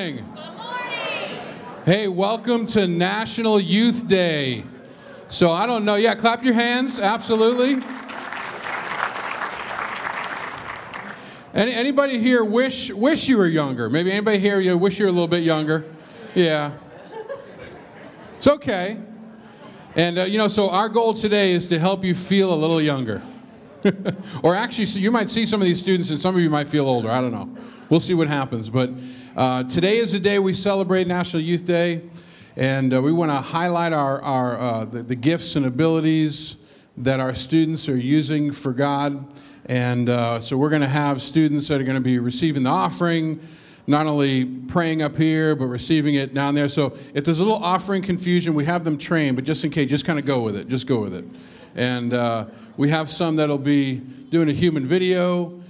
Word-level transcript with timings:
morning. 0.00 0.24
Hey, 1.84 2.08
welcome 2.08 2.64
to 2.66 2.86
National 2.86 3.60
Youth 3.60 4.08
Day. 4.08 4.64
So 5.28 5.50
I 5.50 5.66
don't 5.66 5.84
know. 5.84 5.96
Yeah, 5.96 6.14
clap 6.14 6.42
your 6.42 6.54
hands. 6.54 6.98
Absolutely. 6.98 7.74
Any, 11.52 11.72
anybody 11.74 12.18
here 12.18 12.42
wish 12.42 12.90
wish 12.90 13.28
you 13.28 13.36
were 13.36 13.46
younger? 13.46 13.90
Maybe 13.90 14.10
anybody 14.10 14.38
here 14.38 14.58
you 14.58 14.78
wish 14.78 14.98
you 14.98 15.04
were 15.04 15.10
a 15.10 15.12
little 15.12 15.28
bit 15.28 15.42
younger? 15.42 15.84
Yeah. 16.34 16.72
It's 18.36 18.46
okay. 18.46 18.98
And 19.96 20.18
uh, 20.18 20.22
you 20.22 20.38
know, 20.38 20.48
so 20.48 20.70
our 20.70 20.88
goal 20.88 21.12
today 21.12 21.52
is 21.52 21.66
to 21.66 21.78
help 21.78 22.04
you 22.04 22.14
feel 22.14 22.54
a 22.54 22.56
little 22.56 22.80
younger. 22.80 23.20
or 24.42 24.54
actually, 24.54 24.86
so 24.86 24.98
you 24.98 25.10
might 25.10 25.28
see 25.28 25.46
some 25.46 25.60
of 25.60 25.66
these 25.66 25.80
students, 25.80 26.10
and 26.10 26.18
some 26.18 26.34
of 26.34 26.40
you 26.40 26.50
might 26.50 26.68
feel 26.68 26.86
older. 26.86 27.10
I 27.10 27.20
don't 27.20 27.32
know. 27.32 27.48
We'll 27.88 28.00
see 28.00 28.14
what 28.14 28.28
happens. 28.28 28.70
But 28.70 28.90
uh, 29.36 29.64
today 29.64 29.96
is 29.96 30.12
the 30.12 30.20
day 30.20 30.38
we 30.38 30.52
celebrate 30.52 31.06
National 31.06 31.42
Youth 31.42 31.64
Day, 31.64 32.02
and 32.56 32.92
uh, 32.92 33.00
we 33.00 33.12
want 33.12 33.30
to 33.30 33.36
highlight 33.36 33.92
our, 33.92 34.20
our 34.22 34.58
uh, 34.58 34.84
the, 34.84 35.02
the, 35.02 35.14
gifts 35.14 35.56
and 35.56 35.64
abilities 35.64 36.56
that 36.96 37.20
our 37.20 37.34
students 37.34 37.88
are 37.88 37.96
using 37.96 38.52
for 38.52 38.72
God. 38.72 39.26
And 39.66 40.08
uh, 40.08 40.40
so 40.40 40.56
we're 40.56 40.68
going 40.68 40.82
to 40.82 40.88
have 40.88 41.22
students 41.22 41.68
that 41.68 41.80
are 41.80 41.84
going 41.84 41.96
to 41.96 42.02
be 42.02 42.18
receiving 42.18 42.64
the 42.64 42.70
offering, 42.70 43.40
not 43.86 44.06
only 44.06 44.44
praying 44.44 45.00
up 45.00 45.16
here, 45.16 45.54
but 45.54 45.66
receiving 45.66 46.16
it 46.16 46.34
down 46.34 46.54
there. 46.54 46.68
So 46.68 46.96
if 47.14 47.24
there's 47.24 47.40
a 47.40 47.44
little 47.44 47.62
offering 47.62 48.02
confusion, 48.02 48.54
we 48.54 48.64
have 48.64 48.84
them 48.84 48.98
trained, 48.98 49.36
but 49.36 49.44
just 49.44 49.64
in 49.64 49.70
case, 49.70 49.88
just 49.88 50.04
kind 50.04 50.18
of 50.18 50.26
go 50.26 50.42
with 50.42 50.56
it. 50.56 50.68
Just 50.68 50.86
go 50.86 51.00
with 51.00 51.14
it. 51.14 51.24
And 51.74 52.12
uh, 52.12 52.46
we 52.76 52.88
have 52.90 53.08
some 53.08 53.36
that'll 53.36 53.58
be 53.58 53.96
doing 53.96 54.48
a 54.48 54.52
human 54.52 54.86
video 54.86 55.60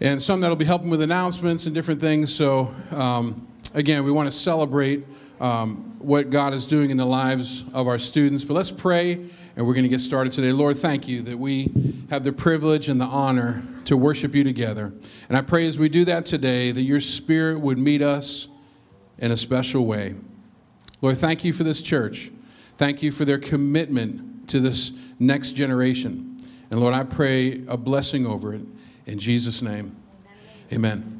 and 0.00 0.20
some 0.20 0.40
that'll 0.40 0.56
be 0.56 0.64
helping 0.64 0.90
with 0.90 1.00
announcements 1.00 1.66
and 1.66 1.74
different 1.74 2.00
things. 2.00 2.34
So, 2.34 2.74
um, 2.90 3.46
again, 3.74 4.04
we 4.04 4.12
want 4.12 4.26
to 4.26 4.36
celebrate 4.36 5.04
um, 5.40 5.96
what 5.98 6.30
God 6.30 6.52
is 6.52 6.66
doing 6.66 6.90
in 6.90 6.96
the 6.96 7.06
lives 7.06 7.64
of 7.72 7.86
our 7.86 7.98
students. 7.98 8.44
But 8.44 8.54
let's 8.54 8.70
pray, 8.70 9.12
and 9.12 9.66
we're 9.66 9.74
going 9.74 9.84
to 9.84 9.88
get 9.88 10.00
started 10.00 10.32
today. 10.32 10.52
Lord, 10.52 10.76
thank 10.76 11.08
you 11.08 11.22
that 11.22 11.38
we 11.38 11.70
have 12.10 12.24
the 12.24 12.32
privilege 12.32 12.88
and 12.88 13.00
the 13.00 13.06
honor 13.06 13.62
to 13.86 13.96
worship 13.96 14.34
you 14.34 14.44
together. 14.44 14.92
And 15.28 15.36
I 15.36 15.42
pray 15.42 15.66
as 15.66 15.78
we 15.78 15.88
do 15.88 16.04
that 16.06 16.26
today 16.26 16.70
that 16.70 16.82
your 16.82 17.00
spirit 17.00 17.60
would 17.60 17.78
meet 17.78 18.02
us 18.02 18.48
in 19.18 19.30
a 19.30 19.36
special 19.36 19.86
way. 19.86 20.14
Lord, 21.00 21.18
thank 21.18 21.44
you 21.44 21.52
for 21.52 21.64
this 21.64 21.82
church. 21.82 22.30
Thank 22.76 23.02
you 23.02 23.12
for 23.12 23.24
their 23.24 23.38
commitment 23.38 24.48
to 24.48 24.60
this 24.60 24.90
next 25.18 25.52
generation. 25.52 26.36
And 26.70 26.80
Lord, 26.80 26.94
I 26.94 27.04
pray 27.04 27.62
a 27.68 27.76
blessing 27.76 28.26
over 28.26 28.54
it. 28.54 28.62
In 29.06 29.18
Jesus' 29.18 29.62
name, 29.62 29.96
amen. 30.72 31.14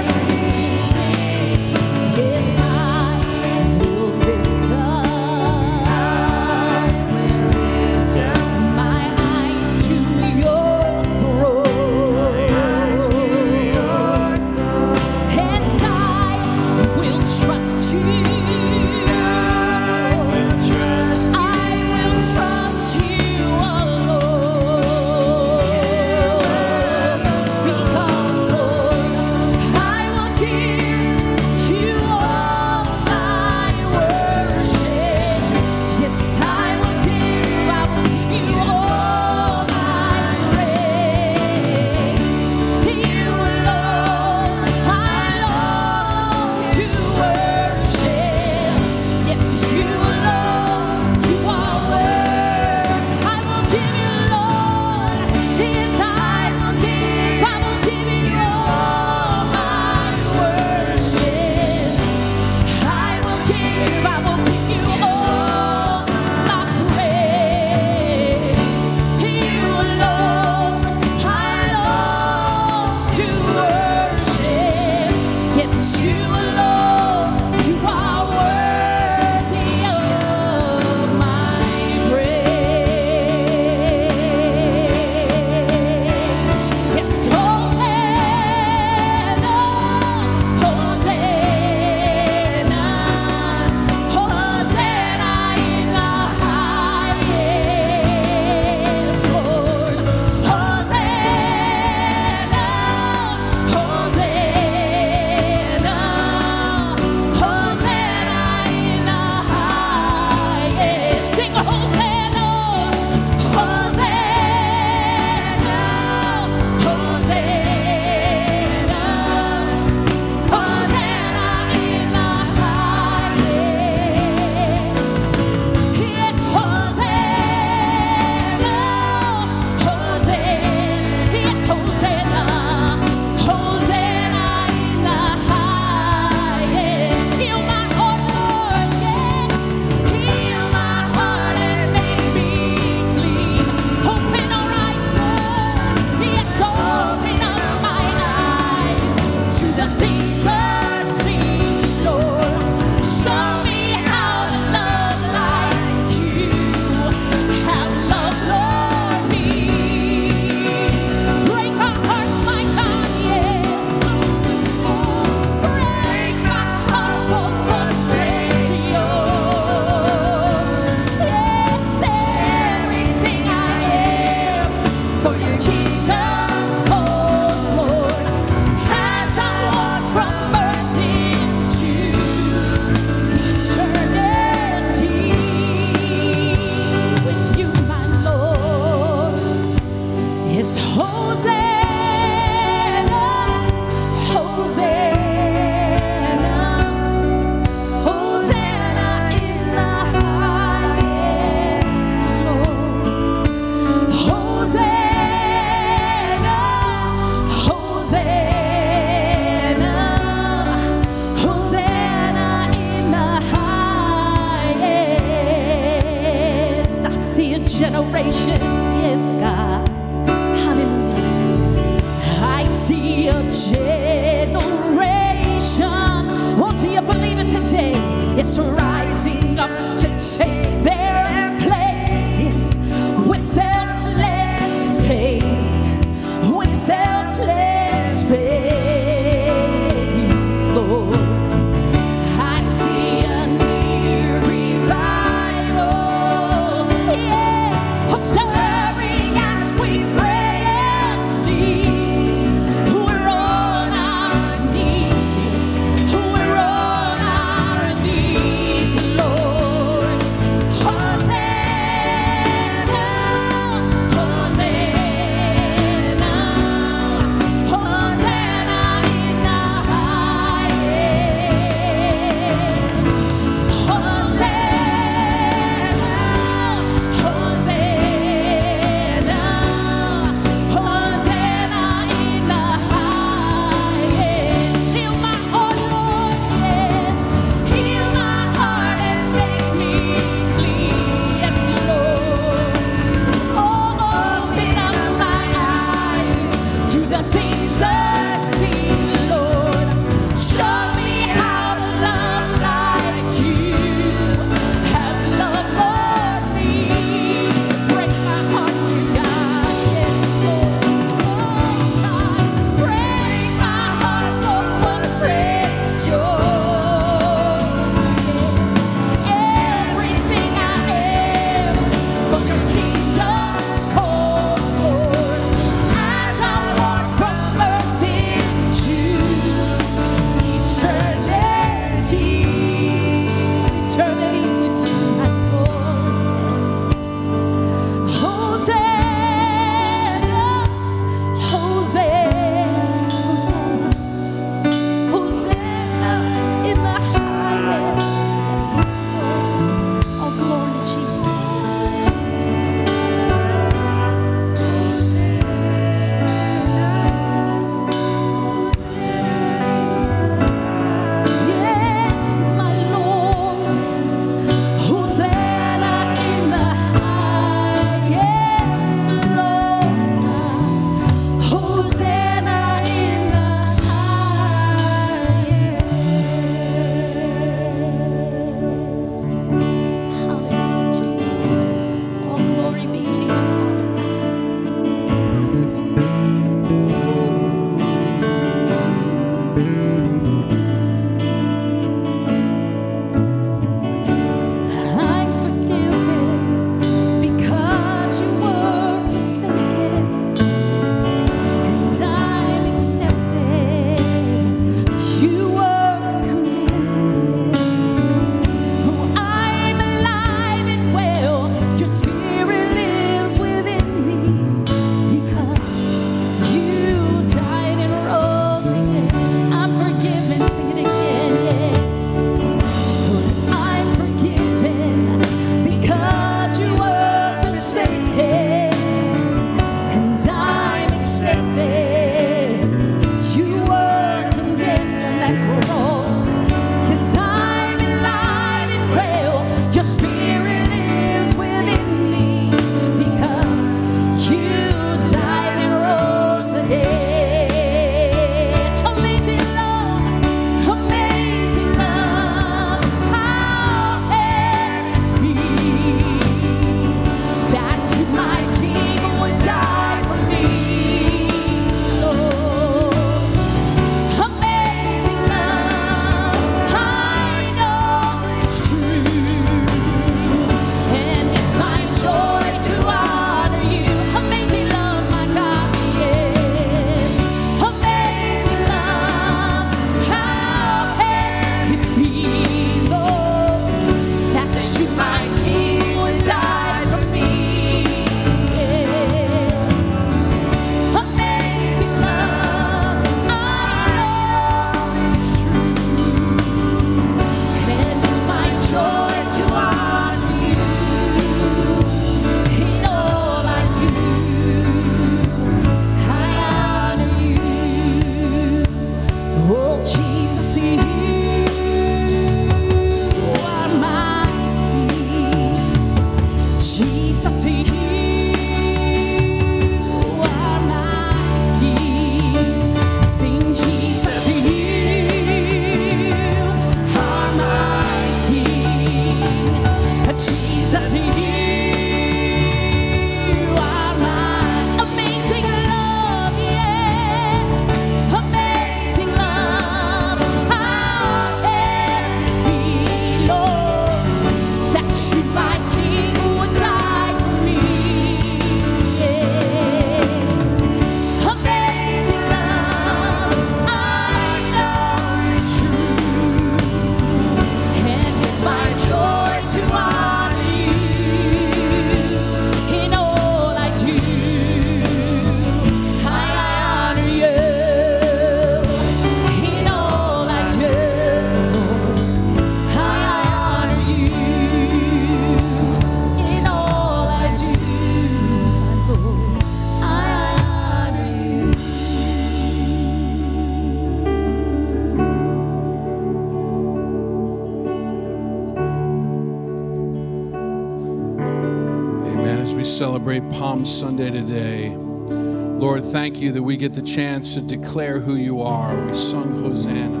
Sunday 593.80 594.10
today, 594.10 594.68
Lord, 594.68 595.82
thank 595.82 596.20
you 596.20 596.32
that 596.32 596.42
we 596.42 596.58
get 596.58 596.74
the 596.74 596.82
chance 596.82 597.32
to 597.32 597.40
declare 597.40 597.98
who 597.98 598.14
you 598.14 598.42
are. 598.42 598.76
We 598.76 598.92
sung 598.92 599.42
Hosanna. 599.42 600.00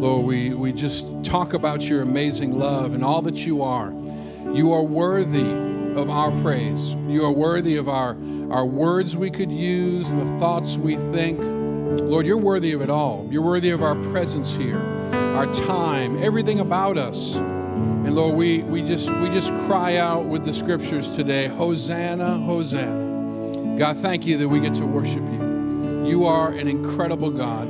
Lord, 0.00 0.24
we, 0.24 0.54
we 0.54 0.72
just 0.72 1.24
talk 1.24 1.54
about 1.54 1.88
your 1.88 2.02
amazing 2.02 2.52
love 2.52 2.94
and 2.94 3.04
all 3.04 3.20
that 3.22 3.44
you 3.44 3.62
are. 3.62 3.92
You 4.52 4.72
are 4.72 4.84
worthy 4.84 5.50
of 6.00 6.08
our 6.08 6.30
praise. 6.40 6.94
You 7.08 7.24
are 7.24 7.32
worthy 7.32 7.74
of 7.78 7.88
our, 7.88 8.16
our 8.52 8.64
words 8.64 9.16
we 9.16 9.28
could 9.28 9.50
use, 9.50 10.08
the 10.14 10.38
thoughts 10.38 10.78
we 10.78 10.94
think. 10.94 11.40
Lord, 12.00 12.26
you're 12.26 12.38
worthy 12.38 12.74
of 12.74 12.80
it 12.80 12.90
all. 12.90 13.26
You're 13.28 13.42
worthy 13.42 13.70
of 13.70 13.82
our 13.82 13.96
presence 14.12 14.54
here, 14.54 14.78
our 15.34 15.52
time, 15.52 16.22
everything 16.22 16.60
about 16.60 16.96
us. 16.96 17.40
And 17.74 18.14
Lord, 18.14 18.36
we, 18.36 18.60
we 18.60 18.82
just 18.82 19.10
we 19.16 19.28
just 19.30 19.52
cry 19.66 19.96
out 19.96 20.26
with 20.26 20.44
the 20.44 20.52
scriptures 20.52 21.10
today, 21.10 21.48
Hosanna, 21.48 22.38
Hosanna. 22.38 23.78
God, 23.78 23.96
thank 23.96 24.26
you 24.26 24.36
that 24.38 24.48
we 24.48 24.60
get 24.60 24.74
to 24.74 24.86
worship 24.86 25.22
you. 25.22 26.06
You 26.06 26.26
are 26.26 26.50
an 26.50 26.68
incredible 26.68 27.30
God, 27.30 27.66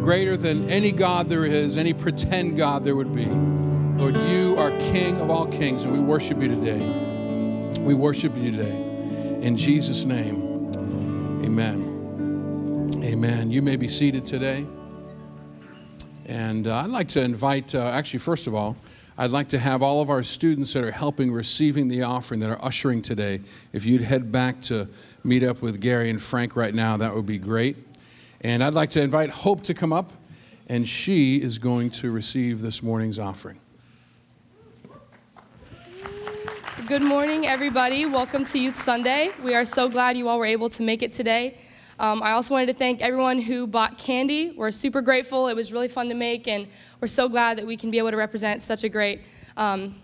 greater 0.00 0.36
than 0.36 0.68
any 0.68 0.92
God 0.92 1.28
there 1.28 1.46
is, 1.46 1.76
any 1.76 1.94
pretend 1.94 2.56
God 2.56 2.84
there 2.84 2.96
would 2.96 3.14
be. 3.14 3.24
Lord, 3.24 4.14
you 4.28 4.56
are 4.58 4.70
King 4.78 5.20
of 5.20 5.30
all 5.30 5.46
kings, 5.46 5.84
and 5.84 5.92
we 5.92 6.00
worship 6.00 6.40
you 6.42 6.48
today. 6.48 7.80
We 7.80 7.94
worship 7.94 8.36
you 8.36 8.50
today. 8.50 9.38
In 9.42 9.56
Jesus' 9.56 10.04
name, 10.04 10.70
amen. 11.44 12.90
Amen. 13.02 13.50
You 13.50 13.62
may 13.62 13.76
be 13.76 13.88
seated 13.88 14.24
today. 14.24 14.66
And 16.26 16.66
uh, 16.66 16.78
I'd 16.78 16.90
like 16.90 17.08
to 17.08 17.22
invite, 17.22 17.74
uh, 17.74 17.86
actually, 17.88 18.20
first 18.20 18.46
of 18.46 18.54
all, 18.54 18.76
I'd 19.18 19.30
like 19.30 19.48
to 19.48 19.58
have 19.58 19.82
all 19.82 20.00
of 20.00 20.08
our 20.08 20.22
students 20.22 20.72
that 20.72 20.82
are 20.82 20.90
helping 20.90 21.32
receiving 21.32 21.88
the 21.88 22.02
offering, 22.02 22.40
that 22.40 22.48
are 22.48 22.64
ushering 22.64 23.02
today, 23.02 23.40
if 23.72 23.84
you'd 23.84 24.00
head 24.00 24.32
back 24.32 24.62
to 24.62 24.88
meet 25.22 25.42
up 25.42 25.60
with 25.60 25.82
Gary 25.82 26.08
and 26.08 26.20
Frank 26.20 26.56
right 26.56 26.74
now, 26.74 26.96
that 26.96 27.14
would 27.14 27.26
be 27.26 27.36
great. 27.36 27.76
And 28.40 28.64
I'd 28.64 28.72
like 28.72 28.88
to 28.90 29.02
invite 29.02 29.28
Hope 29.28 29.62
to 29.64 29.74
come 29.74 29.92
up, 29.92 30.12
and 30.66 30.88
she 30.88 31.36
is 31.36 31.58
going 31.58 31.90
to 31.90 32.10
receive 32.10 32.62
this 32.62 32.82
morning's 32.82 33.18
offering. 33.18 33.60
Good 36.88 37.02
morning, 37.02 37.46
everybody. 37.46 38.06
Welcome 38.06 38.46
to 38.46 38.58
Youth 38.58 38.76
Sunday. 38.76 39.30
We 39.44 39.54
are 39.54 39.66
so 39.66 39.90
glad 39.90 40.16
you 40.16 40.26
all 40.28 40.38
were 40.38 40.46
able 40.46 40.70
to 40.70 40.82
make 40.82 41.02
it 41.02 41.12
today. 41.12 41.58
Um, 41.98 42.22
I 42.22 42.32
also 42.32 42.54
wanted 42.54 42.66
to 42.66 42.74
thank 42.74 43.02
everyone 43.02 43.40
who 43.40 43.66
bought 43.66 43.98
candy. 43.98 44.54
We're 44.56 44.72
super 44.72 45.02
grateful. 45.02 45.48
It 45.48 45.54
was 45.54 45.72
really 45.72 45.88
fun 45.88 46.08
to 46.08 46.14
make, 46.14 46.48
and 46.48 46.66
we're 47.00 47.08
so 47.08 47.28
glad 47.28 47.58
that 47.58 47.66
we 47.66 47.76
can 47.76 47.90
be 47.90 47.98
able 47.98 48.10
to 48.10 48.16
represent 48.16 48.62
such 48.62 48.84
a 48.84 48.88
great 48.88 49.22
um, 49.56 49.94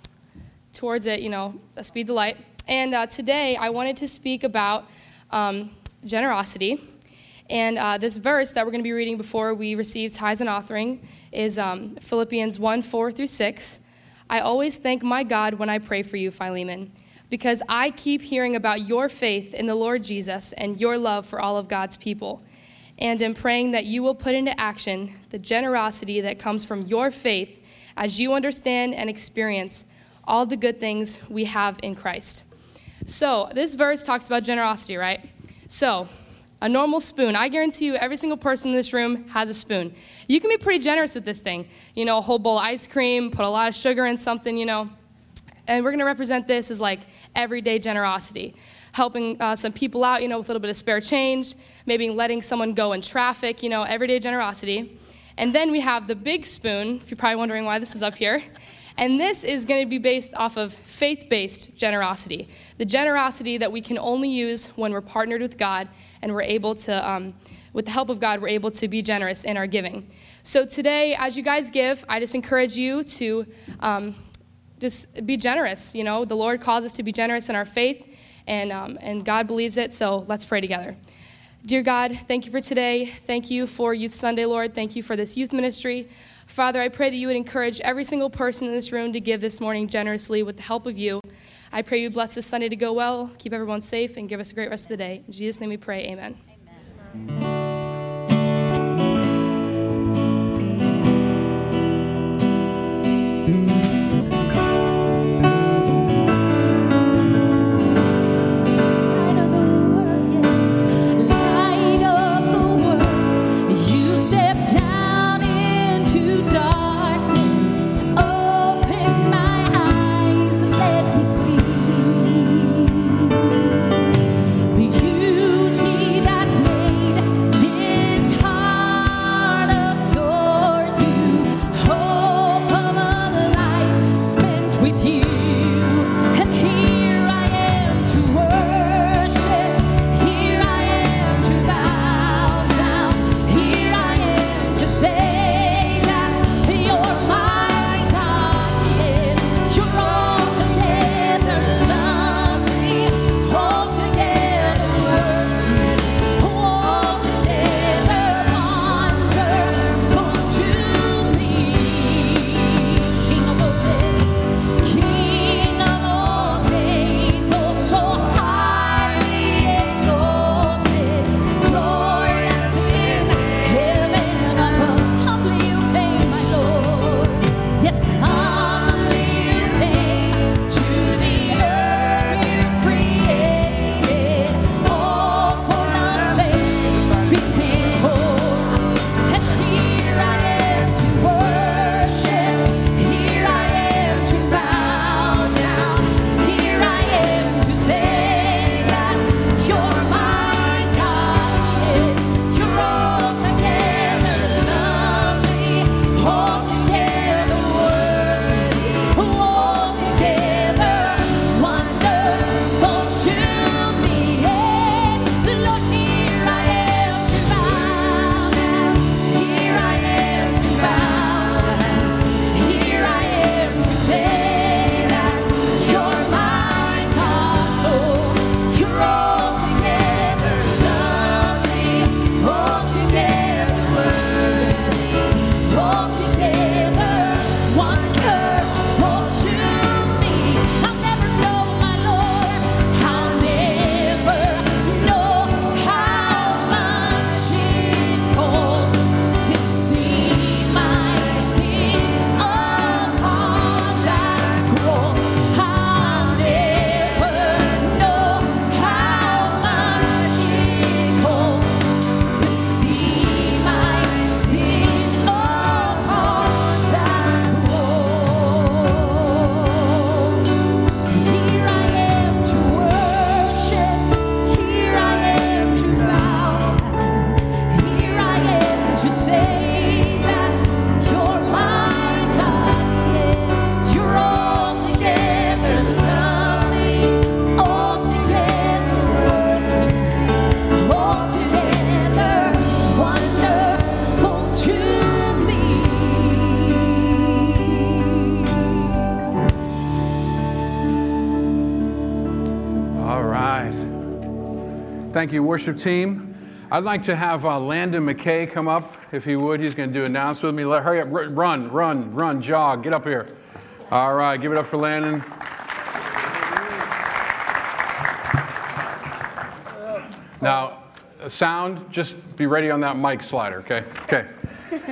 towards 0.72 1.06
it, 1.06 1.20
you 1.20 1.28
know, 1.28 1.60
a 1.76 1.84
speed 1.84 2.08
light. 2.08 2.36
And 2.66 2.94
uh, 2.94 3.06
today 3.06 3.56
I 3.56 3.70
wanted 3.70 3.96
to 3.98 4.08
speak 4.08 4.44
about 4.44 4.90
um, 5.30 5.70
generosity. 6.04 6.82
And 7.50 7.78
uh, 7.78 7.96
this 7.96 8.18
verse 8.18 8.52
that 8.52 8.66
we're 8.66 8.72
going 8.72 8.82
to 8.82 8.88
be 8.88 8.92
reading 8.92 9.16
before 9.16 9.54
we 9.54 9.74
receive 9.74 10.12
tithes 10.12 10.42
and 10.42 10.50
offering 10.50 11.00
is 11.32 11.58
um, 11.58 11.96
Philippians 11.96 12.58
1 12.58 12.82
4 12.82 13.12
through 13.12 13.26
6. 13.26 13.80
I 14.28 14.40
always 14.40 14.76
thank 14.76 15.02
my 15.02 15.24
God 15.24 15.54
when 15.54 15.70
I 15.70 15.78
pray 15.78 16.02
for 16.02 16.18
you, 16.18 16.30
Philemon, 16.30 16.92
because 17.30 17.62
I 17.68 17.90
keep 17.90 18.22
hearing 18.22 18.56
about 18.56 18.86
your 18.86 19.08
faith 19.08 19.54
in 19.54 19.66
the 19.66 19.74
Lord 19.74 20.02
Jesus 20.02 20.52
and 20.54 20.80
your 20.80 20.96
love 20.96 21.26
for 21.26 21.40
all 21.40 21.56
of 21.56 21.68
God's 21.68 21.96
people. 21.96 22.42
And 22.98 23.22
am 23.22 23.34
praying 23.34 23.72
that 23.72 23.84
you 23.84 24.02
will 24.02 24.14
put 24.14 24.34
into 24.34 24.58
action 24.58 25.12
the 25.30 25.38
generosity 25.38 26.20
that 26.22 26.38
comes 26.38 26.64
from 26.64 26.82
your 26.82 27.10
faith 27.10 27.64
as 27.96 28.20
you 28.20 28.32
understand 28.32 28.94
and 28.94 29.08
experience 29.08 29.84
all 30.24 30.46
the 30.46 30.56
good 30.56 30.78
things 30.78 31.18
we 31.28 31.44
have 31.44 31.78
in 31.82 31.94
Christ. 31.94 32.44
So, 33.06 33.48
this 33.54 33.74
verse 33.74 34.04
talks 34.04 34.26
about 34.26 34.42
generosity, 34.42 34.96
right? 34.96 35.20
So, 35.68 36.08
a 36.60 36.68
normal 36.68 37.00
spoon. 37.00 37.36
I 37.36 37.48
guarantee 37.48 37.86
you, 37.86 37.94
every 37.94 38.16
single 38.16 38.36
person 38.36 38.70
in 38.70 38.76
this 38.76 38.92
room 38.92 39.28
has 39.28 39.48
a 39.48 39.54
spoon. 39.54 39.94
You 40.26 40.40
can 40.40 40.50
be 40.50 40.56
pretty 40.56 40.80
generous 40.80 41.14
with 41.14 41.24
this 41.24 41.40
thing. 41.40 41.68
You 41.94 42.04
know, 42.04 42.18
a 42.18 42.20
whole 42.20 42.38
bowl 42.38 42.58
of 42.58 42.64
ice 42.64 42.86
cream, 42.86 43.30
put 43.30 43.44
a 43.44 43.48
lot 43.48 43.68
of 43.68 43.76
sugar 43.76 44.06
in 44.06 44.16
something, 44.16 44.56
you 44.56 44.66
know. 44.66 44.90
And 45.68 45.84
we're 45.84 45.90
going 45.90 46.00
to 46.00 46.06
represent 46.06 46.48
this 46.48 46.70
as 46.70 46.80
like 46.80 47.00
everyday 47.36 47.78
generosity. 47.78 48.56
Helping 48.92 49.40
uh, 49.40 49.54
some 49.54 49.72
people 49.72 50.02
out, 50.02 50.22
you 50.22 50.28
know, 50.28 50.38
with 50.38 50.48
a 50.48 50.50
little 50.50 50.60
bit 50.60 50.70
of 50.70 50.76
spare 50.76 51.00
change, 51.00 51.54
maybe 51.84 52.08
letting 52.08 52.40
someone 52.40 52.72
go 52.72 52.94
in 52.94 53.02
traffic, 53.02 53.62
you 53.62 53.68
know, 53.68 53.82
everyday 53.82 54.18
generosity. 54.18 54.98
And 55.36 55.54
then 55.54 55.70
we 55.70 55.80
have 55.80 56.08
the 56.08 56.16
big 56.16 56.46
spoon, 56.46 56.96
if 57.02 57.10
you're 57.10 57.18
probably 57.18 57.36
wondering 57.36 57.66
why 57.66 57.78
this 57.78 57.94
is 57.94 58.02
up 58.02 58.16
here. 58.16 58.42
And 58.96 59.20
this 59.20 59.44
is 59.44 59.64
going 59.66 59.84
to 59.84 59.88
be 59.88 59.98
based 59.98 60.34
off 60.36 60.56
of 60.56 60.72
faith 60.72 61.26
based 61.28 61.76
generosity. 61.76 62.48
The 62.78 62.84
generosity 62.84 63.58
that 63.58 63.70
we 63.70 63.80
can 63.80 63.98
only 63.98 64.30
use 64.30 64.66
when 64.76 64.90
we're 64.90 65.02
partnered 65.02 65.42
with 65.42 65.58
God 65.58 65.86
and 66.22 66.34
we're 66.34 66.42
able 66.42 66.74
to, 66.76 67.08
um, 67.08 67.34
with 67.74 67.84
the 67.84 67.92
help 67.92 68.08
of 68.08 68.18
God, 68.18 68.40
we're 68.40 68.48
able 68.48 68.72
to 68.72 68.88
be 68.88 69.02
generous 69.02 69.44
in 69.44 69.56
our 69.56 69.68
giving. 69.68 70.08
So 70.42 70.66
today, 70.66 71.14
as 71.16 71.36
you 71.36 71.44
guys 71.44 71.70
give, 71.70 72.04
I 72.08 72.18
just 72.18 72.34
encourage 72.34 72.74
you 72.74 73.04
to 73.04 73.46
um, 73.80 74.16
just 74.78 75.26
be 75.26 75.36
generous. 75.36 75.94
You 75.94 76.04
know, 76.04 76.24
the 76.24 76.36
Lord 76.36 76.60
calls 76.60 76.84
us 76.84 76.94
to 76.94 77.02
be 77.02 77.12
generous 77.12 77.48
in 77.48 77.56
our 77.56 77.64
faith, 77.64 78.18
and, 78.46 78.72
um, 78.72 78.98
and 79.00 79.24
God 79.24 79.46
believes 79.46 79.76
it, 79.76 79.92
so 79.92 80.24
let's 80.28 80.44
pray 80.44 80.60
together. 80.60 80.96
Dear 81.66 81.82
God, 81.82 82.16
thank 82.26 82.46
you 82.46 82.52
for 82.52 82.60
today. 82.60 83.06
Thank 83.06 83.50
you 83.50 83.66
for 83.66 83.92
Youth 83.92 84.14
Sunday, 84.14 84.44
Lord. 84.44 84.74
Thank 84.74 84.96
you 84.96 85.02
for 85.02 85.16
this 85.16 85.36
youth 85.36 85.52
ministry. 85.52 86.08
Father, 86.46 86.80
I 86.80 86.88
pray 86.88 87.10
that 87.10 87.16
you 87.16 87.26
would 87.26 87.36
encourage 87.36 87.80
every 87.80 88.04
single 88.04 88.30
person 88.30 88.68
in 88.68 88.74
this 88.74 88.90
room 88.90 89.12
to 89.12 89.20
give 89.20 89.40
this 89.40 89.60
morning 89.60 89.86
generously 89.88 90.42
with 90.42 90.56
the 90.56 90.62
help 90.62 90.86
of 90.86 90.96
you. 90.96 91.20
I 91.72 91.82
pray 91.82 92.00
you 92.00 92.10
bless 92.10 92.34
this 92.34 92.46
Sunday 92.46 92.70
to 92.70 92.76
go 92.76 92.92
well, 92.94 93.30
keep 93.38 93.52
everyone 93.52 93.82
safe, 93.82 94.16
and 94.16 94.28
give 94.28 94.40
us 94.40 94.52
a 94.52 94.54
great 94.54 94.70
rest 94.70 94.86
of 94.86 94.90
the 94.90 94.96
day. 94.96 95.22
In 95.26 95.32
Jesus' 95.32 95.60
name 95.60 95.70
we 95.70 95.76
pray, 95.76 96.06
amen. 96.06 96.36
Light 97.28 97.57
Thank 305.28 305.34
you, 305.34 305.42
worship 305.42 305.76
team. 305.76 306.34
I'd 306.70 306.84
like 306.84 307.02
to 307.02 307.14
have 307.14 307.44
uh, 307.44 307.60
Landon 307.60 308.06
McKay 308.06 308.50
come 308.50 308.66
up, 308.66 308.94
if 309.12 309.26
he 309.26 309.36
would. 309.36 309.60
He's 309.60 309.74
going 309.74 309.90
to 309.90 309.92
do 309.92 310.06
announcements 310.06 310.42
with 310.42 310.54
me. 310.54 310.64
Let, 310.64 310.82
hurry 310.82 311.02
up, 311.02 311.12
r- 311.12 311.28
run, 311.28 311.70
run, 311.70 312.14
run, 312.14 312.40
jog. 312.40 312.82
Get 312.82 312.94
up 312.94 313.04
here. 313.04 313.26
All 313.90 314.14
right, 314.14 314.40
give 314.40 314.52
it 314.52 314.56
up 314.56 314.66
for 314.66 314.78
Landon. 314.78 315.22
Now, 320.40 320.84
sound, 321.28 321.92
just 321.92 322.34
be 322.38 322.46
ready 322.46 322.70
on 322.70 322.80
that 322.80 322.96
mic 322.96 323.22
slider, 323.22 323.58
okay? 323.58 323.84
Okay. 324.04 324.28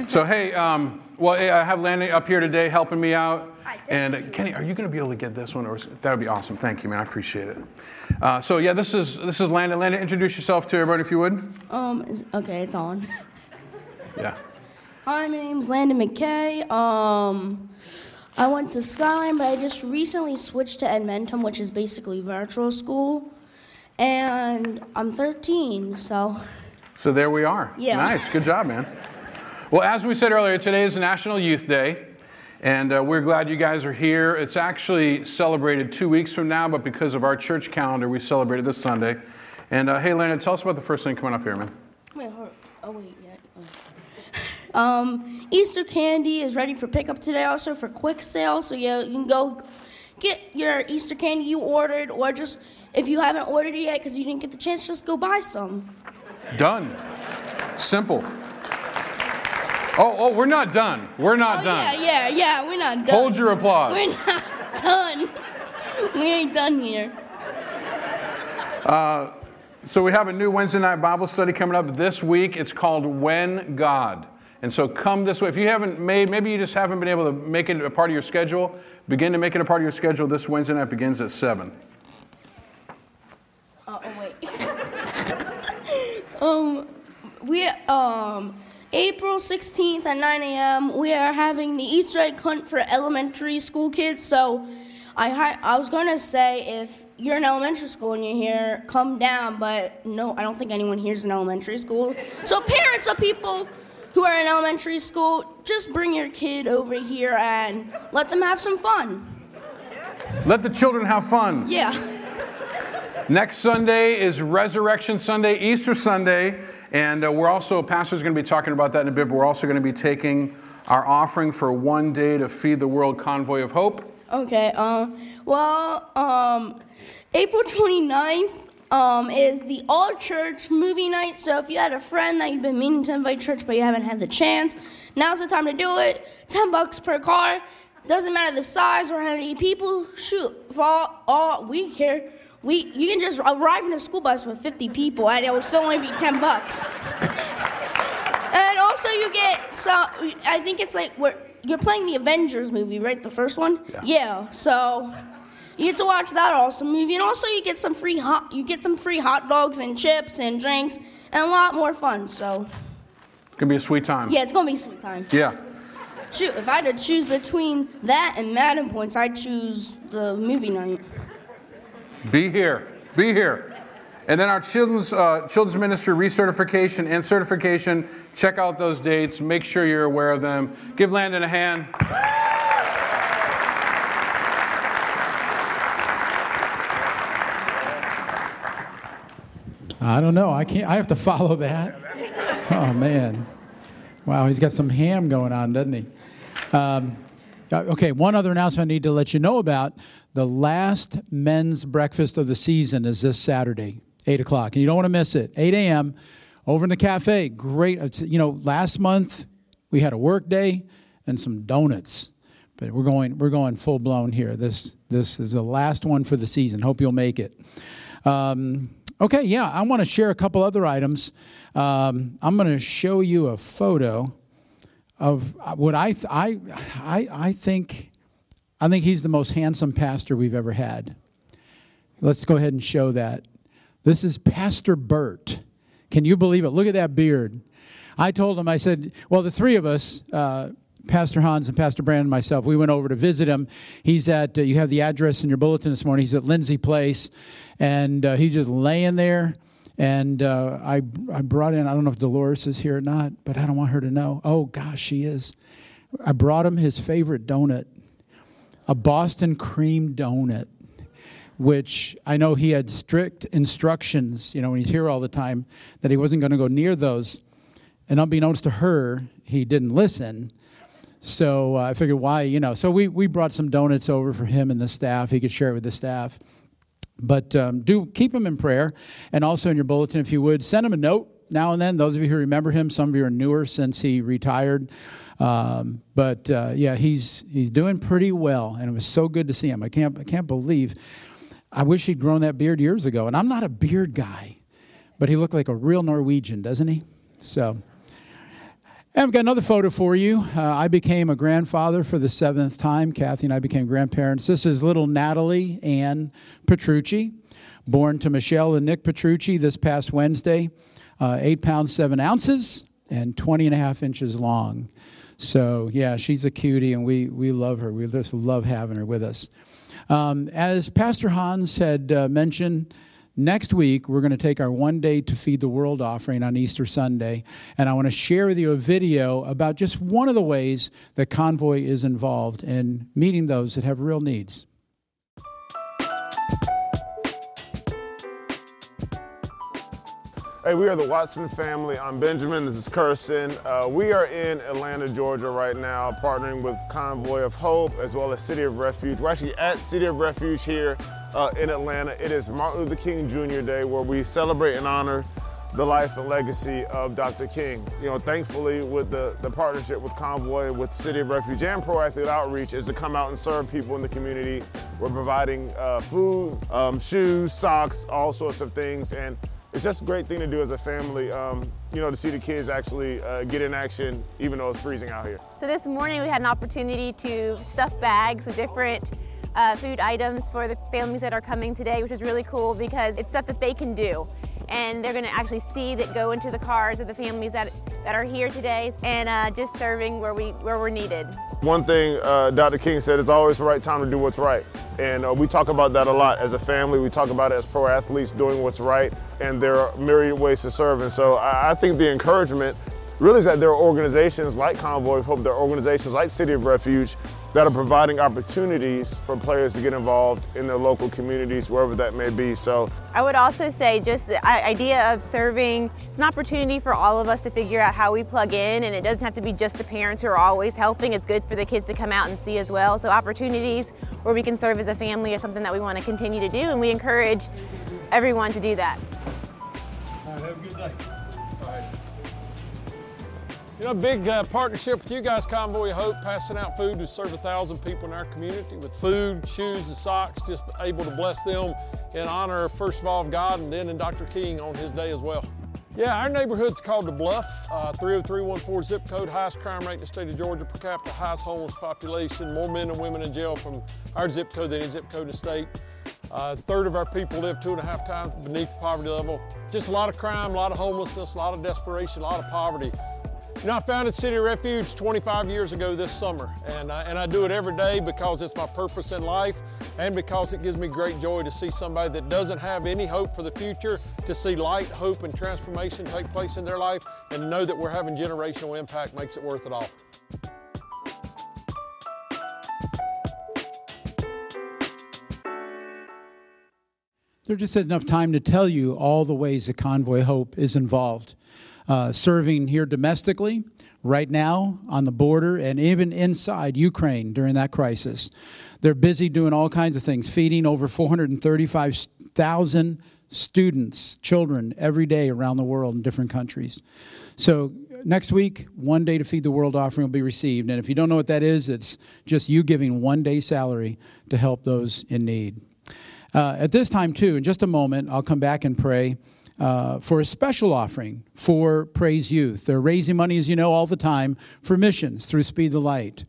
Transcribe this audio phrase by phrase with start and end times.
[0.07, 3.56] So, hey, um, well, I have Landon up here today helping me out.
[3.88, 5.66] And Kenny, are you going to be able to get this one?
[5.66, 6.57] Or that would be awesome.
[6.57, 6.99] Thank you, man.
[6.99, 7.59] I appreciate it.
[8.20, 9.79] Uh, so, yeah, this is this is Landon.
[9.79, 11.53] Landon, introduce yourself to everyone if you would.
[11.70, 13.07] Um, is, okay, it's on.
[14.18, 14.35] Yeah.
[15.05, 16.68] Hi, my name's Landon McKay.
[16.70, 17.68] Um,
[18.38, 22.70] I went to Skyline, but I just recently switched to Edmentum, which is basically virtual
[22.70, 23.31] school.
[23.99, 26.40] And I'm 13, so
[26.96, 27.75] So there we are.
[27.77, 27.96] Yeah.
[27.96, 28.31] Nice.
[28.31, 28.87] Good job, man.
[29.70, 32.07] Well, as we said earlier, today is National Youth Day.
[32.62, 34.35] And uh, we're glad you guys are here.
[34.35, 38.64] It's actually celebrated two weeks from now, but because of our church calendar, we celebrated
[38.64, 39.16] this Sunday.
[39.71, 41.71] And uh, hey, Landon, tell us about the first thing coming up here, man.
[42.14, 42.51] wait, hold,
[42.83, 43.62] oh wait, yeah.
[44.75, 48.62] Um, Easter candy is ready for pickup today, also for quick sale.
[48.62, 49.61] So yeah, you can go
[50.21, 52.59] get your Easter candy you ordered, or just
[52.95, 55.40] if you haven't ordered it yet because you didn't get the chance, just go buy
[55.40, 55.95] some.
[56.57, 56.95] Done.
[57.77, 58.23] Simple.
[59.98, 61.09] Oh, oh, we're not done.
[61.18, 61.94] We're not Oh done.
[62.02, 62.66] yeah, yeah, yeah.
[62.66, 63.14] We're not done.
[63.14, 63.92] Hold your applause.
[63.92, 64.44] We're not
[64.82, 65.30] done.
[66.14, 67.12] We ain't done here.
[69.85, 72.56] So we have a new Wednesday night Bible study coming up this week.
[72.56, 74.26] It's called When God.
[74.62, 75.48] And so come this way.
[75.48, 78.11] If you haven't made, maybe you just haven't been able to make it a part
[78.11, 80.26] of your schedule, begin to make it a part of your schedule.
[80.26, 81.70] This Wednesday night begins at 7.
[83.87, 84.35] Oh, oh wait.
[86.42, 86.88] um,
[87.48, 88.56] we um
[88.96, 90.96] April 16th at 9 a.m.
[90.96, 94.22] We are having the Easter egg hunt for elementary school kids.
[94.22, 94.66] So,
[95.14, 99.18] I hi- I was gonna say if you're in elementary school and you're here, come
[99.18, 99.56] down.
[99.56, 102.14] But no, I don't think anyone here's in elementary school.
[102.44, 103.68] So parents of people
[104.14, 108.59] who are in elementary school, just bring your kid over here and let them have
[108.59, 109.26] some fun.
[110.46, 111.66] Let the children have fun.
[111.68, 111.92] Yeah.
[113.28, 116.59] Next Sunday is Resurrection Sunday, Easter Sunday,
[116.92, 119.35] and uh, we're also, Pastor's going to be talking about that in a bit, but
[119.35, 120.55] we're also going to be taking
[120.87, 124.12] our offering for one day to feed the world convoy of hope.
[124.33, 124.68] Okay.
[124.72, 125.18] Um.
[125.44, 126.11] Well.
[126.16, 126.81] Um.
[127.35, 128.62] April 29th.
[128.88, 131.37] Um, is the all church movie night.
[131.38, 133.83] So if you had a friend that you've been meaning to invite church but you
[133.83, 134.77] haven't had the chance,
[135.16, 136.25] now's the time to do it.
[136.46, 137.61] Ten bucks per car.
[138.07, 140.07] Doesn't matter the size or how many people.
[140.16, 142.31] Shoot, for all, all we care,
[142.66, 145.62] we you can just arrive in a school bus with 50 people and it will
[145.62, 146.87] still only be 10 bucks.
[148.52, 152.98] and also you get so I think it's like we're, you're playing the Avengers movie,
[152.98, 153.22] right?
[153.22, 153.79] The first one.
[154.02, 154.50] Yeah.
[154.50, 155.14] So
[155.76, 158.64] you get to watch that awesome movie, and also you get some free hot you
[158.64, 160.98] get some free hot dogs and chips and drinks
[161.33, 162.26] and a lot more fun.
[162.26, 164.31] So It's going to be a sweet time.
[164.31, 165.26] yeah, it's gonna be a sweet time.
[165.31, 165.55] Yeah.
[166.33, 170.70] Shoot, if I had to choose between that and Madden points, I'd choose the movie
[170.70, 171.00] night.
[172.31, 172.87] Be here.
[173.17, 173.75] Be here.
[174.29, 178.09] And then our children's, uh, children's ministry recertification and certification.
[178.35, 179.41] Check out those dates.
[179.41, 180.77] Make sure you're aware of them.
[180.97, 181.87] Give Landon a hand.
[190.01, 190.51] I don't know.
[190.51, 190.89] I can't.
[190.89, 191.97] I have to follow that.
[192.71, 193.47] Oh man,
[194.25, 194.47] wow.
[194.47, 196.07] He's got some ham going on, doesn't he?
[196.73, 197.17] Um,
[197.72, 198.12] okay.
[198.12, 199.94] One other announcement I need to let you know about:
[200.35, 204.96] the last men's breakfast of the season is this Saturday, eight o'clock, and you don't
[204.96, 205.52] want to miss it.
[205.57, 206.14] Eight a.m.
[206.66, 207.48] over in the cafe.
[207.48, 208.20] Great.
[208.22, 209.46] You know, last month
[209.90, 210.87] we had a work day
[211.26, 212.33] and some donuts.
[212.76, 214.55] But we're going we're going full blown here.
[214.55, 216.83] This this is the last one for the season.
[216.83, 217.59] Hope you'll make it.
[218.26, 221.33] Um, okay, yeah, I want to share a couple other items.
[221.74, 224.35] Um, I'm going to show you a photo
[225.18, 226.59] of what I, th- I
[226.96, 228.11] I I think
[228.81, 231.16] I think he's the most handsome pastor we've ever had.
[232.20, 233.44] Let's go ahead and show that.
[234.05, 235.61] This is Pastor Bert.
[236.11, 236.70] Can you believe it?
[236.70, 237.61] Look at that beard.
[238.16, 240.70] I told him, I said, well, the three of us, uh,
[241.07, 243.68] Pastor Hans and Pastor Brandon and myself, we went over to visit him.
[244.02, 246.22] He's at, uh, you have the address in your bulletin this morning.
[246.22, 247.31] He's at Lindsay Place,
[247.79, 249.55] and uh, he's just laying there.
[249.98, 250.96] And uh, I,
[251.32, 253.76] I brought in, I don't know if Dolores is here or not, but I don't
[253.76, 254.40] want her to know.
[254.44, 255.54] Oh, gosh, she is.
[256.24, 257.87] I brought him his favorite donut,
[258.87, 260.68] a Boston cream donut
[261.59, 265.66] which I know he had strict instructions, you know, when he's here all the time,
[266.00, 267.42] that he wasn't going to go near those.
[268.09, 270.50] And unbeknownst to her, he didn't listen.
[271.20, 272.74] So uh, I figured, why, you know.
[272.74, 275.30] So we, we brought some donuts over for him and the staff.
[275.30, 276.38] He could share it with the staff.
[277.18, 278.92] But um, do keep him in prayer.
[279.33, 281.96] And also in your bulletin, if you would, send him a note now and then.
[281.96, 284.90] Those of you who remember him, some of you are newer since he retired.
[285.38, 288.76] Um, but uh, yeah, he's, he's doing pretty well.
[288.79, 289.83] And it was so good to see him.
[289.83, 290.94] I can't, I can't believe.
[291.72, 293.26] I wish he'd grown that beard years ago.
[293.26, 294.59] And I'm not a beard guy,
[295.18, 297.02] but he looked like a real Norwegian, doesn't he?
[297.38, 297.83] So.
[299.16, 300.44] And I've got another photo for you.
[300.55, 303.12] Uh, I became a grandfather for the seventh time.
[303.12, 304.46] Kathy and I became grandparents.
[304.46, 306.31] This is little Natalie Ann
[306.66, 307.33] Petrucci,
[307.87, 310.68] born to Michelle and Nick Petrucci this past Wednesday,
[311.18, 314.90] uh, eight pounds, seven ounces, and 20 and a half inches long.
[315.38, 317.90] So, yeah, she's a cutie, and we, we love her.
[317.90, 319.48] We just love having her with us.
[320.11, 322.92] Um, as Pastor Hans had uh, mentioned,
[323.38, 326.57] Next week, we're going to take our one day to feed the world offering on
[326.57, 327.44] Easter Sunday,
[327.77, 330.90] and I want to share with you a video about just one of the ways
[331.16, 334.64] that Convoy is involved in meeting those that have real needs.
[340.66, 341.96] Hey, we are the Watson family.
[341.96, 342.64] I'm Benjamin.
[342.66, 343.52] This is Kirsten.
[343.64, 348.33] Uh, we are in Atlanta, Georgia right now, partnering with Convoy of Hope as well
[348.33, 349.20] as City of Refuge.
[349.20, 350.96] We're actually at City of Refuge here
[351.37, 352.20] uh, in Atlanta.
[352.20, 353.61] It is Martin Luther King Jr.
[353.61, 355.24] Day where we celebrate and honor
[355.74, 357.46] the life and legacy of Dr.
[357.46, 357.87] King.
[358.00, 362.00] You know, thankfully with the, the partnership with Convoy, with City of Refuge and Pro
[362.00, 364.64] Athlete Outreach is to come out and serve people in the community.
[364.98, 369.12] We're providing uh, food, um, shoes, socks, all sorts of things.
[369.12, 369.38] and
[369.77, 372.31] it's just a great thing to do as a family, um, you know, to see
[372.31, 375.39] the kids actually uh, get in action, even though it's freezing out here.
[375.61, 379.11] So this morning we had an opportunity to stuff bags with different
[379.57, 383.16] uh, food items for the families that are coming today, which is really cool because
[383.16, 384.29] it's stuff that they can do.
[384.69, 387.73] And they're gonna actually see that go into the cars of the families that,
[388.05, 391.26] that are here today and uh, just serving where, we, where we're needed.
[391.61, 392.76] One thing uh, Dr.
[392.76, 394.64] King said, it's always the right time to do what's right.
[394.99, 396.99] And uh, we talk about that a lot as a family.
[396.99, 400.62] We talk about it as pro athletes doing what's right, and there are myriad ways
[400.62, 401.01] to serve.
[401.01, 402.76] And so I, I think the encouragement
[403.19, 406.53] really is that there are organizations like Convoy of Hope, there are organizations like City
[406.53, 407.17] of Refuge
[407.55, 412.12] that are providing opportunities for players to get involved in their local communities, wherever that
[412.12, 412.55] may be.
[412.55, 417.19] So I would also say just the idea of serving, it's an opportunity for all
[417.19, 419.53] of us to figure out how we plug in and it doesn't have to be
[419.53, 421.14] just the parents who are always helping.
[421.14, 422.99] It's good for the kids to come out and see as well.
[422.99, 423.91] So opportunities
[424.25, 426.49] where we can serve as a family is something that we want to continue to
[426.51, 427.49] do and we encourage
[428.12, 428.99] everyone to do that.
[430.27, 431.26] All right, have a good day.
[433.79, 437.35] You know, big uh, partnership with you guys, Convoy Hope, passing out food to serve
[437.35, 441.45] a thousand people in our community with food, shoes, and socks, just able to bless
[441.45, 441.74] them
[442.14, 444.24] in honor, first of all, of God and then in Dr.
[444.27, 445.45] King on his day as well.
[445.95, 450.07] Yeah, our neighborhood's called The Bluff, uh, 30314 zip code, highest crime rate in the
[450.07, 453.83] state of Georgia, per capita, highest homeless population, more men and women in jail from
[454.14, 455.68] our zip code than any zip code in the state.
[456.31, 459.09] Uh, a third of our people live two and a half times beneath the poverty
[459.09, 459.41] level.
[459.70, 462.41] Just a lot of crime, a lot of homelessness, a lot of desperation, a lot
[462.41, 462.91] of poverty.
[463.67, 467.27] You know, I founded City Refuge 25 years ago this summer, and I, and I
[467.27, 469.57] do it every day because it's my purpose in life
[469.99, 473.35] and because it gives me great joy to see somebody that doesn't have any hope
[473.35, 477.03] for the future, to see light, hope, and transformation take place in their life,
[477.33, 479.91] and know that we're having generational impact makes it worth it all.
[487.47, 491.35] There just enough time to tell you all the ways that Convoy Hope is involved.
[491.89, 493.62] Uh, serving here domestically,
[494.07, 498.30] right now on the border, and even inside Ukraine during that crisis.
[498.80, 505.57] They're busy doing all kinds of things, feeding over 435,000 students, children, every day around
[505.57, 506.80] the world in different countries.
[507.37, 507.72] So,
[508.05, 510.70] next week, one day to feed the world offering will be received.
[510.70, 513.99] And if you don't know what that is, it's just you giving one day's salary
[514.30, 515.61] to help those in need.
[516.34, 519.16] Uh, at this time, too, in just a moment, I'll come back and pray
[519.59, 522.66] uh, for a special offering for Praise Youth.
[522.66, 526.24] They're raising money, as you know, all the time for missions through Speed the Light.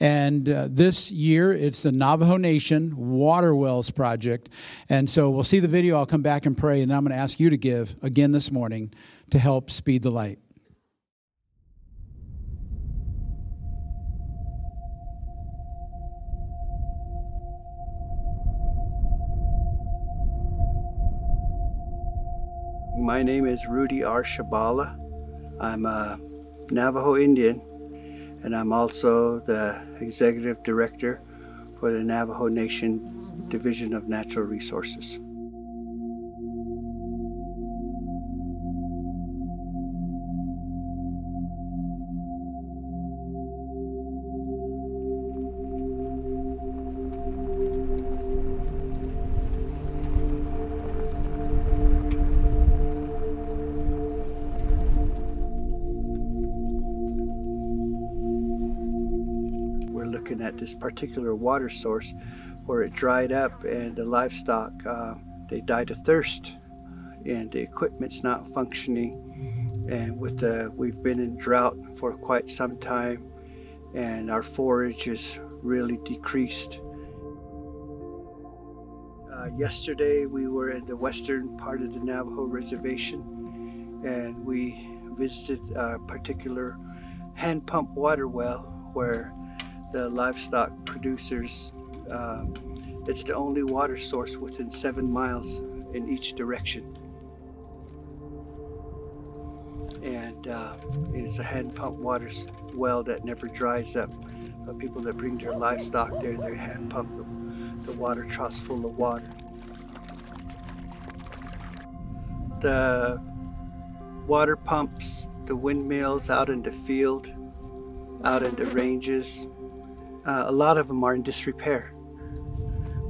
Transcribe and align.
And 0.00 0.48
uh, 0.48 0.66
this 0.68 1.12
year, 1.12 1.52
it's 1.52 1.84
the 1.84 1.92
Navajo 1.92 2.36
Nation 2.36 2.96
Water 2.96 3.54
Wells 3.54 3.90
Project. 3.90 4.48
And 4.88 5.08
so 5.08 5.30
we'll 5.30 5.44
see 5.44 5.60
the 5.60 5.68
video. 5.68 5.96
I'll 5.96 6.06
come 6.06 6.22
back 6.22 6.44
and 6.44 6.58
pray. 6.58 6.82
And 6.82 6.92
I'm 6.92 7.04
going 7.04 7.16
to 7.16 7.22
ask 7.22 7.38
you 7.38 7.50
to 7.50 7.56
give 7.56 7.94
again 8.02 8.32
this 8.32 8.50
morning 8.50 8.92
to 9.30 9.38
help 9.38 9.70
Speed 9.70 10.02
the 10.02 10.10
Light. 10.10 10.41
My 23.12 23.22
name 23.22 23.46
is 23.46 23.60
Rudy 23.68 24.02
R. 24.02 24.24
Shebala. 24.24 24.96
I'm 25.60 25.84
a 25.84 26.18
Navajo 26.70 27.18
Indian, 27.18 27.60
and 28.42 28.56
I'm 28.56 28.72
also 28.72 29.40
the 29.40 29.78
executive 30.00 30.62
director 30.62 31.20
for 31.78 31.92
the 31.92 31.98
Navajo 31.98 32.48
Nation 32.48 33.44
Division 33.50 33.92
of 33.92 34.08
Natural 34.08 34.46
Resources. 34.46 35.18
Particular 60.82 61.34
water 61.34 61.70
source 61.70 62.12
where 62.66 62.82
it 62.82 62.92
dried 62.92 63.32
up 63.32 63.64
and 63.64 63.94
the 63.94 64.04
livestock 64.04 64.72
uh, 64.84 65.14
they 65.48 65.60
died 65.60 65.90
of 65.90 65.98
thirst 66.04 66.52
and 67.24 67.50
the 67.52 67.60
equipment's 67.60 68.22
not 68.22 68.52
functioning. 68.52 69.86
And 69.88 70.18
with 70.18 70.40
the 70.40 70.72
we've 70.74 71.00
been 71.02 71.20
in 71.20 71.36
drought 71.36 71.76
for 71.98 72.12
quite 72.14 72.50
some 72.50 72.78
time 72.78 73.30
and 73.94 74.30
our 74.30 74.42
forage 74.42 75.06
is 75.06 75.24
really 75.62 75.98
decreased. 76.04 76.80
Uh, 79.32 79.46
yesterday 79.56 80.26
we 80.26 80.48
were 80.48 80.70
in 80.70 80.84
the 80.86 80.96
western 80.96 81.56
part 81.58 81.80
of 81.80 81.92
the 81.92 82.00
navajo 82.00 82.44
reservation 82.44 83.20
and 84.04 84.36
we 84.44 84.88
visited 85.16 85.60
a 85.76 85.98
particular 86.08 86.76
hand 87.34 87.66
pump 87.66 87.90
water 87.90 88.26
well 88.26 88.60
where 88.94 89.32
the 89.92 90.08
livestock 90.08 90.72
producers 90.84 91.72
uh, 92.10 92.44
it's 93.06 93.24
the 93.24 93.34
only 93.34 93.64
water 93.64 93.98
source 93.98 94.36
within 94.36 94.70
seven 94.70 95.10
miles 95.10 95.56
in 95.94 96.08
each 96.08 96.34
direction. 96.34 96.96
And 100.02 100.46
uh, 100.46 100.74
it's 101.12 101.38
a 101.38 101.42
hand 101.42 101.74
pump 101.74 101.96
water 101.96 102.30
well 102.74 103.02
that 103.04 103.24
never 103.24 103.48
dries 103.48 103.96
up. 103.96 104.12
Uh, 104.68 104.72
people 104.74 105.02
that 105.02 105.16
bring 105.16 105.38
their 105.38 105.56
livestock 105.56 106.10
there 106.22 106.36
they 106.36 106.56
hand 106.56 106.90
pump 106.90 107.10
the, 107.16 107.90
the 107.90 107.98
water 107.98 108.24
troughs 108.24 108.58
full 108.60 108.86
of 108.86 108.96
water. 108.96 109.28
The 112.60 113.20
water 114.28 114.54
pumps 114.54 115.26
the 115.46 115.56
windmills 115.56 116.30
out 116.30 116.48
in 116.48 116.62
the 116.62 116.72
field 116.86 117.28
out 118.24 118.44
in 118.44 118.54
the 118.54 118.66
ranges 118.66 119.48
uh, 120.26 120.44
a 120.46 120.52
lot 120.52 120.78
of 120.78 120.88
them 120.88 121.02
are 121.04 121.14
in 121.14 121.22
disrepair 121.22 121.92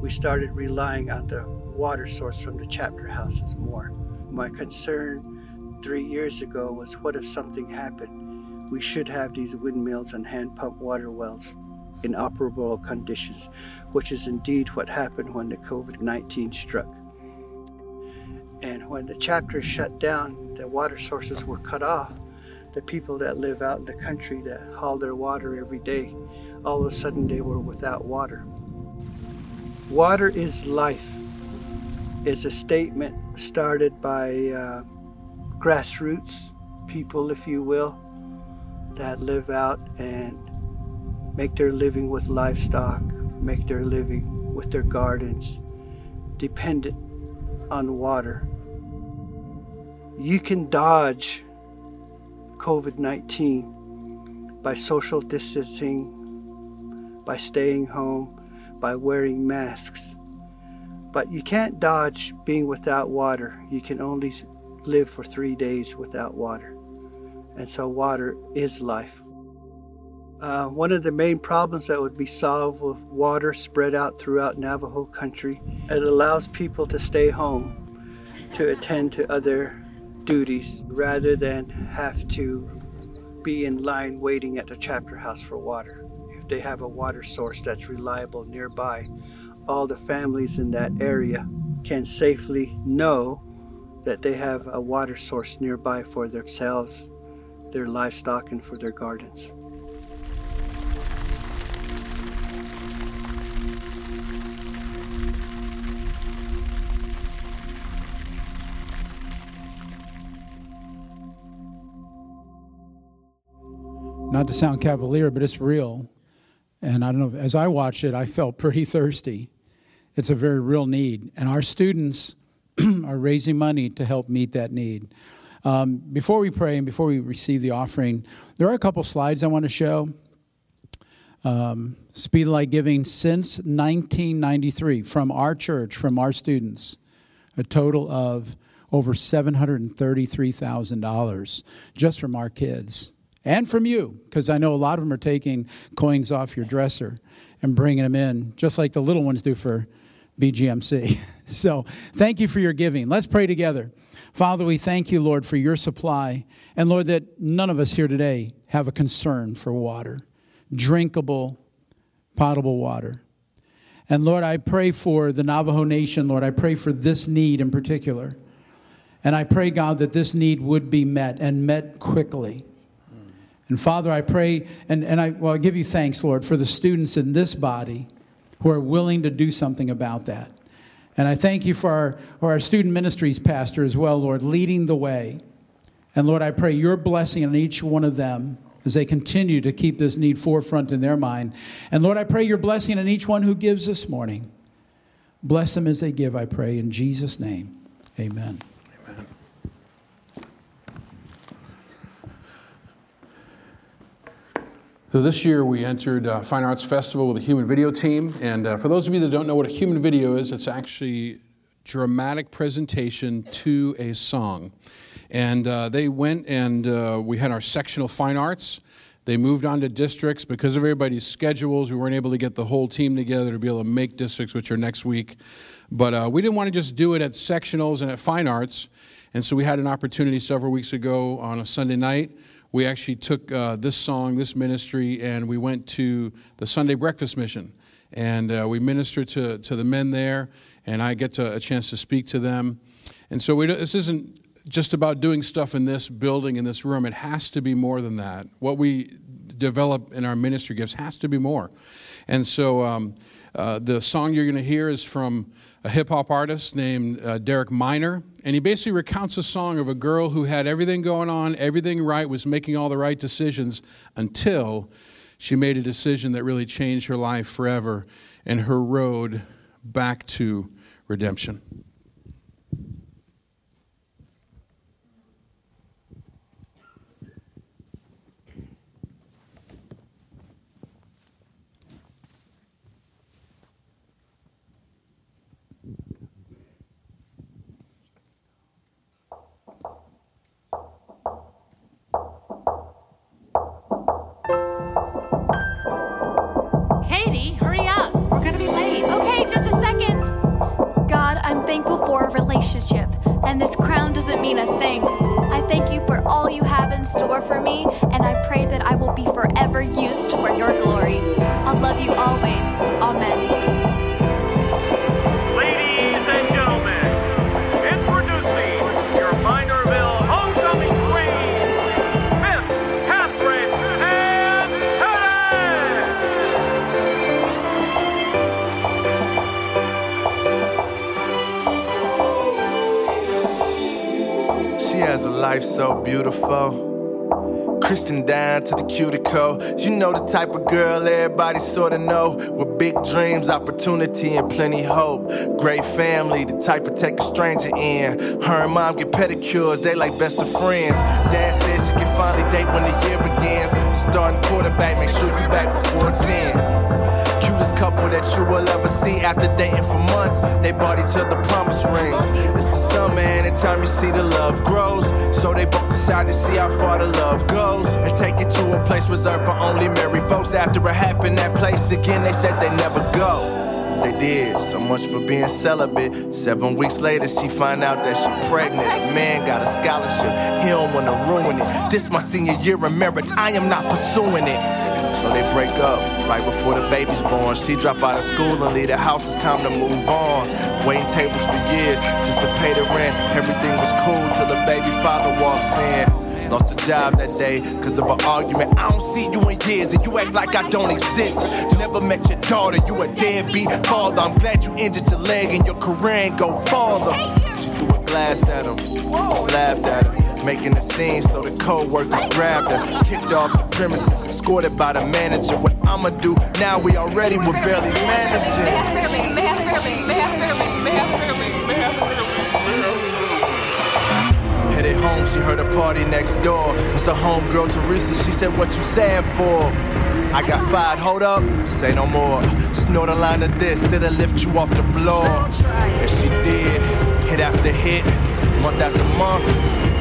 we 0.03 0.11
started 0.11 0.51
relying 0.51 1.13
on 1.13 1.29
the 1.29 1.45
water 1.47 2.09
source 2.09 2.41
from 2.41 2.57
the 2.57 2.67
chapter 2.67 3.07
houses 3.07 3.55
more. 3.57 3.93
My 4.33 4.49
concern 4.49 5.79
three 5.81 6.05
years 6.05 6.43
ago 6.43 6.73
was 6.73 6.95
what 6.95 7.15
if 7.15 7.25
something 7.25 7.71
happened? 7.71 8.73
We 8.73 8.81
should 8.81 9.09
have 9.09 9.33
these 9.33 9.55
windmills 9.55 10.13
and 10.13 10.27
hand 10.27 10.57
pump 10.57 10.79
water 10.79 11.13
wells 11.13 11.55
in 12.03 12.15
operable 12.15 12.85
conditions, 12.85 13.49
which 13.93 14.11
is 14.11 14.27
indeed 14.27 14.71
what 14.71 14.89
happened 14.89 15.33
when 15.33 15.49
the 15.49 15.57
COVID 15.59 16.01
19 16.01 16.53
struck. 16.53 16.93
And 18.61 18.89
when 18.89 19.07
the 19.07 19.15
chapter 19.21 19.63
shut 19.63 20.01
down, 20.01 20.55
the 20.55 20.67
water 20.67 20.99
sources 20.99 21.45
were 21.45 21.59
cut 21.59 21.85
off. 21.85 22.13
The 22.75 22.83
people 22.83 23.19
that 23.19 23.37
live 23.37 23.63
out 23.63 23.79
in 23.79 23.85
the 23.85 23.93
country 23.93 24.43
that 24.47 24.61
haul 24.75 24.99
their 24.99 25.15
water 25.15 25.61
every 25.61 25.79
day, 25.79 26.13
all 26.65 26.85
of 26.85 26.93
a 26.93 26.95
sudden 26.95 27.27
they 27.27 27.41
were 27.41 27.59
without 27.59 28.05
water. 28.05 28.45
Water 29.91 30.29
is 30.29 30.65
life 30.65 31.03
is 32.25 32.45
a 32.45 32.51
statement 32.51 33.17
started 33.39 34.01
by 34.01 34.31
uh, 34.49 34.83
grassroots 35.59 36.53
people, 36.87 37.31
if 37.31 37.47
you 37.47 37.63
will, 37.63 37.99
that 38.97 39.21
live 39.21 39.51
out 39.51 39.81
and 39.99 40.39
make 41.37 41.55
their 41.57 41.73
living 41.73 42.11
with 42.11 42.27
livestock, 42.29 43.03
make 43.41 43.67
their 43.67 43.85
living 43.85 44.55
with 44.55 44.71
their 44.71 44.83
gardens, 44.83 45.59
dependent 46.37 46.97
on 47.71 47.99
water. 47.99 48.47
You 50.19 50.39
can 50.41 50.69
dodge 50.69 51.43
COVID 52.59 52.99
19 52.99 54.61
by 54.63 54.75
social 54.75 55.21
distancing, 55.21 56.22
by 57.25 57.37
staying 57.37 57.87
home, 57.87 58.41
by 58.81 58.95
wearing 58.95 59.47
masks. 59.47 60.15
But 61.13 61.31
you 61.31 61.43
can't 61.43 61.79
dodge 61.79 62.33
being 62.45 62.67
without 62.67 63.11
water. 63.11 63.61
You 63.71 63.81
can 63.81 64.01
only 64.01 64.35
live 64.85 65.11
for 65.11 65.25
three 65.25 65.55
days 65.55 65.95
without 65.95 66.35
water. 66.35 66.77
And 67.57 67.69
so, 67.69 67.87
water 67.87 68.37
is 68.55 68.81
life. 68.81 69.13
Uh, 70.41 70.67
one 70.67 70.91
of 70.91 71.05
the 71.05 71.13
main 71.13 71.39
problems 71.39 71.87
that 71.87 72.01
would 72.01 72.17
be 72.17 72.27
solved 72.27 72.81
with 72.81 72.97
water 72.97 73.55
spread 73.55 73.95
out 73.95 74.19
throughout 74.19 74.59
Navajo 74.59 75.05
country, 75.05 75.61
it 75.89 76.03
allows 76.03 76.49
people 76.49 76.87
to 76.89 76.99
stay 76.99 77.31
home 77.31 77.79
to 78.57 78.71
attend 78.71 79.13
to 79.13 79.31
other 79.31 79.81
duties 80.25 80.83
rather 80.87 81.37
than 81.37 81.69
have 81.93 82.27
to 82.29 82.69
be 83.45 83.67
in 83.67 83.83
line 83.83 84.19
waiting 84.21 84.59
at 84.59 84.67
the 84.67 84.77
chapter 84.77 85.17
house 85.17 85.41
for 85.43 85.59
water. 85.59 86.02
They 86.53 86.61
have 86.61 86.83
a 86.83 86.87
water 86.87 87.23
source 87.23 87.63
that's 87.63 87.89
reliable 87.89 88.45
nearby, 88.45 89.09
all 89.67 89.87
the 89.87 89.97
families 89.97 90.59
in 90.59 90.71
that 90.73 90.93
area 91.01 91.49
can 91.83 92.05
safely 92.05 92.77
know 92.85 93.43
that 94.05 94.21
they 94.21 94.35
have 94.35 94.69
a 94.71 94.79
water 94.79 95.17
source 95.17 95.57
nearby 95.61 96.03
for 96.03 96.29
themselves, 96.29 96.93
their 97.73 97.87
livestock, 97.87 98.53
and 98.53 98.63
for 98.63 98.77
their 98.77 98.91
gardens. 98.91 99.51
Not 114.31 114.47
to 114.49 114.53
sound 114.53 114.83
cavalier, 114.83 115.31
but 115.31 115.43
it's 115.43 115.59
real. 115.59 116.12
And 116.83 117.05
I 117.05 117.13
don't 117.13 117.33
know, 117.33 117.39
as 117.39 117.55
I 117.55 117.69
watched 117.69 118.03
it, 118.03 118.13
I 118.13 118.27
felt 118.27 118.59
pretty 118.59 118.85
thirsty. 118.85 119.49
It's 120.17 120.31
a 120.31 120.35
very 120.35 120.59
real 120.61 120.87
need. 120.87 121.31
And 121.37 121.49
our 121.49 121.63
students 121.63 122.35
are 122.81 123.17
raising 123.17 123.57
money 123.57 123.89
to 123.91 124.05
help 124.05 124.29
meet 124.29 124.51
that 124.53 124.73
need. 124.73 125.15
Um, 125.65 125.99
before 125.99 126.41
we 126.41 126.51
pray 126.51 126.77
and 126.77 126.85
before 126.85 127.07
we 127.07 127.21
receive 127.21 127.63
the 127.63 127.71
offering, 127.71 128.27
there 128.59 128.67
are 128.69 128.75
a 128.75 128.81
couple 128.81 129.05
slides 129.05 129.45
I 129.45 129.47
want 129.47 129.63
to 129.63 129.69
show. 129.69 130.13
Um, 131.45 131.97
Speed 132.13 132.47
Light 132.47 132.71
Giving 132.71 133.05
since 133.05 133.59
1993 133.59 135.03
from 135.03 135.31
our 135.31 135.55
church, 135.55 135.97
from 135.97 136.19
our 136.19 136.33
students, 136.33 136.99
a 137.57 137.63
total 137.63 138.11
of 138.11 138.57
over 138.91 139.13
$733,000 139.13 141.63
just 141.97 142.21
from 142.21 142.35
our 142.37 142.51
kids 142.51 143.13
and 143.45 143.69
from 143.69 143.87
you, 143.87 144.21
because 144.25 144.49
I 144.49 144.59
know 144.59 144.75
a 144.75 144.77
lot 144.77 144.99
of 144.99 145.05
them 145.05 145.13
are 145.13 145.19
taking 145.19 145.69
coins 145.97 146.31
off 146.31 146.57
your 146.57 146.67
dresser 146.67 147.17
and 147.61 147.75
bringing 147.75 148.05
them 148.05 148.15
in, 148.15 148.55
just 148.57 148.79
like 148.79 148.93
the 148.93 149.03
little 149.03 149.25
ones 149.25 149.43
do 149.43 149.55
for 149.55 149.87
BGMC. 150.41 151.19
so 151.47 151.83
thank 151.87 152.41
you 152.41 152.49
for 152.49 152.61
your 152.61 152.73
giving. 152.73 153.09
Let's 153.09 153.27
pray 153.27 153.47
together. 153.47 153.93
Father, 154.33 154.65
we 154.65 154.79
thank 154.79 155.13
you, 155.13 155.21
Lord, 155.21 155.45
for 155.45 155.57
your 155.57 155.77
supply. 155.77 156.47
And 156.77 156.89
Lord, 156.89 157.07
that 157.07 157.41
none 157.41 157.69
of 157.69 157.79
us 157.79 157.95
here 157.95 158.09
today 158.09 158.51
have 158.69 158.89
a 158.89 158.93
concern 158.93 159.55
for 159.55 159.73
water, 159.73 160.21
drinkable, 160.73 161.61
potable 162.37 162.79
water. 162.79 163.23
And 164.09 164.25
Lord, 164.25 164.45
I 164.45 164.57
pray 164.57 164.91
for 164.91 165.33
the 165.33 165.43
Navajo 165.43 165.85
Nation, 165.85 166.29
Lord. 166.29 166.43
I 166.43 166.51
pray 166.51 166.75
for 166.75 166.93
this 166.93 167.29
need 167.29 167.61
in 167.61 167.71
particular. 167.71 168.33
And 169.25 169.37
I 169.37 169.45
pray, 169.45 169.71
God, 169.71 169.99
that 169.99 170.13
this 170.13 170.35
need 170.35 170.61
would 170.61 170.91
be 170.91 171.05
met 171.05 171.39
and 171.41 171.67
met 171.67 171.99
quickly. 171.99 172.65
And 173.73 173.81
Father, 173.81 174.11
I 174.11 174.21
pray, 174.21 174.67
and, 174.91 175.03
and 175.03 175.19
I, 175.19 175.31
well, 175.31 175.55
I 175.55 175.57
give 175.57 175.77
you 175.77 175.83
thanks, 175.83 176.23
Lord, 176.23 176.45
for 176.45 176.59
the 176.59 176.67
students 176.67 177.17
in 177.17 177.33
this 177.33 177.55
body 177.55 178.07
who 178.61 178.69
are 178.69 178.79
willing 178.79 179.23
to 179.23 179.31
do 179.31 179.51
something 179.51 179.89
about 179.89 180.27
that. 180.27 180.51
And 181.17 181.27
I 181.27 181.37
thank 181.37 181.65
you 181.65 181.73
for 181.73 181.91
our, 181.91 182.19
for 182.39 182.51
our 182.51 182.61
student 182.61 182.93
ministries 182.93 183.39
pastor 183.39 183.83
as 183.83 183.97
well, 183.97 184.19
Lord, 184.19 184.43
leading 184.43 184.85
the 184.85 184.95
way. 184.95 185.39
And 186.15 186.27
Lord, 186.27 186.43
I 186.43 186.51
pray 186.51 186.73
your 186.73 186.99
blessing 186.99 187.47
on 187.47 187.55
each 187.55 187.83
one 187.83 188.05
of 188.05 188.17
them 188.17 188.59
as 188.85 188.93
they 188.93 189.07
continue 189.07 189.63
to 189.63 189.73
keep 189.73 189.99
this 189.99 190.19
need 190.19 190.39
forefront 190.39 190.93
in 190.93 191.01
their 191.01 191.17
mind. 191.17 191.55
And 191.91 192.03
Lord, 192.03 192.19
I 192.19 192.25
pray 192.25 192.43
your 192.43 192.59
blessing 192.59 192.99
on 192.99 193.09
each 193.09 193.27
one 193.27 193.43
who 193.43 193.55
gives 193.55 193.87
this 193.87 194.07
morning. 194.07 194.53
Bless 195.43 195.73
them 195.73 195.87
as 195.87 196.01
they 196.01 196.13
give, 196.13 196.37
I 196.37 196.45
pray, 196.45 196.77
in 196.77 196.91
Jesus' 196.91 197.41
name. 197.41 197.75
Amen. 198.21 198.61
So 205.13 205.21
this 205.21 205.45
year 205.45 205.63
we 205.63 205.85
entered 205.85 206.27
uh, 206.27 206.41
Fine 206.41 206.65
Arts 206.65 206.83
Festival 206.83 207.29
with 207.29 207.37
a 207.37 207.41
human 207.41 207.67
video 207.67 207.91
team, 207.91 208.35
and 208.41 208.67
uh, 208.67 208.79
for 208.79 208.89
those 208.89 209.07
of 209.07 209.13
you 209.13 209.21
that 209.21 209.29
don't 209.29 209.47
know 209.47 209.55
what 209.55 209.67
a 209.67 209.71
human 209.71 210.01
video 210.01 210.37
is, 210.37 210.51
it's 210.53 210.67
actually 210.67 211.37
dramatic 211.85 212.51
presentation 212.51 213.43
to 213.51 213.95
a 213.99 214.15
song. 214.15 214.73
And 215.31 215.69
uh, 215.69 215.91
they 215.91 216.09
went 216.09 216.49
and 216.49 216.87
uh, 216.87 217.21
we 217.23 217.37
had 217.37 217.51
our 217.51 217.61
sectional 217.61 218.09
fine 218.09 218.39
arts. 218.39 218.81
They 219.27 219.37
moved 219.37 219.67
on 219.67 219.83
to 219.83 219.91
districts 219.91 220.47
because 220.47 220.77
of 220.77 220.83
everybody's 220.83 221.27
schedules. 221.27 221.91
We 221.91 221.99
weren't 221.99 222.15
able 222.15 222.31
to 222.31 222.39
get 222.39 222.55
the 222.55 222.65
whole 222.65 222.89
team 222.89 223.15
together 223.15 223.53
to 223.53 223.59
be 223.59 223.69
able 223.69 223.85
to 223.85 223.85
make 223.85 224.17
districts, 224.17 224.55
which 224.55 224.71
are 224.71 224.79
next 224.79 225.05
week. 225.05 225.37
But 225.91 226.15
uh, 226.15 226.31
we 226.33 226.41
didn't 226.41 226.55
want 226.55 226.69
to 226.69 226.73
just 226.73 226.97
do 226.97 227.13
it 227.13 227.21
at 227.21 227.33
sectionals 227.33 228.01
and 228.01 228.11
at 228.11 228.19
fine 228.19 228.49
arts. 228.49 228.89
And 229.35 229.45
so 229.45 229.57
we 229.57 229.65
had 229.65 229.79
an 229.79 229.87
opportunity 229.87 230.39
several 230.39 230.73
weeks 230.73 230.95
ago 230.95 231.39
on 231.39 231.61
a 231.61 231.67
Sunday 231.67 231.97
night 231.97 232.31
we 232.73 232.87
actually 232.87 233.17
took 233.17 233.53
uh, 233.53 233.77
this 233.77 233.97
song, 233.97 234.37
this 234.37 234.57
ministry, 234.57 235.21
and 235.21 235.47
we 235.47 235.59
went 235.59 235.87
to 235.89 236.33
the 236.57 236.67
Sunday 236.67 236.95
breakfast 236.95 237.37
mission. 237.37 237.73
And 238.15 238.51
uh, 238.51 238.67
we 238.69 238.79
ministered 238.79 239.29
to, 239.29 239.59
to 239.59 239.77
the 239.77 239.85
men 239.85 240.11
there, 240.11 240.51
and 240.87 241.03
I 241.03 241.15
get 241.15 241.35
to, 241.35 241.55
a 241.55 241.61
chance 241.61 241.91
to 241.91 241.97
speak 241.97 242.27
to 242.29 242.39
them. 242.39 242.81
And 243.31 243.41
so 243.43 243.55
we, 243.55 243.67
this 243.67 243.95
isn't 243.95 244.41
just 244.69 244.95
about 244.95 245.21
doing 245.21 245.43
stuff 245.43 245.75
in 245.75 245.85
this 245.85 246.09
building, 246.09 246.57
in 246.57 246.65
this 246.65 246.85
room. 246.85 247.05
It 247.05 247.15
has 247.15 247.51
to 247.51 247.63
be 247.63 247.75
more 247.75 248.01
than 248.01 248.17
that. 248.17 248.47
What 248.59 248.79
we 248.79 249.19
develop 249.59 250.13
in 250.13 250.25
our 250.25 250.37
ministry 250.37 250.75
gifts 250.77 250.95
has 250.95 251.19
to 251.19 251.29
be 251.29 251.39
more. 251.39 251.71
And 252.29 252.47
so 252.47 252.83
um, 252.83 253.15
uh, 253.55 253.79
the 253.79 254.01
song 254.01 254.33
you're 254.33 254.47
going 254.47 254.57
to 254.57 254.63
hear 254.63 254.89
is 254.89 255.05
from 255.05 255.53
a 255.85 255.89
hip 255.89 256.09
hop 256.09 256.31
artist 256.31 256.75
named 256.75 257.21
uh, 257.23 257.39
Derek 257.39 257.71
Minor. 257.71 258.23
And 258.45 258.55
he 258.55 258.61
basically 258.61 258.93
recounts 258.93 259.37
a 259.37 259.43
song 259.43 259.79
of 259.79 259.89
a 259.89 259.95
girl 259.95 260.31
who 260.31 260.45
had 260.45 260.67
everything 260.67 261.03
going 261.03 261.29
on, 261.29 261.55
everything 261.57 262.03
right, 262.03 262.29
was 262.29 262.47
making 262.47 262.77
all 262.77 262.89
the 262.89 262.97
right 262.97 263.19
decisions 263.19 263.83
until 264.17 264.91
she 265.39 265.55
made 265.55 265.77
a 265.77 265.83
decision 265.83 266.33
that 266.33 266.45
really 266.45 266.65
changed 266.65 267.09
her 267.09 267.17
life 267.17 267.49
forever 267.49 268.07
and 268.47 268.63
her 268.63 268.83
road 268.83 269.43
back 269.85 270.25
to 270.27 270.71
redemption. 271.09 271.85
Thankful 301.73 302.05
for 302.05 302.25
a 302.25 302.31
relationship, 302.33 303.09
and 303.47 303.59
this 303.59 303.75
crown 303.75 304.13
doesn't 304.13 304.43
mean 304.43 304.59
a 304.59 304.79
thing. 304.79 305.03
I 305.03 305.67
thank 305.71 305.91
you 305.91 306.05
for 306.07 306.23
all 306.29 306.51
you 306.51 306.63
have 306.63 306.93
in 306.93 307.03
store 307.03 307.41
for 307.41 307.63
me, 307.63 307.87
and 308.13 308.23
I 308.23 308.47
pray 308.47 308.67
that 308.67 308.85
I 308.85 308.95
will 308.95 309.15
be 309.15 309.25
forever 309.25 309.81
used 309.81 310.33
for 310.33 310.55
your 310.55 310.79
glory. 310.79 311.21
I'll 311.65 311.81
love 311.81 311.99
you 311.99 312.13
always. 312.13 312.67
Amen. 313.01 313.62
Life 335.53 335.63
so 335.63 336.01
beautiful. 336.03 337.79
Christian 337.83 338.25
down 338.25 338.65
to 338.65 338.75
the 338.75 338.87
cuticle. 338.87 339.61
You 339.77 339.91
know 339.91 340.11
the 340.11 340.25
type 340.25 340.49
of 340.55 340.65
girl 340.67 341.07
everybody 341.07 341.59
sorta 341.59 341.99
know. 341.99 342.37
With 342.57 342.79
big 342.79 342.95
dreams, 343.05 343.51
opportunity, 343.51 344.37
and 344.37 344.51
plenty 344.51 344.83
hope. 344.83 345.29
Great 345.59 345.85
family, 345.85 346.47
the 346.47 346.57
type 346.57 346.85
to 346.85 346.95
take 346.95 347.21
a 347.21 347.23
stranger 347.23 347.69
in. 347.77 348.41
Her 348.41 348.65
and 348.65 348.73
mom 348.73 348.97
get 348.97 349.13
pedicures, 349.13 349.83
they 349.83 349.95
like 349.95 350.19
best 350.19 350.41
of 350.41 350.51
friends. 350.51 350.97
Dad 351.31 351.55
says 351.55 351.87
she 351.87 351.93
can 351.97 352.17
finally 352.17 352.51
date 352.51 352.69
when 352.73 352.85
the 352.85 352.95
year 353.07 353.19
begins. 353.19 353.73
The 353.73 353.93
Starting 353.93 354.41
quarterback, 354.45 354.97
make 354.99 355.11
sure 355.11 355.27
you 355.27 355.49
back 355.51 355.69
before 355.83 356.13
10. 356.13 357.32
Couple 357.77 358.09
that 358.11 358.25
you 358.37 358.45
will 358.45 358.69
ever 358.69 358.89
see 358.89 359.19
after 359.21 359.49
dating 359.57 359.83
for 359.85 359.99
months. 359.99 360.41
They 360.63 360.71
bought 360.73 360.99
each 360.99 361.17
other 361.17 361.43
promise 361.45 361.85
rings. 361.87 362.29
It's 362.57 362.67
the 362.67 362.77
summer, 362.77 363.19
anytime 363.19 363.81
you 363.81 363.87
see 363.87 364.11
the 364.11 364.23
love 364.23 364.63
grows. 364.63 365.07
So 365.37 365.53
they 365.53 365.65
both 365.65 365.89
decide 365.89 366.27
to 366.29 366.33
see 366.33 366.57
how 366.57 366.69
far 366.79 366.99
the 366.99 367.07
love 367.07 367.47
goes. 367.49 367.97
And 367.97 368.15
take 368.15 368.41
it 368.41 368.51
to 368.51 368.81
a 368.81 368.85
place 368.85 369.09
reserved 369.09 369.47
for 369.47 369.53
only 369.53 369.89
married 369.89 370.23
folks. 370.25 370.55
After 370.55 370.81
it 370.89 370.95
happened, 370.95 371.39
that 371.39 371.57
place 371.57 371.91
again, 371.91 372.23
they 372.23 372.33
said 372.33 372.59
they 372.61 372.75
never 372.77 373.01
go. 373.17 373.63
They 374.03 374.17
did 374.19 374.61
so 374.61 374.81
much 374.81 375.07
for 375.07 375.21
being 375.21 375.47
celibate. 375.47 376.35
Seven 376.35 376.75
weeks 376.75 377.01
later, 377.01 377.29
she 377.29 377.49
find 377.49 377.85
out 377.85 378.03
that 378.03 378.17
she 378.17 378.49
pregnant. 378.49 379.15
Man 379.15 379.47
got 379.47 379.63
a 379.63 379.67
scholarship, 379.67 380.63
he 380.63 380.71
don't 380.71 380.93
wanna 380.93 381.13
ruin 381.29 381.61
it. 381.61 381.91
This 381.91 382.11
my 382.11 382.19
senior 382.19 382.55
year 382.55 382.85
in 382.85 382.99
marriage, 382.99 383.31
I 383.37 383.53
am 383.53 383.69
not 383.69 383.89
pursuing 383.89 384.49
it. 384.49 384.82
So 385.15 385.33
they 385.33 385.43
break 385.53 385.77
up 385.79 386.01
right 386.29 386.45
before 386.45 386.75
the 386.75 386.89
baby's 386.89 387.23
born. 387.23 387.55
She 387.55 387.77
drop 387.77 388.03
out 388.03 388.17
of 388.17 388.25
school 388.25 388.63
and 388.65 388.75
leave 388.75 388.89
the 388.89 388.97
house. 388.97 389.27
It's 389.27 389.41
time 389.41 389.63
to 389.63 389.71
move 389.71 390.09
on. 390.09 390.49
Waiting 390.87 391.07
tables 391.07 391.45
for 391.45 391.57
years 391.73 392.01
just 392.27 392.41
to 392.41 392.47
pay 392.57 392.75
the 392.75 392.83
rent. 392.83 393.17
Everything 393.37 393.77
was 393.77 393.93
cool 394.05 394.29
till 394.31 394.47
the 394.47 394.61
baby 394.67 394.91
father 395.03 395.31
walks 395.41 395.77
in. 395.79 396.32
Lost 396.53 396.71
a 396.71 396.87
job 396.87 397.17
that 397.17 397.31
day 397.39 397.61
because 397.61 397.99
of 397.99 398.11
an 398.11 398.21
argument. 398.27 398.79
I 398.79 398.91
don't 398.91 399.01
see 399.01 399.25
you 399.25 399.41
in 399.49 399.59
years 399.67 399.95
and 399.95 400.05
you 400.05 400.19
act 400.19 400.33
like 400.33 400.55
I 400.55 400.69
don't 400.69 400.91
exist. 400.91 401.39
Never 401.79 401.99
met 401.99 402.29
your 402.29 402.39
daughter, 402.41 402.77
you 402.87 403.01
a 403.01 403.09
deadbeat 403.09 403.73
father. 403.87 404.21
I'm 404.21 404.37
glad 404.37 404.63
you 404.63 404.77
injured 404.77 405.11
your 405.11 405.21
leg 405.21 405.49
and 405.49 405.67
your 405.67 405.77
career 405.77 406.13
ain't 406.13 406.37
go 406.37 406.55
farther. 406.67 407.15
She 407.57 407.69
threw 407.79 407.89
a 407.95 408.05
glass 408.05 408.47
at 408.51 408.67
him, 408.67 408.77
just 408.77 409.51
laughed 409.51 409.85
at 409.87 410.05
him 410.05 410.45
Making 410.45 410.77
a 410.77 410.83
scene 410.83 411.23
so 411.23 411.41
the 411.41 411.57
co-workers 411.57 412.27
grabbed 412.35 412.71
her. 412.71 413.03
Kicked 413.05 413.33
off 413.33 413.53
the 413.53 413.67
premises, 413.75 414.27
escorted 414.27 414.77
by 414.77 414.93
the 414.93 415.07
manager. 415.07 415.57
What 415.57 415.75
I'ma 415.85 416.11
do 416.11 416.37
now 416.61 416.79
we 416.79 416.99
already 416.99 417.39
were 417.39 417.53
barely 417.53 417.89
managing. 417.89 418.93
Home, 425.03 425.25
she 425.25 425.41
heard 425.41 425.59
a 425.59 425.69
party 425.73 426.05
next 426.05 426.37
door. 426.43 426.73
It's 426.95 427.07
her 427.07 427.13
homegirl 427.13 427.69
Teresa. 427.73 428.15
She 428.25 428.31
said, 428.31 428.57
What 428.57 428.75
you 428.75 428.81
sad 428.81 429.25
for? 429.37 429.61
I 430.33 430.41
got 430.47 430.63
fired, 430.71 430.99
hold 430.99 431.23
up, 431.23 431.43
say 431.67 431.93
no 431.93 432.07
more. 432.07 432.43
Snort 432.73 433.11
a 433.11 433.15
line 433.15 433.43
of 433.43 433.59
this, 433.59 433.93
it'll 433.93 434.13
lift 434.15 434.43
you 434.43 434.51
off 434.59 434.71
the 434.71 434.83
floor. 434.95 435.27
And 435.27 436.09
she 436.09 436.29
did, 436.49 436.81
hit 437.29 437.41
after 437.41 437.71
hit, 437.71 438.05
month 438.63 438.81
after 438.81 439.05
month, 439.19 439.47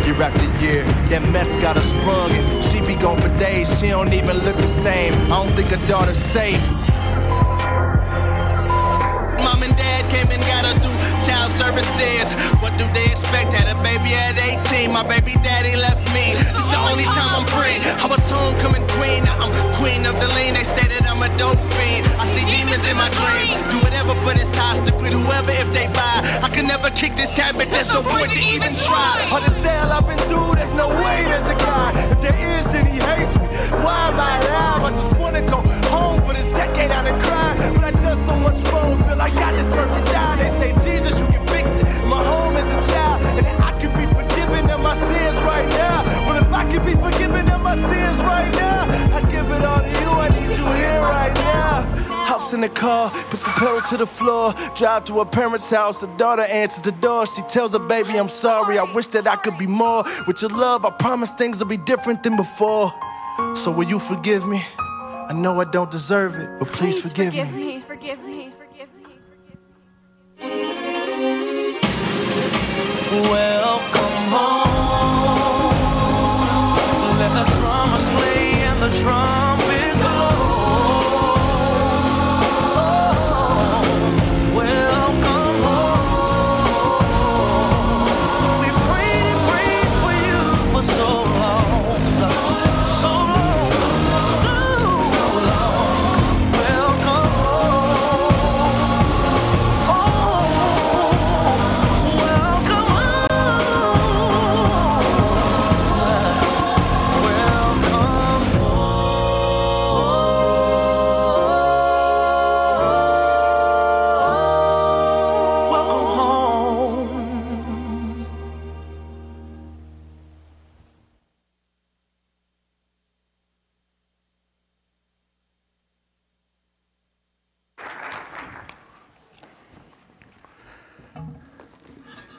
year 0.06 0.22
after 0.22 0.48
year. 0.64 0.84
That 1.10 1.24
meth 1.34 1.62
got 1.62 1.76
her 1.76 1.82
sprung, 1.82 2.32
and 2.32 2.64
she 2.64 2.80
be 2.82 2.96
gone 2.96 3.20
for 3.22 3.36
days. 3.40 3.68
She 3.80 3.88
don't 3.90 4.14
even 4.14 4.38
look 4.46 4.56
the 4.56 4.68
same. 4.86 5.14
I 5.32 5.44
don't 5.44 5.56
think 5.56 5.72
her 5.72 5.88
daughter's 5.88 6.18
safe. 6.18 6.91
And 10.32 10.42
dad 10.42 10.62
came 10.62 10.64
got 10.64 10.64
her 10.66 10.76
through 10.80 10.98
child 11.28 11.52
services. 11.52 12.32
What 12.62 12.78
do 12.78 12.86
they 12.94 13.06
expect? 13.06 13.54
Had 13.54 13.68
a 13.68 13.78
baby 13.84 14.16
at 14.16 14.38
18. 14.38 14.92
My 14.92 15.04
baby 15.04 15.34
daddy 15.44 15.76
left 15.76 16.04
me. 16.14 16.36
This 16.36 16.48
the 16.72 16.80
only 16.90 17.06
time 17.06 17.44
I'm 17.44 17.48
free. 17.48 17.80
I 17.84 18.08
was 18.08 18.24
homecoming 18.30 18.86
queen. 18.96 19.26
Now 19.26 19.38
I'm 19.44 19.54
queen 19.76 20.06
of 20.06 20.16
the 20.20 20.28
lane. 20.36 20.54
They 20.54 20.64
say 20.64 20.88
that 20.88 21.04
I'm 21.10 21.22
a 21.22 21.30
dope 21.38 21.60
fiend. 21.76 22.08
I 22.22 22.26
see 22.34 22.46
demons 22.46 22.86
in 22.88 22.98
my 22.98 23.10
dreams. 23.20 23.60
Do 23.72 23.78
whatever 23.84 24.14
high. 24.56 24.76
Stick 24.76 24.96
with 25.02 25.14
whoever 25.14 25.52
if 25.52 25.70
they 25.74 25.88
buy. 25.88 26.22
I 26.42 26.50
can 26.50 26.68
never 26.68 26.90
kick 26.92 27.16
this 27.16 27.36
habit. 27.36 27.70
There's 27.70 27.90
no 27.90 28.02
point 28.04 28.32
to 28.32 28.40
even 28.40 28.74
try. 28.88 29.14
All 29.32 29.42
the 29.42 29.54
sale 29.62 29.92
I've 29.92 30.08
been 30.08 30.22
through, 30.30 30.56
there's 30.56 30.74
no 30.74 30.88
way 30.90 31.26
there's 31.28 31.48
a 31.48 31.58
God. 31.66 31.96
If 32.12 32.22
there 32.22 32.38
is, 32.58 32.66
then 32.74 32.86
he 32.86 33.00
hates 33.00 33.36
me. 33.40 33.48
Why 33.84 34.10
am 34.10 34.20
I 34.20 34.38
alive? 34.40 34.84
I 34.86 34.90
just 34.90 35.18
wanna 35.18 35.42
go 35.42 35.81
decade 36.82 36.92
out 36.92 37.08
of 37.08 37.22
crime. 37.24 37.74
But 37.76 37.84
I 37.84 37.92
done 37.92 38.18
so 38.18 38.36
much 38.36 38.60
wrong, 38.72 39.04
feel 39.04 39.18
like 39.18 39.36
I 39.38 39.52
deserve 39.52 39.90
to 39.90 40.12
die. 40.12 40.36
They 40.38 40.50
say, 40.50 40.72
Jesus, 40.86 41.20
you 41.20 41.26
can 41.28 41.48
fix 41.48 41.70
it. 41.80 41.86
My 42.08 42.24
home 42.24 42.56
is 42.56 42.66
a 42.66 42.94
child, 42.94 43.22
and 43.22 43.46
that 43.46 43.62
I 43.62 43.80
can 43.80 43.92
be 43.98 44.06
forgiven 44.14 44.70
of 44.70 44.82
my 44.82 44.94
sins 44.94 45.42
right 45.42 45.70
now. 45.70 46.04
But 46.26 46.42
if 46.44 46.54
I 46.54 46.64
can 46.70 46.86
be 46.86 46.94
forgiven 46.94 47.50
of 47.52 47.62
my 47.62 47.76
sins 47.76 48.18
right 48.22 48.52
now, 48.56 48.86
I 49.16 49.22
give 49.32 49.50
it 49.50 49.64
all 49.64 49.82
to 49.82 49.90
you. 50.02 50.10
I 50.26 50.30
need 50.30 50.58
you 50.58 50.66
here 50.66 51.02
right 51.02 51.34
now. 51.36 51.82
Hops 52.26 52.54
in 52.54 52.62
the 52.62 52.70
car, 52.70 53.10
puts 53.30 53.42
the 53.42 53.50
pedal 53.52 53.82
to 53.82 53.98
the 53.98 54.08
floor. 54.08 54.54
Drive 54.76 55.06
to 55.06 55.20
her 55.20 55.26
parents' 55.26 55.70
house. 55.70 56.02
The 56.02 56.08
daughter 56.18 56.44
answers 56.44 56.84
the 56.84 56.92
door. 56.92 57.26
She 57.28 57.42
tells 57.44 57.74
her 57.74 57.80
baby, 57.80 58.18
I'm 58.18 58.30
sorry. 58.30 58.78
I 58.78 58.84
wish 58.94 59.08
that 59.08 59.28
I 59.28 59.36
could 59.36 59.58
be 59.58 59.68
more. 59.68 60.04
With 60.28 60.42
your 60.42 60.52
love, 60.52 60.86
I 60.86 60.92
promise 60.92 61.32
things 61.34 61.60
will 61.60 61.70
be 61.70 61.78
different 61.78 62.24
than 62.24 62.36
before. 62.36 62.92
So 63.56 63.72
will 63.72 63.88
you 63.88 64.00
forgive 64.00 64.48
me? 64.48 64.62
I 65.32 65.34
know 65.34 65.62
I 65.62 65.64
don't 65.64 65.90
deserve 65.90 66.36
it, 66.36 66.50
but 66.60 66.68
please, 66.68 67.00
forgive, 67.00 67.34
me. 67.34 67.46
Please 67.46 67.86
forgive 67.86 68.22
me. 68.26 68.52
Welcome 73.32 74.24
home. 74.36 75.72
Let 77.18 77.32
the 77.34 77.46
drummers 77.56 78.04
play 78.04 78.60
and 78.68 78.84
the 78.84 78.90
trumpets 79.00 79.51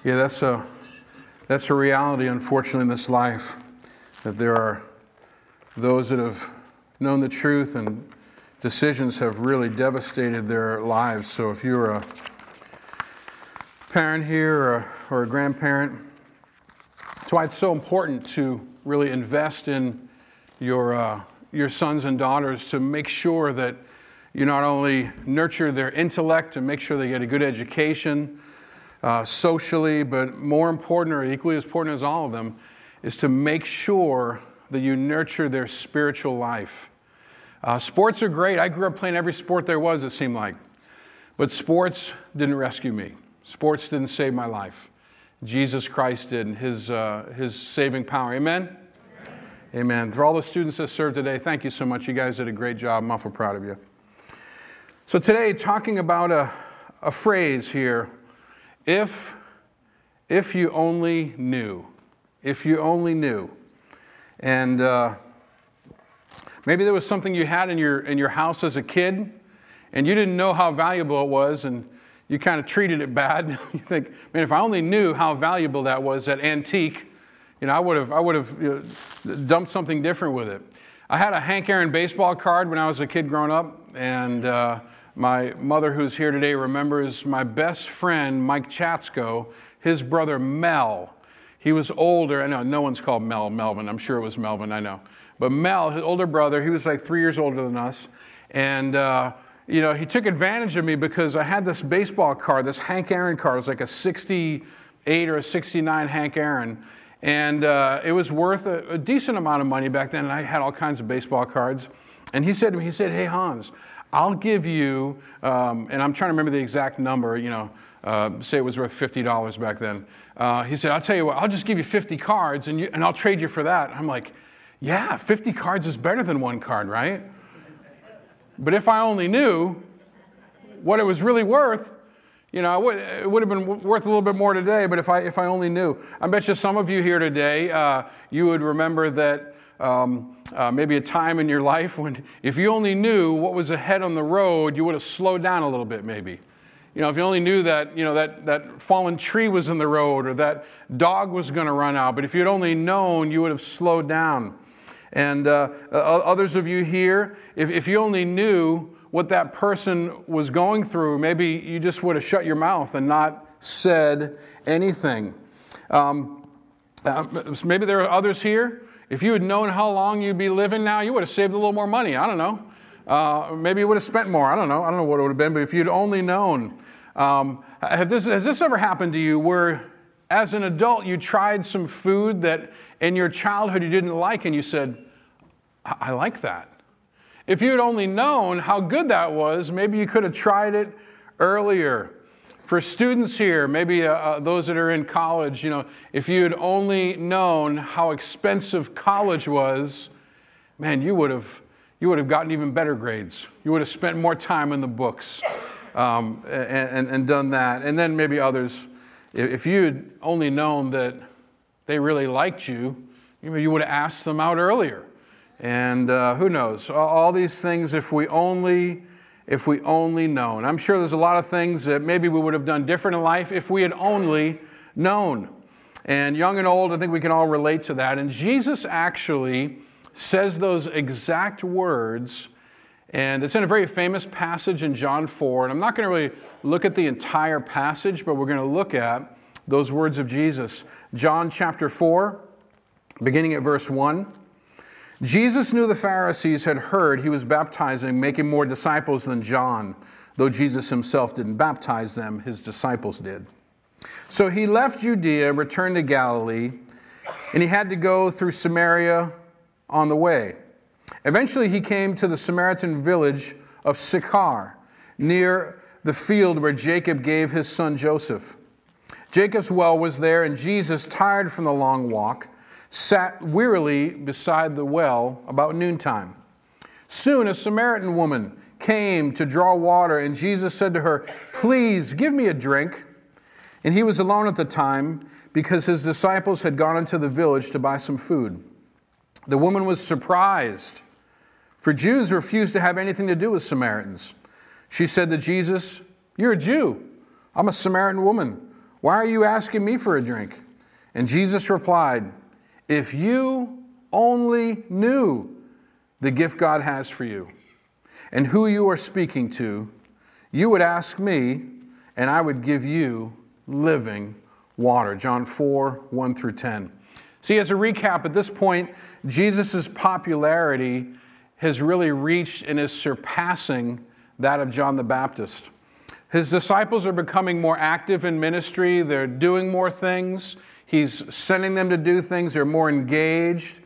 Yeah, 0.04 0.16
that's 0.16 0.42
a, 0.42 0.66
that's 1.46 1.70
a 1.70 1.74
reality, 1.74 2.26
unfortunately, 2.26 2.82
in 2.82 2.88
this 2.88 3.08
life, 3.08 3.62
that 4.24 4.36
there 4.36 4.52
are 4.52 4.82
those 5.76 6.10
that 6.10 6.18
have 6.18 6.50
known 6.98 7.20
the 7.20 7.28
truth 7.28 7.76
and 7.76 8.04
decisions 8.60 9.20
have 9.20 9.38
really 9.38 9.68
devastated 9.68 10.48
their 10.48 10.80
lives. 10.80 11.28
So 11.28 11.52
if 11.52 11.62
you're 11.62 11.92
a 11.92 12.04
parent 13.90 14.24
here 14.24 14.56
or 14.56 14.74
a, 14.74 14.86
or 15.10 15.22
a 15.22 15.26
grandparent, 15.28 16.00
that's 17.18 17.32
why 17.32 17.44
it's 17.44 17.56
so 17.56 17.70
important 17.70 18.26
to 18.30 18.60
really 18.84 19.10
invest 19.10 19.68
in 19.68 20.08
your, 20.58 20.94
uh, 20.94 21.20
your 21.52 21.68
sons 21.68 22.06
and 22.06 22.18
daughters 22.18 22.68
to 22.70 22.80
make 22.80 23.06
sure 23.06 23.52
that 23.52 23.76
you 24.34 24.46
not 24.46 24.64
only 24.64 25.10
nurture 25.26 25.70
their 25.70 25.92
intellect 25.92 26.56
and 26.56 26.66
make 26.66 26.80
sure 26.80 26.96
they 26.96 27.08
get 27.08 27.22
a 27.22 27.26
good 27.26 27.42
education 27.42 28.40
uh, 29.02 29.24
socially, 29.24 30.02
but 30.02 30.36
more 30.36 30.70
important 30.70 31.14
or 31.14 31.24
equally 31.24 31.56
as 31.56 31.64
important 31.64 31.94
as 31.94 32.02
all 32.02 32.26
of 32.26 32.32
them 32.32 32.56
is 33.02 33.16
to 33.16 33.28
make 33.28 33.64
sure 33.64 34.40
that 34.70 34.80
you 34.80 34.96
nurture 34.96 35.48
their 35.48 35.66
spiritual 35.66 36.36
life. 36.36 36.88
Uh, 37.64 37.78
sports 37.78 38.22
are 38.22 38.28
great. 38.28 38.58
I 38.58 38.68
grew 38.68 38.86
up 38.86 38.96
playing 38.96 39.16
every 39.16 39.32
sport 39.32 39.66
there 39.66 39.80
was, 39.80 40.04
it 40.04 40.10
seemed 40.10 40.34
like. 40.34 40.56
But 41.36 41.50
sports 41.50 42.12
didn't 42.36 42.56
rescue 42.56 42.92
me, 42.92 43.12
sports 43.44 43.88
didn't 43.88 44.08
save 44.08 44.34
my 44.34 44.46
life. 44.46 44.88
Jesus 45.44 45.88
Christ 45.88 46.30
did, 46.30 46.46
and 46.46 46.56
his, 46.56 46.88
uh, 46.88 47.32
his 47.36 47.54
saving 47.54 48.04
power. 48.04 48.34
Amen? 48.34 48.76
Amen. 49.74 50.12
For 50.12 50.24
all 50.24 50.34
the 50.34 50.42
students 50.42 50.76
that 50.76 50.88
served 50.88 51.16
today, 51.16 51.38
thank 51.38 51.64
you 51.64 51.70
so 51.70 51.84
much. 51.84 52.06
You 52.06 52.14
guys 52.14 52.36
did 52.36 52.46
a 52.46 52.52
great 52.52 52.76
job. 52.76 53.02
I'm 53.02 53.10
awful 53.10 53.30
proud 53.30 53.56
of 53.56 53.64
you. 53.64 53.76
So, 55.06 55.18
today, 55.18 55.52
talking 55.52 55.98
about 55.98 56.30
a, 56.30 56.50
a 57.00 57.10
phrase 57.10 57.68
here 57.68 58.08
if, 58.86 59.36
if 60.28 60.54
you 60.54 60.70
only 60.70 61.34
knew. 61.36 61.86
If 62.42 62.66
you 62.66 62.80
only 62.80 63.14
knew. 63.14 63.50
And 64.40 64.80
uh, 64.80 65.14
maybe 66.66 66.84
there 66.84 66.92
was 66.92 67.06
something 67.06 67.34
you 67.34 67.46
had 67.46 67.70
in 67.70 67.78
your, 67.78 68.00
in 68.00 68.18
your 68.18 68.30
house 68.30 68.64
as 68.64 68.76
a 68.76 68.82
kid, 68.82 69.32
and 69.92 70.06
you 70.06 70.14
didn't 70.14 70.36
know 70.36 70.52
how 70.52 70.72
valuable 70.72 71.22
it 71.22 71.28
was, 71.28 71.64
and 71.64 71.88
you 72.28 72.38
kind 72.38 72.58
of 72.58 72.66
treated 72.66 73.00
it 73.00 73.14
bad. 73.14 73.50
you 73.72 73.78
think, 73.78 74.10
man, 74.32 74.42
if 74.42 74.52
I 74.52 74.60
only 74.60 74.80
knew 74.80 75.14
how 75.14 75.34
valuable 75.34 75.84
that 75.84 76.02
was, 76.02 76.24
that 76.26 76.40
antique, 76.40 77.06
you 77.60 77.68
know, 77.68 77.74
I 77.74 77.78
would 77.78 77.96
have, 77.96 78.10
I 78.10 78.18
would 78.18 78.34
have 78.34 78.56
you 78.60 78.84
know, 79.24 79.36
dumped 79.36 79.70
something 79.70 80.02
different 80.02 80.34
with 80.34 80.48
it. 80.48 80.62
I 81.08 81.18
had 81.18 81.32
a 81.34 81.40
Hank 81.40 81.68
Aaron 81.68 81.92
baseball 81.92 82.34
card 82.34 82.70
when 82.70 82.78
I 82.78 82.86
was 82.86 83.00
a 83.00 83.06
kid 83.06 83.28
growing 83.28 83.52
up, 83.52 83.78
and 83.94 84.44
uh, 84.44 84.80
my 85.14 85.52
mother, 85.58 85.92
who's 85.92 86.16
here 86.16 86.30
today, 86.30 86.54
remembers 86.54 87.26
my 87.26 87.44
best 87.44 87.90
friend, 87.90 88.42
Mike 88.42 88.70
Chatsko, 88.70 89.52
his 89.80 90.02
brother 90.02 90.38
Mel. 90.38 91.14
He 91.58 91.72
was 91.72 91.90
older. 91.90 92.42
I 92.42 92.46
know 92.46 92.62
no 92.62 92.80
one's 92.80 93.00
called 93.00 93.22
Mel 93.22 93.50
Melvin. 93.50 93.88
I'm 93.88 93.98
sure 93.98 94.16
it 94.16 94.22
was 94.22 94.38
Melvin, 94.38 94.72
I 94.72 94.80
know. 94.80 95.00
But 95.38 95.52
Mel, 95.52 95.90
his 95.90 96.02
older 96.02 96.26
brother, 96.26 96.62
he 96.62 96.70
was 96.70 96.86
like 96.86 97.00
three 97.00 97.20
years 97.20 97.38
older 97.38 97.62
than 97.62 97.76
us. 97.76 98.08
And, 98.52 98.96
uh, 98.96 99.34
you 99.66 99.80
know, 99.80 99.92
he 99.92 100.06
took 100.06 100.26
advantage 100.26 100.76
of 100.76 100.84
me 100.84 100.94
because 100.94 101.36
I 101.36 101.42
had 101.42 101.64
this 101.64 101.82
baseball 101.82 102.34
card, 102.34 102.64
this 102.64 102.78
Hank 102.78 103.10
Aaron 103.10 103.36
card. 103.36 103.54
It 103.54 103.56
was 103.56 103.68
like 103.68 103.80
a 103.80 103.86
68 103.86 105.28
or 105.28 105.36
a 105.36 105.42
69 105.42 106.08
Hank 106.08 106.36
Aaron. 106.36 106.82
And 107.22 107.64
uh, 107.64 108.00
it 108.02 108.12
was 108.12 108.32
worth 108.32 108.66
a, 108.66 108.88
a 108.88 108.98
decent 108.98 109.38
amount 109.38 109.60
of 109.60 109.68
money 109.68 109.88
back 109.88 110.10
then. 110.10 110.24
And 110.24 110.32
I 110.32 110.42
had 110.42 110.62
all 110.62 110.72
kinds 110.72 111.00
of 111.00 111.06
baseball 111.06 111.44
cards. 111.44 111.88
And 112.34 112.44
he 112.44 112.52
said 112.52 112.72
to 112.72 112.78
me, 112.78 112.84
he 112.84 112.90
said, 112.90 113.10
hey, 113.10 113.26
Hans, 113.26 113.72
I'll 114.12 114.34
give 114.34 114.66
you, 114.66 115.18
um, 115.42 115.88
and 115.90 116.02
I'm 116.02 116.12
trying 116.12 116.28
to 116.28 116.32
remember 116.32 116.50
the 116.50 116.58
exact 116.58 116.98
number, 116.98 117.36
you 117.36 117.48
know, 117.48 117.70
uh, 118.04 118.30
say 118.40 118.58
it 118.58 118.62
was 118.62 118.78
worth 118.78 118.92
$50 118.92 119.58
back 119.58 119.78
then. 119.78 120.04
Uh, 120.36 120.64
he 120.64 120.76
said, 120.76 120.90
I'll 120.90 121.00
tell 121.00 121.16
you 121.16 121.26
what, 121.26 121.38
I'll 121.38 121.48
just 121.48 121.64
give 121.64 121.78
you 121.78 121.84
50 121.84 122.16
cards 122.18 122.68
and, 122.68 122.78
you, 122.78 122.90
and 122.92 123.02
I'll 123.02 123.12
trade 123.12 123.40
you 123.40 123.48
for 123.48 123.62
that. 123.62 123.90
I'm 123.90 124.06
like, 124.06 124.32
yeah, 124.80 125.16
50 125.16 125.52
cards 125.52 125.86
is 125.86 125.96
better 125.96 126.22
than 126.22 126.40
one 126.40 126.60
card, 126.60 126.88
right? 126.88 127.22
But 128.58 128.74
if 128.74 128.88
I 128.88 129.00
only 129.00 129.28
knew 129.28 129.82
what 130.82 131.00
it 131.00 131.04
was 131.04 131.22
really 131.22 131.44
worth, 131.44 131.94
you 132.50 132.60
know, 132.60 132.90
it 132.90 133.30
would, 133.30 133.42
have 133.42 133.48
been 133.48 133.80
worth 133.80 134.04
a 134.04 134.08
little 134.08 134.20
bit 134.20 134.36
more 134.36 134.52
today, 134.52 134.84
but 134.86 134.98
if 134.98 135.08
I, 135.08 135.20
if 135.20 135.38
I 135.38 135.46
only 135.46 135.70
knew. 135.70 135.96
I 136.20 136.26
bet 136.26 136.48
you 136.48 136.54
some 136.54 136.76
of 136.76 136.90
you 136.90 137.02
here 137.02 137.18
today, 137.18 137.70
uh, 137.70 138.02
you 138.30 138.46
would 138.46 138.60
remember 138.60 139.08
that 139.08 139.54
um, 139.80 140.36
uh, 140.54 140.70
maybe 140.70 140.96
a 140.96 141.00
time 141.00 141.38
in 141.38 141.48
your 141.48 141.62
life 141.62 141.98
when 141.98 142.22
if 142.42 142.56
you 142.56 142.70
only 142.70 142.94
knew 142.94 143.34
what 143.34 143.54
was 143.54 143.70
ahead 143.70 144.02
on 144.02 144.14
the 144.14 144.22
road, 144.22 144.76
you 144.76 144.84
would 144.84 144.94
have 144.94 145.02
slowed 145.02 145.42
down 145.42 145.62
a 145.62 145.68
little 145.68 145.84
bit, 145.84 146.04
maybe. 146.04 146.38
You 146.94 147.00
know, 147.00 147.08
if 147.08 147.16
you 147.16 147.22
only 147.22 147.40
knew 147.40 147.62
that, 147.62 147.96
you 147.96 148.04
know, 148.04 148.14
that, 148.14 148.44
that 148.46 148.82
fallen 148.82 149.16
tree 149.16 149.48
was 149.48 149.70
in 149.70 149.78
the 149.78 149.86
road 149.86 150.26
or 150.26 150.34
that 150.34 150.66
dog 150.94 151.30
was 151.30 151.50
going 151.50 151.66
to 151.66 151.72
run 151.72 151.96
out, 151.96 152.14
but 152.14 152.24
if 152.24 152.34
you'd 152.34 152.46
only 152.46 152.74
known, 152.74 153.30
you 153.30 153.40
would 153.40 153.50
have 153.50 153.62
slowed 153.62 154.08
down. 154.08 154.58
And 155.14 155.46
uh, 155.46 155.70
others 155.90 156.54
of 156.54 156.66
you 156.66 156.84
here, 156.84 157.36
if, 157.56 157.70
if 157.70 157.88
you 157.88 157.98
only 157.98 158.24
knew 158.24 158.94
what 159.10 159.28
that 159.30 159.52
person 159.52 160.24
was 160.26 160.50
going 160.50 160.84
through, 160.84 161.18
maybe 161.18 161.48
you 161.48 161.78
just 161.80 162.02
would 162.02 162.16
have 162.16 162.24
shut 162.24 162.44
your 162.44 162.56
mouth 162.56 162.94
and 162.94 163.08
not 163.08 163.46
said 163.60 164.38
anything. 164.66 165.34
Um, 165.90 166.48
uh, 167.04 167.54
maybe 167.64 167.84
there 167.84 168.00
are 168.00 168.08
others 168.08 168.42
here. 168.42 168.82
If 169.12 169.22
you 169.22 169.34
had 169.34 169.42
known 169.42 169.68
how 169.68 169.90
long 169.90 170.22
you'd 170.22 170.38
be 170.38 170.48
living 170.48 170.84
now, 170.84 171.00
you 171.00 171.12
would 171.12 171.22
have 171.22 171.28
saved 171.28 171.52
a 171.52 171.56
little 171.56 171.74
more 171.74 171.86
money. 171.86 172.16
I 172.16 172.26
don't 172.26 172.38
know. 172.38 172.64
Uh, 173.06 173.54
maybe 173.54 173.80
you 173.80 173.88
would 173.88 173.96
have 173.96 174.02
spent 174.02 174.30
more. 174.30 174.50
I 174.50 174.56
don't 174.56 174.70
know. 174.70 174.82
I 174.82 174.88
don't 174.88 174.96
know 174.96 175.04
what 175.04 175.20
it 175.20 175.22
would 175.24 175.28
have 175.28 175.36
been, 175.36 175.52
but 175.52 175.60
if 175.60 175.74
you'd 175.74 175.86
only 175.86 176.22
known. 176.22 176.78
Um, 177.14 177.62
this, 178.06 178.26
has 178.26 178.42
this 178.42 178.62
ever 178.62 178.78
happened 178.78 179.12
to 179.12 179.20
you 179.20 179.38
where, 179.38 179.84
as 180.30 180.54
an 180.54 180.62
adult, 180.62 181.04
you 181.04 181.18
tried 181.18 181.62
some 181.62 181.86
food 181.86 182.40
that 182.40 182.72
in 183.02 183.14
your 183.14 183.28
childhood 183.28 183.82
you 183.82 183.90
didn't 183.90 184.16
like 184.16 184.46
and 184.46 184.54
you 184.54 184.62
said, 184.62 184.96
I, 185.84 185.96
I 186.00 186.10
like 186.12 186.40
that? 186.40 186.70
If 187.46 187.60
you 187.60 187.70
had 187.70 187.80
only 187.80 188.06
known 188.06 188.60
how 188.60 188.80
good 188.80 189.08
that 189.08 189.30
was, 189.30 189.70
maybe 189.70 189.98
you 189.98 190.06
could 190.06 190.24
have 190.24 190.32
tried 190.32 190.74
it 190.74 190.88
earlier. 191.38 192.14
For 192.62 192.80
students 192.80 193.36
here, 193.36 193.66
maybe 193.68 194.06
uh, 194.06 194.14
uh, 194.14 194.40
those 194.40 194.66
that 194.68 194.76
are 194.76 194.90
in 194.92 195.04
college, 195.04 195.64
you 195.64 195.70
know, 195.70 195.84
if 196.12 196.28
you 196.28 196.42
had 196.42 196.54
only 196.54 197.16
known 197.16 197.76
how 197.76 198.12
expensive 198.12 198.94
college 198.94 199.48
was, 199.48 200.08
man, 200.78 201.02
you 201.02 201.14
would 201.14 201.30
have 201.30 201.60
you 202.02 202.08
would 202.08 202.18
have 202.18 202.26
gotten 202.26 202.50
even 202.50 202.72
better 202.72 202.96
grades. 202.96 203.46
You 203.62 203.70
would 203.70 203.80
have 203.80 203.88
spent 203.88 204.18
more 204.18 204.34
time 204.34 204.72
in 204.72 204.80
the 204.80 204.88
books 204.88 205.40
um, 205.94 206.42
and, 206.48 207.06
and, 207.08 207.28
done 207.28 207.50
that. 207.50 207.82
And 207.82 207.96
then 207.96 208.16
maybe 208.16 208.40
others, 208.40 208.88
if 209.32 209.66
you 209.66 209.84
had 209.84 210.10
only 210.20 210.50
known 210.50 210.90
that 210.90 211.14
they 211.86 212.00
really 212.00 212.26
liked 212.26 212.66
you, 212.66 212.96
you 213.40 213.70
would 213.70 213.82
have 213.82 213.90
asked 213.90 214.24
them 214.24 214.40
out 214.40 214.58
earlier. 214.58 215.04
And 215.60 216.10
uh, 216.10 216.34
who 216.34 216.48
knows? 216.48 216.90
All 216.90 217.30
these 217.30 217.60
things, 217.60 217.94
if 217.94 218.10
we 218.10 218.26
only 218.26 219.04
if 219.46 219.66
we 219.66 219.80
only 219.82 220.26
known. 220.26 220.64
I'm 220.64 220.78
sure 220.78 220.98
there's 220.98 221.12
a 221.12 221.16
lot 221.16 221.36
of 221.36 221.46
things 221.46 221.84
that 221.86 222.02
maybe 222.02 222.28
we 222.28 222.40
would 222.40 222.54
have 222.54 222.64
done 222.64 222.86
different 222.86 223.16
in 223.16 223.22
life 223.22 223.52
if 223.52 223.70
we 223.70 223.82
had 223.82 223.92
only 223.94 224.58
known. 224.94 225.48
And 226.04 226.36
young 226.36 226.58
and 226.58 226.66
old, 226.66 226.92
I 226.92 226.96
think 226.96 227.12
we 227.12 227.20
can 227.20 227.30
all 227.30 227.46
relate 227.46 227.84
to 227.84 227.94
that. 227.94 228.18
And 228.18 228.30
Jesus 228.30 228.84
actually 228.84 229.78
says 230.14 230.58
those 230.58 230.86
exact 230.86 231.64
words, 231.64 232.48
and 233.10 233.44
it's 233.44 233.54
in 233.54 233.62
a 233.62 233.66
very 233.66 233.86
famous 233.86 234.26
passage 234.26 234.82
in 234.82 234.94
John 234.94 235.26
4. 235.26 235.64
And 235.64 235.72
I'm 235.72 235.78
not 235.78 235.94
going 235.94 236.08
to 236.08 236.14
really 236.14 236.30
look 236.62 236.84
at 236.84 236.94
the 236.94 237.06
entire 237.06 237.60
passage, 237.60 238.24
but 238.24 238.34
we're 238.34 238.46
going 238.46 238.58
to 238.58 238.64
look 238.64 238.94
at 238.94 239.36
those 239.68 239.92
words 239.92 240.18
of 240.18 240.26
Jesus. 240.26 240.84
John 241.14 241.50
chapter 241.50 241.88
4, 241.88 242.40
beginning 243.22 243.54
at 243.54 243.62
verse 243.62 243.88
1. 243.88 244.26
Jesus 245.22 245.72
knew 245.72 245.86
the 245.86 245.94
Pharisees 245.94 246.64
had 246.64 246.76
heard 246.76 247.20
he 247.20 247.28
was 247.28 247.44
baptizing, 247.44 248.18
making 248.18 248.50
more 248.50 248.66
disciples 248.66 249.24
than 249.24 249.40
John, 249.40 249.94
though 250.36 250.48
Jesus 250.48 250.90
himself 250.90 251.34
didn't 251.34 251.56
baptize 251.56 252.14
them, 252.14 252.40
his 252.40 252.60
disciples 252.60 253.20
did. 253.20 253.46
So 254.28 254.50
he 254.50 254.66
left 254.66 255.00
Judea 255.00 255.52
returned 255.52 255.94
to 255.94 256.02
Galilee, 256.02 256.72
and 257.52 257.62
he 257.62 257.68
had 257.68 257.88
to 257.90 257.96
go 257.96 258.32
through 258.32 258.50
Samaria 258.50 259.32
on 259.88 260.08
the 260.08 260.16
way. 260.16 260.56
Eventually, 261.24 261.68
he 261.68 261.80
came 261.80 262.16
to 262.16 262.26
the 262.26 262.36
Samaritan 262.36 263.00
village 263.00 263.54
of 263.84 263.96
Sychar, 263.96 264.76
near 265.18 265.80
the 266.02 266.12
field 266.12 266.58
where 266.58 266.72
Jacob 266.72 267.22
gave 267.22 267.52
his 267.52 267.68
son 267.68 267.96
Joseph. 267.96 268.56
Jacob's 269.30 269.70
well 269.70 269.96
was 269.96 270.18
there, 270.18 270.42
and 270.42 270.56
Jesus, 270.56 271.06
tired 271.06 271.52
from 271.52 271.64
the 271.64 271.72
long 271.72 272.10
walk, 272.10 272.48
sat 272.92 273.40
wearily 273.40 274.10
beside 274.10 274.76
the 274.76 274.84
well 274.84 275.40
about 275.48 275.74
noontime. 275.74 276.36
Soon 277.08 277.48
a 277.48 277.54
Samaritan 277.54 278.16
woman 278.16 278.54
came 278.78 279.32
to 279.32 279.46
draw 279.46 279.74
water, 279.74 280.18
and 280.18 280.36
Jesus 280.36 280.74
said 280.74 280.92
to 280.92 281.00
her, 281.00 281.26
Please 281.54 282.12
give 282.12 282.34
me 282.34 282.48
a 282.48 282.54
drink. 282.54 283.02
And 283.82 283.94
he 283.94 284.02
was 284.02 284.18
alone 284.18 284.46
at 284.46 284.56
the 284.56 284.66
time 284.66 285.26
because 285.54 285.86
his 285.86 286.04
disciples 286.04 286.62
had 286.62 286.76
gone 286.76 286.98
into 286.98 287.16
the 287.16 287.30
village 287.30 287.70
to 287.70 287.78
buy 287.78 287.96
some 287.96 288.18
food. 288.18 288.62
The 289.46 289.56
woman 289.56 289.86
was 289.86 289.98
surprised, 289.98 291.00
for 291.78 291.94
Jews 291.94 292.30
refused 292.30 292.74
to 292.74 292.80
have 292.80 292.98
anything 292.98 293.26
to 293.26 293.34
do 293.34 293.50
with 293.50 293.62
Samaritans. 293.62 294.34
She 294.90 295.06
said 295.06 295.30
to 295.30 295.38
Jesus, 295.38 296.10
You're 296.36 296.52
a 296.52 296.58
Jew. 296.58 297.08
I'm 297.54 297.68
a 297.68 297.72
Samaritan 297.72 298.22
woman. 298.22 298.68
Why 299.00 299.14
are 299.14 299.26
you 299.26 299.44
asking 299.44 299.82
me 299.82 299.96
for 299.96 300.18
a 300.18 300.22
drink? 300.22 300.60
And 301.14 301.26
Jesus 301.26 301.70
replied, 301.70 302.30
If 302.92 303.14
you 303.14 303.84
only 304.12 304.84
knew 304.90 305.62
the 306.20 306.30
gift 306.30 306.58
God 306.58 306.82
has 306.82 307.08
for 307.08 307.24
you 307.24 307.48
and 308.32 308.46
who 308.46 308.66
you 308.66 308.86
are 308.90 308.98
speaking 308.98 309.48
to, 309.52 309.90
you 310.50 310.68
would 310.68 310.82
ask 310.82 311.18
me, 311.18 311.62
and 312.18 312.28
I 312.28 312.42
would 312.42 312.62
give 312.62 312.84
you 312.84 313.32
living 313.66 314.34
water. 314.76 315.14
John 315.14 315.46
4 315.46 316.02
1 316.10 316.34
through 316.34 316.52
10. 316.52 316.92
See, 317.40 317.56
as 317.56 317.70
a 317.70 317.74
recap, 317.74 318.26
at 318.26 318.34
this 318.34 318.50
point, 318.50 318.90
Jesus' 319.24 319.88
popularity 319.88 321.14
has 321.56 321.80
really 321.80 322.10
reached 322.10 322.64
and 322.64 322.78
is 322.78 322.92
surpassing 322.92 324.04
that 324.38 324.60
of 324.60 324.68
John 324.68 324.96
the 324.96 325.04
Baptist. 325.04 325.70
His 326.30 326.50
disciples 326.50 327.06
are 327.06 327.12
becoming 327.12 327.58
more 327.58 327.78
active 327.78 328.26
in 328.26 328.38
ministry, 328.38 329.00
they're 329.00 329.26
doing 329.26 329.70
more 329.70 329.90
things. 329.90 330.56
He's 330.92 331.34
sending 331.34 331.72
them 331.72 331.88
to 331.88 331.96
do 331.96 332.20
things, 332.20 332.52
they're 332.52 332.66
more 332.66 332.90
engaged. 332.90 333.80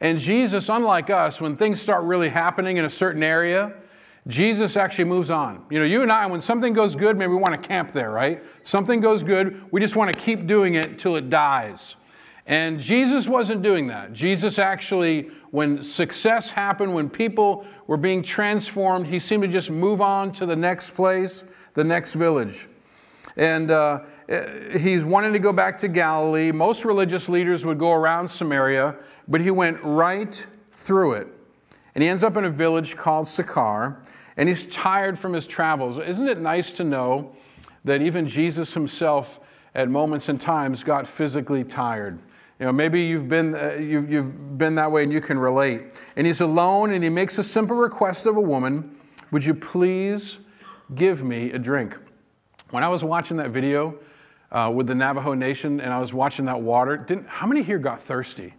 And 0.00 0.16
Jesus, 0.16 0.68
unlike 0.68 1.10
us, 1.10 1.40
when 1.40 1.56
things 1.56 1.80
start 1.80 2.04
really 2.04 2.28
happening 2.28 2.76
in 2.76 2.84
a 2.84 2.88
certain 2.88 3.24
area, 3.24 3.74
Jesus 4.28 4.76
actually 4.76 5.06
moves 5.06 5.28
on. 5.28 5.66
You 5.70 5.80
know, 5.80 5.84
you 5.84 6.02
and 6.02 6.12
I, 6.12 6.24
when 6.26 6.40
something 6.40 6.72
goes 6.72 6.94
good, 6.94 7.18
maybe 7.18 7.30
we 7.30 7.36
want 7.36 7.60
to 7.60 7.68
camp 7.68 7.90
there, 7.90 8.12
right? 8.12 8.44
Something 8.62 9.00
goes 9.00 9.24
good, 9.24 9.60
we 9.72 9.80
just 9.80 9.96
want 9.96 10.14
to 10.14 10.20
keep 10.20 10.46
doing 10.46 10.76
it 10.76 10.86
until 10.86 11.16
it 11.16 11.28
dies. 11.28 11.96
And 12.46 12.78
Jesus 12.78 13.28
wasn't 13.28 13.62
doing 13.62 13.88
that. 13.88 14.12
Jesus 14.12 14.60
actually, 14.60 15.32
when 15.50 15.82
success 15.82 16.48
happened, 16.48 16.94
when 16.94 17.10
people 17.10 17.66
were 17.88 17.96
being 17.96 18.22
transformed, 18.22 19.08
he 19.08 19.18
seemed 19.18 19.42
to 19.42 19.48
just 19.48 19.68
move 19.68 20.00
on 20.00 20.30
to 20.34 20.46
the 20.46 20.54
next 20.54 20.90
place, 20.90 21.42
the 21.74 21.82
next 21.82 22.14
village. 22.14 22.68
And 23.36 23.72
uh, 23.72 24.04
he's 24.28 25.04
wanting 25.04 25.32
to 25.32 25.38
go 25.38 25.52
back 25.52 25.78
to 25.78 25.88
Galilee. 25.88 26.52
Most 26.52 26.84
religious 26.84 27.28
leaders 27.28 27.66
would 27.66 27.78
go 27.78 27.92
around 27.92 28.28
Samaria, 28.28 28.96
but 29.28 29.40
he 29.40 29.50
went 29.50 29.78
right 29.82 30.46
through 30.70 31.14
it. 31.14 31.28
And 31.94 32.02
he 32.02 32.08
ends 32.08 32.24
up 32.24 32.36
in 32.36 32.44
a 32.44 32.50
village 32.50 32.96
called 32.96 33.26
Sychar, 33.26 34.00
and 34.36 34.48
he's 34.48 34.66
tired 34.66 35.18
from 35.18 35.32
his 35.32 35.46
travels. 35.46 35.98
Isn't 35.98 36.28
it 36.28 36.38
nice 36.38 36.70
to 36.72 36.84
know 36.84 37.34
that 37.84 38.00
even 38.00 38.26
Jesus 38.26 38.72
himself, 38.72 39.40
at 39.74 39.88
moments 39.88 40.28
and 40.28 40.40
times, 40.40 40.82
got 40.82 41.06
physically 41.06 41.64
tired? 41.64 42.18
You 42.58 42.66
know, 42.66 42.72
maybe 42.72 43.02
you've 43.02 43.28
been, 43.28 43.54
uh, 43.54 43.72
you've, 43.72 44.10
you've 44.10 44.56
been 44.56 44.76
that 44.76 44.90
way 44.90 45.02
and 45.02 45.12
you 45.12 45.20
can 45.20 45.38
relate. 45.38 46.00
And 46.16 46.26
he's 46.26 46.40
alone 46.40 46.92
and 46.92 47.02
he 47.02 47.10
makes 47.10 47.38
a 47.38 47.44
simple 47.44 47.76
request 47.76 48.26
of 48.26 48.36
a 48.36 48.40
woman 48.40 48.96
Would 49.32 49.44
you 49.44 49.54
please 49.54 50.38
give 50.94 51.24
me 51.24 51.50
a 51.52 51.58
drink? 51.58 51.98
When 52.70 52.84
I 52.84 52.88
was 52.88 53.02
watching 53.02 53.36
that 53.38 53.50
video 53.50 53.98
uh, 54.52 54.70
with 54.72 54.86
the 54.86 54.94
Navajo 54.94 55.34
Nation 55.34 55.80
and 55.80 55.92
I 55.92 55.98
was 55.98 56.14
watching 56.14 56.44
that 56.44 56.60
water, 56.60 56.96
didn't, 56.96 57.26
how 57.26 57.46
many 57.46 57.62
here 57.62 57.78
got 57.78 58.00
thirsty? 58.00 58.54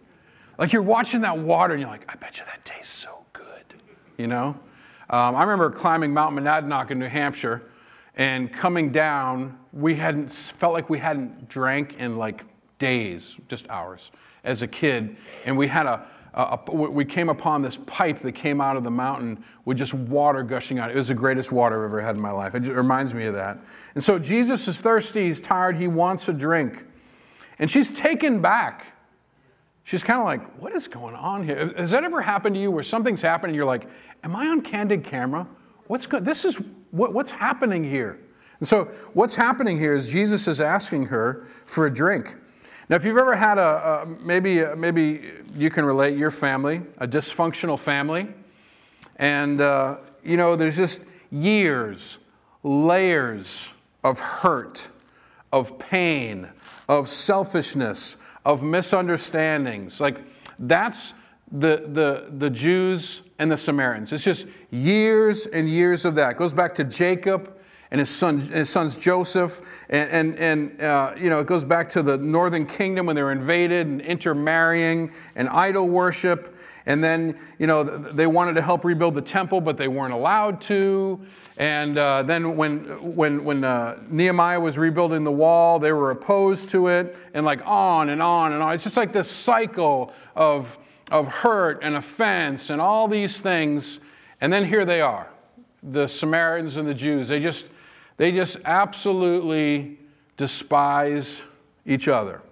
Like 0.58 0.72
you're 0.72 0.82
watching 0.82 1.22
that 1.22 1.38
water 1.38 1.72
and 1.72 1.80
you're 1.80 1.90
like, 1.90 2.04
I 2.12 2.16
bet 2.16 2.38
you 2.38 2.44
that 2.46 2.64
tastes 2.64 2.92
so 2.92 3.24
good, 3.32 3.74
you 4.18 4.26
know? 4.26 4.48
Um, 5.08 5.36
I 5.36 5.42
remember 5.42 5.70
climbing 5.70 6.12
Mount 6.12 6.36
Monadnock 6.36 6.90
in 6.90 6.98
New 6.98 7.08
Hampshire 7.08 7.62
and 8.16 8.52
coming 8.52 8.90
down, 8.90 9.58
we 9.72 9.94
hadn't, 9.94 10.30
felt 10.30 10.72
like 10.72 10.90
we 10.90 10.98
hadn't 10.98 11.48
drank 11.48 11.98
in 11.98 12.16
like 12.16 12.44
days, 12.78 13.38
just 13.48 13.68
hours, 13.70 14.10
as 14.42 14.62
a 14.62 14.66
kid. 14.66 15.16
And 15.44 15.56
we 15.56 15.66
had 15.68 15.86
a, 15.86 16.06
Uh, 16.34 16.56
a, 16.66 16.72
we 16.72 17.04
came 17.04 17.28
upon 17.28 17.62
this 17.62 17.78
pipe 17.86 18.18
that 18.18 18.32
came 18.32 18.60
out 18.60 18.76
of 18.76 18.82
the 18.82 18.90
mountain 18.90 19.42
with 19.64 19.78
just 19.78 19.94
water 19.94 20.42
gushing 20.42 20.80
out. 20.80 20.90
It 20.90 20.96
was 20.96 21.08
the 21.08 21.14
greatest 21.14 21.52
water 21.52 21.78
I've 21.78 21.90
ever 21.90 22.00
had 22.00 22.16
in 22.16 22.20
my 22.20 22.32
life. 22.32 22.56
It 22.56 22.66
reminds 22.66 23.14
me 23.14 23.26
of 23.26 23.34
that. 23.34 23.58
And 23.94 24.02
so 24.02 24.18
Jesus 24.18 24.66
is 24.66 24.80
thirsty, 24.80 25.26
he's 25.26 25.40
tired, 25.40 25.76
he 25.76 25.86
wants 25.86 26.28
a 26.28 26.32
drink. 26.32 26.84
And 27.60 27.70
she's 27.70 27.88
taken 27.90 28.42
back. 28.42 28.86
She's 29.84 30.02
kind 30.02 30.18
of 30.18 30.24
like, 30.24 30.60
what 30.60 30.74
is 30.74 30.88
going 30.88 31.14
on 31.14 31.44
here? 31.44 31.72
Has 31.76 31.90
that 31.90 32.04
ever 32.04 32.20
happened 32.20 32.56
to 32.56 32.60
you 32.60 32.70
where 32.70 32.82
something's 32.82 33.22
happening 33.22 33.50
and 33.50 33.56
you're 33.56 33.66
like, 33.66 33.88
am 34.24 34.34
I 34.34 34.48
on 34.48 34.60
candid 34.60 35.04
camera? 35.04 35.46
What's 35.86 36.06
good? 36.06 36.24
This 36.24 36.44
is 36.44 36.60
what, 36.90 37.12
what's 37.12 37.30
happening 37.30 37.84
here. 37.84 38.18
And 38.58 38.66
so 38.66 38.84
what's 39.12 39.36
happening 39.36 39.78
here 39.78 39.94
is 39.94 40.08
Jesus 40.08 40.48
is 40.48 40.60
asking 40.60 41.06
her 41.06 41.46
for 41.66 41.86
a 41.86 41.92
drink. 41.92 42.34
Now, 42.88 42.96
if 42.96 43.04
you've 43.04 43.16
ever 43.16 43.34
had 43.34 43.58
a, 43.58 44.02
a 44.02 44.06
maybe, 44.06 44.62
maybe 44.76 45.30
you 45.54 45.70
can 45.70 45.84
relate 45.84 46.18
your 46.18 46.30
family, 46.30 46.82
a 46.98 47.08
dysfunctional 47.08 47.78
family, 47.78 48.28
and 49.16 49.60
uh, 49.60 49.96
you 50.22 50.36
know, 50.36 50.54
there's 50.54 50.76
just 50.76 51.06
years, 51.30 52.18
layers 52.62 53.74
of 54.02 54.20
hurt, 54.20 54.90
of 55.52 55.78
pain, 55.78 56.50
of 56.88 57.08
selfishness, 57.08 58.18
of 58.44 58.62
misunderstandings. 58.62 60.00
Like 60.00 60.18
that's 60.58 61.14
the, 61.52 61.88
the, 61.88 62.28
the 62.36 62.50
Jews 62.50 63.22
and 63.38 63.50
the 63.50 63.56
Samaritans. 63.56 64.12
It's 64.12 64.24
just 64.24 64.46
years 64.70 65.46
and 65.46 65.68
years 65.68 66.04
of 66.04 66.14
that. 66.16 66.32
It 66.32 66.36
goes 66.36 66.52
back 66.52 66.74
to 66.74 66.84
Jacob 66.84 67.53
and 67.94 68.00
his, 68.00 68.10
son, 68.10 68.40
his 68.40 68.68
sons 68.68 68.96
Joseph. 68.96 69.60
And, 69.88 70.10
and, 70.10 70.38
and 70.40 70.82
uh, 70.82 71.14
you 71.16 71.30
know, 71.30 71.38
it 71.38 71.46
goes 71.46 71.64
back 71.64 71.88
to 71.90 72.02
the 72.02 72.18
northern 72.18 72.66
kingdom 72.66 73.06
when 73.06 73.14
they 73.14 73.22
were 73.22 73.30
invaded 73.30 73.86
and 73.86 74.00
intermarrying 74.00 75.12
and 75.36 75.48
idol 75.48 75.88
worship. 75.88 76.56
And 76.86 77.04
then, 77.04 77.38
you 77.60 77.68
know, 77.68 77.84
they 77.84 78.26
wanted 78.26 78.54
to 78.54 78.62
help 78.62 78.84
rebuild 78.84 79.14
the 79.14 79.22
temple, 79.22 79.60
but 79.60 79.76
they 79.76 79.86
weren't 79.86 80.12
allowed 80.12 80.60
to. 80.62 81.20
And 81.56 81.96
uh, 81.96 82.24
then 82.24 82.56
when, 82.56 82.80
when, 83.14 83.44
when 83.44 83.62
uh, 83.62 84.02
Nehemiah 84.08 84.58
was 84.58 84.76
rebuilding 84.76 85.22
the 85.22 85.30
wall, 85.30 85.78
they 85.78 85.92
were 85.92 86.10
opposed 86.10 86.70
to 86.70 86.88
it, 86.88 87.14
and 87.32 87.46
like 87.46 87.64
on 87.64 88.10
and 88.10 88.20
on 88.20 88.54
and 88.54 88.60
on. 88.60 88.74
It's 88.74 88.82
just 88.82 88.96
like 88.96 89.12
this 89.12 89.30
cycle 89.30 90.12
of, 90.34 90.78
of 91.12 91.28
hurt 91.28 91.78
and 91.84 91.94
offense 91.94 92.70
and 92.70 92.80
all 92.80 93.06
these 93.06 93.38
things. 93.38 94.00
And 94.40 94.52
then 94.52 94.64
here 94.64 94.84
they 94.84 95.00
are, 95.00 95.28
the 95.84 96.08
Samaritans 96.08 96.74
and 96.74 96.88
the 96.88 96.94
Jews. 96.94 97.28
They 97.28 97.38
just, 97.38 97.66
they 98.16 98.32
just 98.32 98.58
absolutely 98.64 99.98
despise 100.36 101.44
each 101.86 102.08
other. 102.08 102.42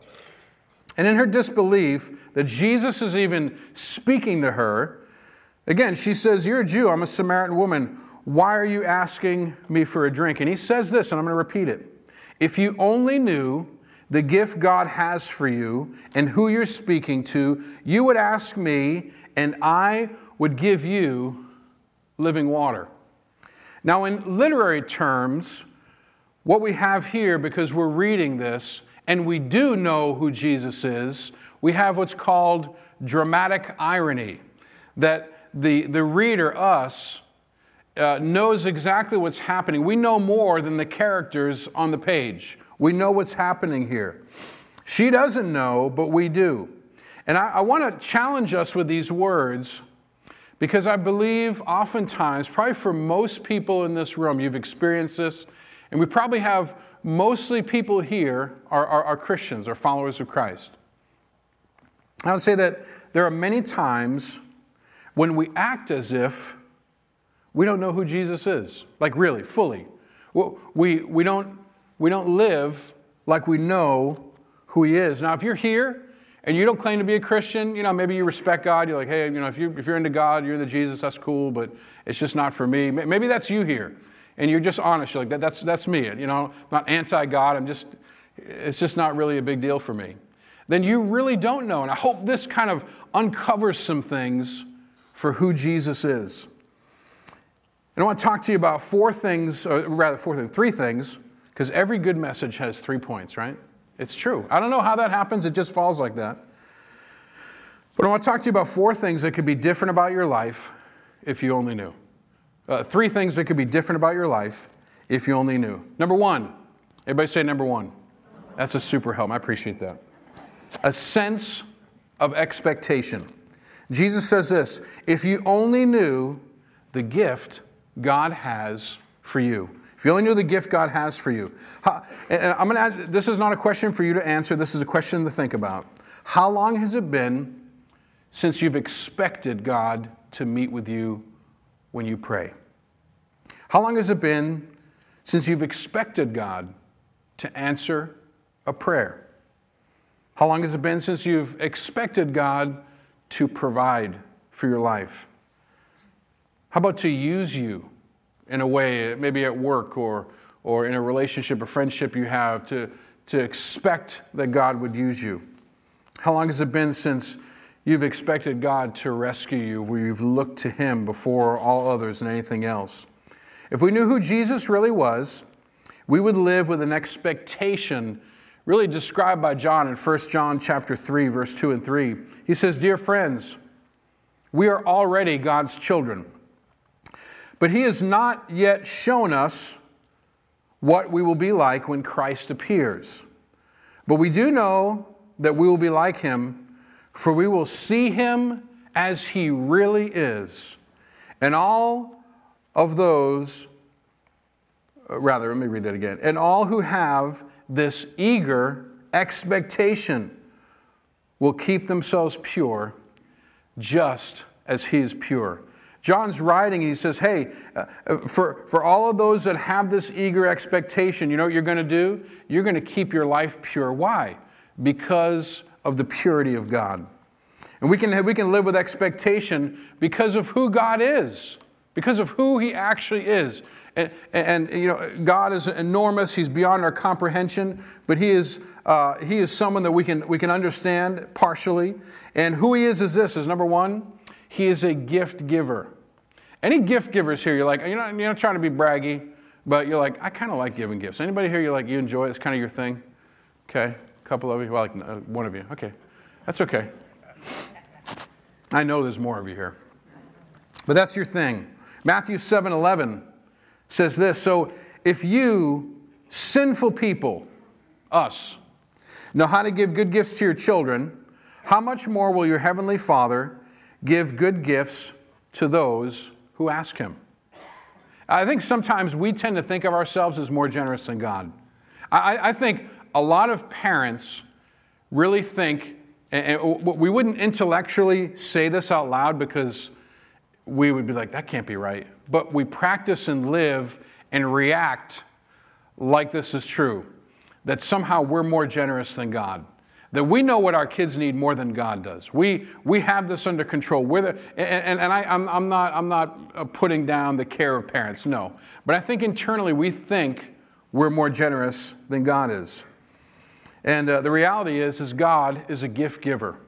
And 0.96 1.06
in 1.06 1.16
her 1.16 1.26
disbelief 1.26 2.32
that 2.34 2.44
Jesus 2.44 3.00
is 3.02 3.16
even 3.16 3.58
speaking 3.72 4.42
to 4.42 4.52
her, 4.52 5.06
again, 5.66 5.94
she 5.94 6.14
says, 6.14 6.46
You're 6.46 6.60
a 6.60 6.64
Jew, 6.64 6.88
I'm 6.88 7.02
a 7.02 7.06
Samaritan 7.06 7.56
woman. 7.56 7.98
Why 8.24 8.56
are 8.56 8.64
you 8.64 8.84
asking 8.84 9.56
me 9.68 9.84
for 9.84 10.06
a 10.06 10.12
drink? 10.12 10.40
And 10.40 10.48
he 10.48 10.56
says 10.56 10.90
this, 10.90 11.10
and 11.10 11.18
I'm 11.18 11.24
going 11.24 11.32
to 11.32 11.36
repeat 11.36 11.68
it. 11.68 11.88
If 12.38 12.56
you 12.56 12.76
only 12.78 13.18
knew 13.18 13.66
the 14.10 14.22
gift 14.22 14.58
God 14.58 14.86
has 14.86 15.26
for 15.26 15.48
you 15.48 15.94
and 16.14 16.28
who 16.28 16.48
you're 16.48 16.66
speaking 16.66 17.24
to, 17.24 17.62
you 17.84 18.04
would 18.04 18.16
ask 18.16 18.56
me, 18.56 19.10
and 19.36 19.56
I 19.62 20.10
would 20.38 20.56
give 20.56 20.84
you 20.84 21.46
living 22.18 22.48
water. 22.48 22.88
Now, 23.84 24.04
in 24.04 24.38
literary 24.38 24.82
terms, 24.82 25.64
what 26.44 26.60
we 26.60 26.72
have 26.72 27.06
here, 27.06 27.38
because 27.38 27.74
we're 27.74 27.88
reading 27.88 28.36
this, 28.36 28.82
and 29.06 29.26
we 29.26 29.38
do 29.38 29.76
know 29.76 30.14
who 30.14 30.30
Jesus 30.30 30.84
is, 30.84 31.32
we 31.60 31.72
have 31.72 31.96
what's 31.96 32.14
called 32.14 32.76
dramatic 33.04 33.74
irony. 33.78 34.40
That 34.96 35.48
the, 35.54 35.82
the 35.82 36.04
reader, 36.04 36.56
us, 36.56 37.22
uh, 37.96 38.18
knows 38.22 38.66
exactly 38.66 39.18
what's 39.18 39.38
happening. 39.38 39.84
We 39.84 39.96
know 39.96 40.18
more 40.18 40.62
than 40.62 40.76
the 40.76 40.86
characters 40.86 41.68
on 41.74 41.90
the 41.90 41.98
page. 41.98 42.58
We 42.78 42.92
know 42.92 43.10
what's 43.10 43.34
happening 43.34 43.88
here. 43.88 44.22
She 44.84 45.10
doesn't 45.10 45.52
know, 45.52 45.90
but 45.90 46.08
we 46.08 46.28
do. 46.28 46.68
And 47.26 47.36
I, 47.36 47.50
I 47.50 47.60
want 47.60 48.00
to 48.00 48.06
challenge 48.06 48.54
us 48.54 48.74
with 48.74 48.88
these 48.88 49.12
words 49.12 49.82
because 50.62 50.86
I 50.86 50.94
believe 50.94 51.60
oftentimes, 51.62 52.48
probably 52.48 52.74
for 52.74 52.92
most 52.92 53.42
people 53.42 53.84
in 53.84 53.94
this 53.94 54.16
room, 54.16 54.38
you've 54.38 54.54
experienced 54.54 55.16
this, 55.16 55.44
and 55.90 55.98
we 55.98 56.06
probably 56.06 56.38
have 56.38 56.78
mostly 57.02 57.62
people 57.62 58.00
here 58.00 58.54
are, 58.70 58.86
are, 58.86 59.02
are 59.02 59.16
Christians 59.16 59.66
or 59.66 59.74
followers 59.74 60.20
of 60.20 60.28
Christ. 60.28 60.70
I 62.22 62.30
would 62.30 62.42
say 62.42 62.54
that 62.54 62.84
there 63.12 63.26
are 63.26 63.30
many 63.30 63.60
times 63.60 64.38
when 65.14 65.34
we 65.34 65.48
act 65.56 65.90
as 65.90 66.12
if 66.12 66.54
we 67.54 67.66
don't 67.66 67.80
know 67.80 67.90
who 67.90 68.04
Jesus 68.04 68.46
is, 68.46 68.84
like 69.00 69.16
really, 69.16 69.42
fully. 69.42 69.88
We, 70.32 70.98
we, 70.98 71.24
don't, 71.24 71.58
we 71.98 72.08
don't 72.08 72.36
live 72.36 72.94
like 73.26 73.48
we 73.48 73.58
know 73.58 74.30
who 74.66 74.84
he 74.84 74.94
is. 74.94 75.22
Now, 75.22 75.34
if 75.34 75.42
you're 75.42 75.56
here 75.56 76.04
and 76.44 76.56
you 76.56 76.64
don't 76.64 76.78
claim 76.78 76.98
to 76.98 77.04
be 77.04 77.14
a 77.14 77.20
Christian, 77.20 77.76
you 77.76 77.82
know, 77.82 77.92
maybe 77.92 78.16
you 78.16 78.24
respect 78.24 78.64
God. 78.64 78.88
You're 78.88 78.98
like, 78.98 79.08
hey, 79.08 79.24
you 79.24 79.40
know, 79.40 79.46
if, 79.46 79.56
you're, 79.56 79.78
if 79.78 79.86
you're 79.86 79.96
into 79.96 80.10
God, 80.10 80.44
you're 80.44 80.54
into 80.54 80.66
Jesus, 80.66 81.00
that's 81.00 81.18
cool, 81.18 81.52
but 81.52 81.70
it's 82.04 82.18
just 82.18 82.34
not 82.34 82.52
for 82.52 82.66
me. 82.66 82.90
Maybe 82.90 83.28
that's 83.28 83.48
you 83.48 83.64
here. 83.64 83.96
And 84.38 84.50
you're 84.50 84.60
just 84.60 84.80
honest. 84.80 85.14
You're 85.14 85.22
like, 85.22 85.28
that, 85.30 85.40
that's, 85.40 85.60
that's 85.60 85.86
me. 85.86 86.06
You 86.06 86.26
know, 86.26 86.46
I'm 86.46 86.52
not 86.72 86.88
anti 86.88 87.26
God. 87.26 87.56
I'm 87.56 87.66
just, 87.66 87.86
it's 88.36 88.78
just 88.78 88.96
not 88.96 89.14
really 89.14 89.38
a 89.38 89.42
big 89.42 89.60
deal 89.60 89.78
for 89.78 89.94
me. 89.94 90.16
Then 90.68 90.82
you 90.82 91.02
really 91.02 91.36
don't 91.36 91.66
know. 91.66 91.82
And 91.82 91.90
I 91.90 91.94
hope 91.94 92.24
this 92.24 92.46
kind 92.46 92.70
of 92.70 92.84
uncovers 93.14 93.78
some 93.78 94.02
things 94.02 94.64
for 95.12 95.32
who 95.32 95.52
Jesus 95.52 96.04
is. 96.04 96.48
And 97.94 98.02
I 98.02 98.06
want 98.06 98.18
to 98.18 98.24
talk 98.24 98.42
to 98.42 98.52
you 98.52 98.56
about 98.56 98.80
four 98.80 99.12
things, 99.12 99.66
or 99.66 99.82
rather, 99.88 100.16
four 100.16 100.34
things, 100.34 100.50
three 100.50 100.70
things, 100.70 101.18
Because 101.50 101.70
every 101.70 101.98
good 101.98 102.16
message 102.16 102.56
has 102.56 102.80
three 102.80 102.98
points, 102.98 103.36
right? 103.36 103.56
It's 104.02 104.16
true. 104.16 104.44
I 104.50 104.58
don't 104.58 104.70
know 104.70 104.80
how 104.80 104.96
that 104.96 105.12
happens, 105.12 105.46
it 105.46 105.54
just 105.54 105.72
falls 105.72 106.00
like 106.00 106.16
that. 106.16 106.36
But 107.96 108.04
I 108.04 108.08
want 108.08 108.24
to 108.24 108.28
talk 108.28 108.40
to 108.40 108.46
you 108.46 108.50
about 108.50 108.66
four 108.66 108.94
things 108.94 109.22
that 109.22 109.30
could 109.30 109.46
be 109.46 109.54
different 109.54 109.90
about 109.90 110.10
your 110.10 110.26
life 110.26 110.72
if 111.22 111.40
you 111.40 111.54
only 111.54 111.76
knew. 111.76 111.94
Uh, 112.68 112.82
three 112.82 113.08
things 113.08 113.36
that 113.36 113.44
could 113.44 113.56
be 113.56 113.64
different 113.64 113.96
about 113.96 114.14
your 114.14 114.26
life 114.26 114.68
if 115.08 115.28
you 115.28 115.34
only 115.34 115.56
knew. 115.56 115.84
Number 116.00 116.16
one, 116.16 116.52
everybody 117.02 117.28
say 117.28 117.44
number 117.44 117.64
one. 117.64 117.92
That's 118.56 118.74
a 118.74 118.80
super 118.80 119.12
help. 119.12 119.30
I 119.30 119.36
appreciate 119.36 119.78
that. 119.78 120.02
A 120.82 120.92
sense 120.92 121.62
of 122.18 122.34
expectation. 122.34 123.32
Jesus 123.92 124.28
says 124.28 124.48
this 124.48 124.80
if 125.06 125.24
you 125.24 125.40
only 125.46 125.86
knew 125.86 126.40
the 126.90 127.04
gift 127.04 127.60
God 128.00 128.32
has 128.32 128.98
for 129.20 129.38
you. 129.38 129.70
If 130.02 130.06
you 130.06 130.10
only 130.10 130.24
knew 130.24 130.34
the 130.34 130.42
gift 130.42 130.68
God 130.68 130.90
has 130.90 131.16
for 131.16 131.30
you. 131.30 131.52
And 132.28 132.54
I'm 132.54 132.68
going 132.68 132.74
to 132.74 132.80
add, 132.80 133.12
this 133.12 133.28
is 133.28 133.38
not 133.38 133.52
a 133.52 133.56
question 133.56 133.92
for 133.92 134.02
you 134.02 134.14
to 134.14 134.26
answer, 134.26 134.56
this 134.56 134.74
is 134.74 134.82
a 134.82 134.84
question 134.84 135.22
to 135.22 135.30
think 135.30 135.54
about. 135.54 135.86
How 136.24 136.50
long 136.50 136.74
has 136.74 136.96
it 136.96 137.08
been 137.08 137.68
since 138.32 138.60
you've 138.60 138.74
expected 138.74 139.62
God 139.62 140.10
to 140.32 140.44
meet 140.44 140.72
with 140.72 140.88
you 140.88 141.22
when 141.92 142.04
you 142.04 142.16
pray? 142.16 142.52
How 143.68 143.80
long 143.80 143.94
has 143.94 144.10
it 144.10 144.20
been 144.20 144.66
since 145.22 145.46
you've 145.46 145.62
expected 145.62 146.34
God 146.34 146.74
to 147.36 147.56
answer 147.56 148.16
a 148.66 148.72
prayer? 148.72 149.28
How 150.34 150.48
long 150.48 150.62
has 150.62 150.74
it 150.74 150.82
been 150.82 151.00
since 151.00 151.24
you've 151.24 151.60
expected 151.60 152.34
God 152.34 152.82
to 153.28 153.46
provide 153.46 154.16
for 154.50 154.66
your 154.66 154.80
life? 154.80 155.28
How 156.70 156.78
about 156.78 156.96
to 156.98 157.08
use 157.08 157.54
you 157.54 157.88
in 158.52 158.60
a 158.60 158.66
way, 158.66 159.14
maybe 159.14 159.44
at 159.46 159.56
work 159.56 159.96
or, 159.96 160.26
or 160.62 160.86
in 160.86 160.94
a 160.94 161.00
relationship 161.00 161.60
or 161.60 161.66
friendship 161.66 162.14
you 162.14 162.24
have, 162.24 162.66
to, 162.68 162.88
to 163.26 163.38
expect 163.38 164.22
that 164.34 164.48
God 164.48 164.78
would 164.78 164.94
use 164.94 165.20
you? 165.20 165.42
How 166.20 166.34
long 166.34 166.46
has 166.46 166.60
it 166.60 166.70
been 166.70 166.92
since 166.92 167.38
you've 167.84 168.02
expected 168.02 168.60
God 168.60 168.94
to 168.96 169.10
rescue 169.12 169.58
you, 169.58 169.82
where 169.82 170.00
you've 170.00 170.20
looked 170.20 170.58
to 170.58 170.70
Him 170.70 171.06
before 171.06 171.58
all 171.58 171.90
others 171.90 172.20
and 172.20 172.30
anything 172.30 172.66
else? 172.66 173.06
If 173.70 173.80
we 173.80 173.90
knew 173.90 174.06
who 174.06 174.20
Jesus 174.20 174.68
really 174.68 174.90
was, 174.90 175.44
we 176.06 176.20
would 176.20 176.36
live 176.36 176.68
with 176.68 176.82
an 176.82 176.92
expectation 176.92 178.20
really 178.66 178.86
described 178.86 179.40
by 179.40 179.54
John 179.54 179.88
in 179.88 179.96
1 179.96 180.18
John 180.30 180.60
chapter 180.60 180.94
3 180.94 181.28
verse 181.28 181.54
2 181.54 181.72
and 181.72 181.82
3. 181.82 182.16
He 182.44 182.54
says, 182.54 182.78
"Dear 182.78 182.96
friends, 182.98 183.56
we 184.52 184.68
are 184.68 184.84
already 184.84 185.38
God's 185.38 185.74
children. 185.76 186.26
But 187.62 187.70
he 187.70 187.82
has 187.82 188.02
not 188.02 188.50
yet 188.50 188.84
shown 188.84 189.32
us 189.32 189.78
what 190.80 191.12
we 191.12 191.22
will 191.22 191.36
be 191.36 191.52
like 191.52 191.86
when 191.86 192.02
Christ 192.02 192.50
appears. 192.50 193.22
But 194.04 194.16
we 194.16 194.30
do 194.30 194.50
know 194.50 195.06
that 195.38 195.54
we 195.54 195.68
will 195.68 195.76
be 195.78 195.88
like 195.88 196.16
him, 196.16 196.74
for 197.12 197.32
we 197.32 197.46
will 197.46 197.64
see 197.64 198.10
him 198.10 198.68
as 198.96 199.28
he 199.28 199.48
really 199.48 200.06
is. 200.06 200.76
And 201.40 201.54
all 201.54 202.24
of 202.74 202.96
those, 202.96 203.68
uh, 205.08 205.20
rather, 205.20 205.46
let 205.46 205.56
me 205.56 205.68
read 205.68 205.84
that 205.84 205.94
again. 205.94 206.18
And 206.20 206.36
all 206.36 206.64
who 206.64 206.80
have 206.80 207.44
this 207.68 208.06
eager 208.16 208.86
expectation 209.12 210.36
will 211.38 211.52
keep 211.52 211.86
themselves 211.86 212.36
pure, 212.42 212.92
just 213.78 214.46
as 214.66 214.86
he 214.86 214.98
is 214.98 215.14
pure. 215.14 215.62
John's 216.02 216.40
writing, 216.40 216.80
he 216.80 216.96
says, 216.96 217.20
Hey, 217.20 217.52
uh, 217.76 218.18
for, 218.26 218.64
for 218.66 218.82
all 218.82 219.08
of 219.08 219.16
those 219.16 219.44
that 219.44 219.56
have 219.56 219.88
this 219.88 220.10
eager 220.10 220.46
expectation, 220.46 221.30
you 221.30 221.36
know 221.36 221.44
what 221.44 221.52
you're 221.52 221.62
going 221.62 221.76
to 221.76 221.84
do? 221.84 222.24
You're 222.48 222.64
going 222.64 222.74
to 222.74 222.80
keep 222.80 223.12
your 223.12 223.24
life 223.24 223.62
pure. 223.62 223.92
Why? 223.92 224.36
Because 224.82 225.62
of 225.84 225.96
the 225.96 226.04
purity 226.04 226.54
of 226.54 226.68
God. 226.68 227.06
And 227.80 227.88
we 227.88 227.96
can, 227.96 228.24
we 228.24 228.34
can 228.34 228.50
live 228.50 228.64
with 228.64 228.74
expectation 228.74 229.78
because 230.00 230.34
of 230.34 230.48
who 230.48 230.70
God 230.70 231.00
is, 231.00 231.58
because 231.94 232.18
of 232.18 232.30
who 232.30 232.58
He 232.58 232.74
actually 232.74 233.26
is. 233.26 233.62
And, 233.94 234.10
and, 234.32 234.70
you 234.70 234.88
know, 234.88 235.16
God 235.22 235.52
is 235.52 235.68
enormous. 235.68 236.34
He's 236.34 236.48
beyond 236.48 236.82
our 236.82 236.92
comprehension, 236.92 237.82
but 238.08 238.18
He 238.18 238.30
is, 238.30 238.60
uh, 238.86 239.18
he 239.18 239.36
is 239.36 239.52
someone 239.52 239.84
that 239.84 239.92
we 239.92 240.02
can, 240.02 240.26
we 240.26 240.38
can 240.38 240.50
understand 240.50 241.26
partially. 241.34 241.94
And 242.34 242.56
who 242.56 242.74
He 242.74 242.84
is 242.84 243.02
is 243.02 243.14
this, 243.14 243.36
is 243.36 243.46
number 243.46 243.66
one, 243.66 244.12
He 244.52 244.66
is 244.66 244.84
a 244.84 244.92
gift 244.92 245.46
giver. 245.46 245.88
Any 246.62 246.78
gift 246.78 247.10
givers 247.10 247.42
here, 247.42 247.56
you're 247.56 247.64
like, 247.64 247.80
you're 247.80 247.96
not, 247.96 248.14
you're 248.14 248.28
not 248.28 248.36
trying 248.36 248.52
to 248.52 248.60
be 248.60 248.68
braggy, 248.68 249.30
but 249.64 249.86
you're 249.86 249.96
like, 249.96 250.22
I 250.22 250.28
kind 250.28 250.52
of 250.52 250.58
like 250.58 250.76
giving 250.76 250.98
gifts. 250.98 251.22
Anybody 251.22 251.48
here, 251.48 251.62
you 251.62 251.72
like, 251.72 251.88
you 251.88 251.98
enjoy 251.98 252.26
it? 252.26 252.30
It's 252.30 252.38
kind 252.38 252.54
of 252.54 252.60
your 252.60 252.68
thing? 252.68 253.02
Okay, 253.70 253.94
a 253.94 254.28
couple 254.28 254.52
of 254.52 254.60
you, 254.60 254.70
well, 254.70 254.82
like 254.82 254.94
uh, 254.94 255.20
one 255.20 255.46
of 255.46 255.54
you. 255.54 255.64
Okay, 255.72 255.94
that's 256.44 256.60
okay. 256.60 256.90
I 258.72 258.82
know 258.82 259.02
there's 259.02 259.18
more 259.18 259.40
of 259.40 259.48
you 259.48 259.54
here. 259.54 259.78
But 260.86 260.92
that's 260.92 261.16
your 261.16 261.24
thing. 261.24 261.66
Matthew 262.04 262.36
7 262.36 262.72
11 262.72 263.22
says 263.88 264.16
this 264.16 264.38
So 264.38 264.70
if 265.06 265.24
you, 265.24 265.98
sinful 266.28 266.90
people, 266.90 267.46
us, 268.10 268.58
know 269.32 269.46
how 269.46 269.62
to 269.62 269.70
give 269.70 269.94
good 269.94 270.12
gifts 270.12 270.36
to 270.40 270.44
your 270.44 270.52
children, 270.52 271.24
how 271.64 271.80
much 271.80 272.06
more 272.06 272.32
will 272.32 272.44
your 272.44 272.58
heavenly 272.58 272.98
Father 272.98 273.58
give 274.04 274.36
good 274.36 274.62
gifts 274.62 275.12
to 275.52 275.68
those 275.68 276.32
who 276.54 276.68
ask 276.68 276.96
him? 276.96 277.16
I 278.28 278.44
think 278.44 278.62
sometimes 278.62 279.14
we 279.14 279.32
tend 279.32 279.56
to 279.56 279.62
think 279.62 279.84
of 279.84 279.92
ourselves 279.92 280.38
as 280.38 280.50
more 280.50 280.68
generous 280.68 281.06
than 281.06 281.18
God. 281.18 281.52
I, 282.10 282.50
I 282.50 282.52
think 282.52 282.86
a 283.14 283.20
lot 283.20 283.50
of 283.50 283.68
parents 283.68 284.42
really 285.10 285.42
think, 285.42 285.96
and 286.30 286.60
we 286.84 287.10
wouldn't 287.10 287.38
intellectually 287.38 288.34
say 288.36 288.68
this 288.68 288.90
out 288.90 289.08
loud 289.08 289.38
because 289.38 289.90
we 290.64 290.92
would 290.92 291.06
be 291.06 291.12
like, 291.12 291.32
that 291.32 291.46
can't 291.46 291.66
be 291.66 291.76
right. 291.76 292.06
But 292.30 292.52
we 292.52 292.64
practice 292.64 293.28
and 293.28 293.50
live 293.50 293.98
and 294.30 294.52
react 294.52 295.24
like 295.98 296.30
this 296.30 296.54
is 296.54 296.64
true 296.64 297.06
that 297.64 297.80
somehow 297.80 298.22
we're 298.22 298.42
more 298.42 298.66
generous 298.66 299.14
than 299.14 299.30
God. 299.30 299.64
That 300.12 300.24
we 300.24 300.42
know 300.42 300.58
what 300.58 300.74
our 300.74 300.86
kids 300.86 301.16
need 301.16 301.34
more 301.34 301.54
than 301.54 301.72
God 301.72 302.04
does. 302.04 302.34
We, 302.34 302.66
we 302.84 303.00
have 303.00 303.28
this 303.28 303.46
under 303.46 303.64
control. 303.64 304.04
We're 304.04 304.20
the, 304.20 304.38
and 304.58 304.68
and, 304.68 305.00
and 305.00 305.12
I, 305.12 305.22
I'm, 305.22 305.48
I'm 305.48 305.68
not, 305.70 305.94
I'm 305.94 306.08
not 306.08 306.52
uh, 306.54 306.64
putting 306.64 307.06
down 307.06 307.36
the 307.36 307.46
care 307.46 307.76
of 307.76 307.88
parents, 307.88 308.26
no. 308.26 308.54
But 308.84 308.94
I 308.94 309.00
think 309.00 309.22
internally 309.22 309.72
we 309.72 309.90
think 309.90 310.54
we're 310.92 311.08
more 311.08 311.30
generous 311.30 311.94
than 312.10 312.24
God 312.24 312.50
is. 312.50 312.84
And 313.84 314.08
uh, 314.08 314.20
the 314.20 314.30
reality 314.30 314.78
is, 314.78 315.00
is 315.00 315.12
God 315.12 315.64
is 315.68 315.82
a 315.82 315.88
gift 315.88 316.20
giver. 316.20 316.58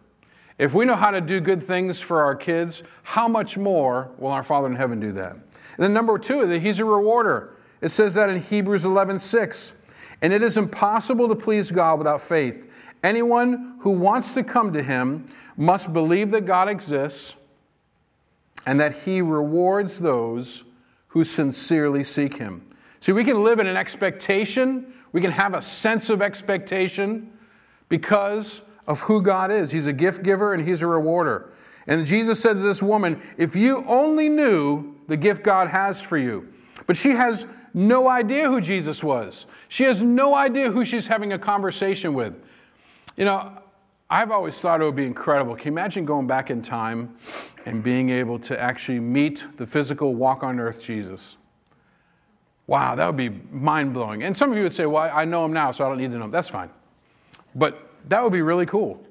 If 0.58 0.72
we 0.72 0.84
know 0.84 0.94
how 0.94 1.10
to 1.10 1.20
do 1.20 1.40
good 1.40 1.62
things 1.62 2.00
for 2.00 2.22
our 2.22 2.34
kids, 2.34 2.82
how 3.02 3.28
much 3.28 3.58
more 3.58 4.12
will 4.18 4.30
our 4.30 4.42
Father 4.42 4.68
in 4.68 4.76
heaven 4.76 5.00
do 5.00 5.12
that? 5.12 5.32
And 5.32 5.42
then 5.78 5.92
number 5.92 6.18
two, 6.18 6.46
that 6.46 6.60
He's 6.60 6.78
a 6.78 6.84
rewarder. 6.84 7.56
It 7.80 7.88
says 7.88 8.14
that 8.14 8.30
in 8.30 8.40
Hebrews 8.40 8.84
11 8.84 9.18
6. 9.18 9.82
And 10.22 10.32
it 10.32 10.42
is 10.42 10.56
impossible 10.56 11.28
to 11.28 11.34
please 11.34 11.70
God 11.70 11.98
without 11.98 12.20
faith. 12.20 12.72
Anyone 13.04 13.76
who 13.80 13.90
wants 13.90 14.32
to 14.32 14.42
come 14.42 14.72
to 14.72 14.82
Him 14.82 15.26
must 15.58 15.92
believe 15.92 16.30
that 16.30 16.46
God 16.46 16.70
exists 16.70 17.36
and 18.64 18.80
that 18.80 18.96
He 19.04 19.20
rewards 19.20 20.00
those 20.00 20.64
who 21.08 21.22
sincerely 21.22 22.02
seek 22.02 22.38
Him. 22.38 22.66
See, 23.00 23.12
we 23.12 23.22
can 23.22 23.44
live 23.44 23.60
in 23.60 23.66
an 23.66 23.76
expectation, 23.76 24.94
we 25.12 25.20
can 25.20 25.30
have 25.30 25.52
a 25.52 25.60
sense 25.60 26.08
of 26.08 26.22
expectation 26.22 27.30
because 27.90 28.68
of 28.86 29.00
who 29.00 29.20
God 29.20 29.50
is. 29.50 29.70
He's 29.70 29.86
a 29.86 29.92
gift 29.92 30.22
giver 30.22 30.54
and 30.54 30.66
He's 30.66 30.80
a 30.80 30.86
rewarder. 30.86 31.52
And 31.86 32.06
Jesus 32.06 32.40
said 32.40 32.54
to 32.54 32.60
this 32.60 32.82
woman, 32.82 33.20
If 33.36 33.54
you 33.54 33.84
only 33.86 34.30
knew 34.30 34.96
the 35.08 35.18
gift 35.18 35.42
God 35.42 35.68
has 35.68 36.00
for 36.00 36.16
you, 36.16 36.48
but 36.86 36.96
she 36.96 37.10
has 37.10 37.46
no 37.74 38.08
idea 38.08 38.48
who 38.48 38.62
Jesus 38.62 39.04
was. 39.04 39.44
She 39.68 39.84
has 39.84 40.02
no 40.02 40.34
idea 40.34 40.70
who 40.70 40.86
she's 40.86 41.06
having 41.06 41.34
a 41.34 41.38
conversation 41.38 42.14
with. 42.14 42.34
You 43.16 43.24
know, 43.24 43.52
I've 44.10 44.30
always 44.30 44.60
thought 44.60 44.80
it 44.80 44.84
would 44.84 44.94
be 44.94 45.06
incredible. 45.06 45.54
Can 45.54 45.66
you 45.66 45.72
imagine 45.72 46.04
going 46.04 46.26
back 46.26 46.50
in 46.50 46.62
time 46.62 47.16
and 47.64 47.82
being 47.82 48.10
able 48.10 48.38
to 48.40 48.60
actually 48.60 49.00
meet 49.00 49.46
the 49.56 49.66
physical 49.66 50.14
walk 50.14 50.42
on 50.42 50.60
earth 50.60 50.80
Jesus? 50.80 51.36
Wow, 52.66 52.94
that 52.94 53.06
would 53.06 53.16
be 53.16 53.28
mind 53.50 53.92
blowing. 53.94 54.22
And 54.22 54.36
some 54.36 54.50
of 54.50 54.56
you 54.56 54.62
would 54.62 54.72
say, 54.72 54.86
Well, 54.86 55.10
I 55.12 55.24
know 55.24 55.44
him 55.44 55.52
now, 55.52 55.70
so 55.70 55.84
I 55.84 55.88
don't 55.88 55.98
need 55.98 56.10
to 56.10 56.18
know 56.18 56.24
him. 56.24 56.30
That's 56.30 56.48
fine. 56.48 56.70
But 57.54 57.90
that 58.08 58.22
would 58.22 58.32
be 58.32 58.42
really 58.42 58.66
cool. 58.66 59.04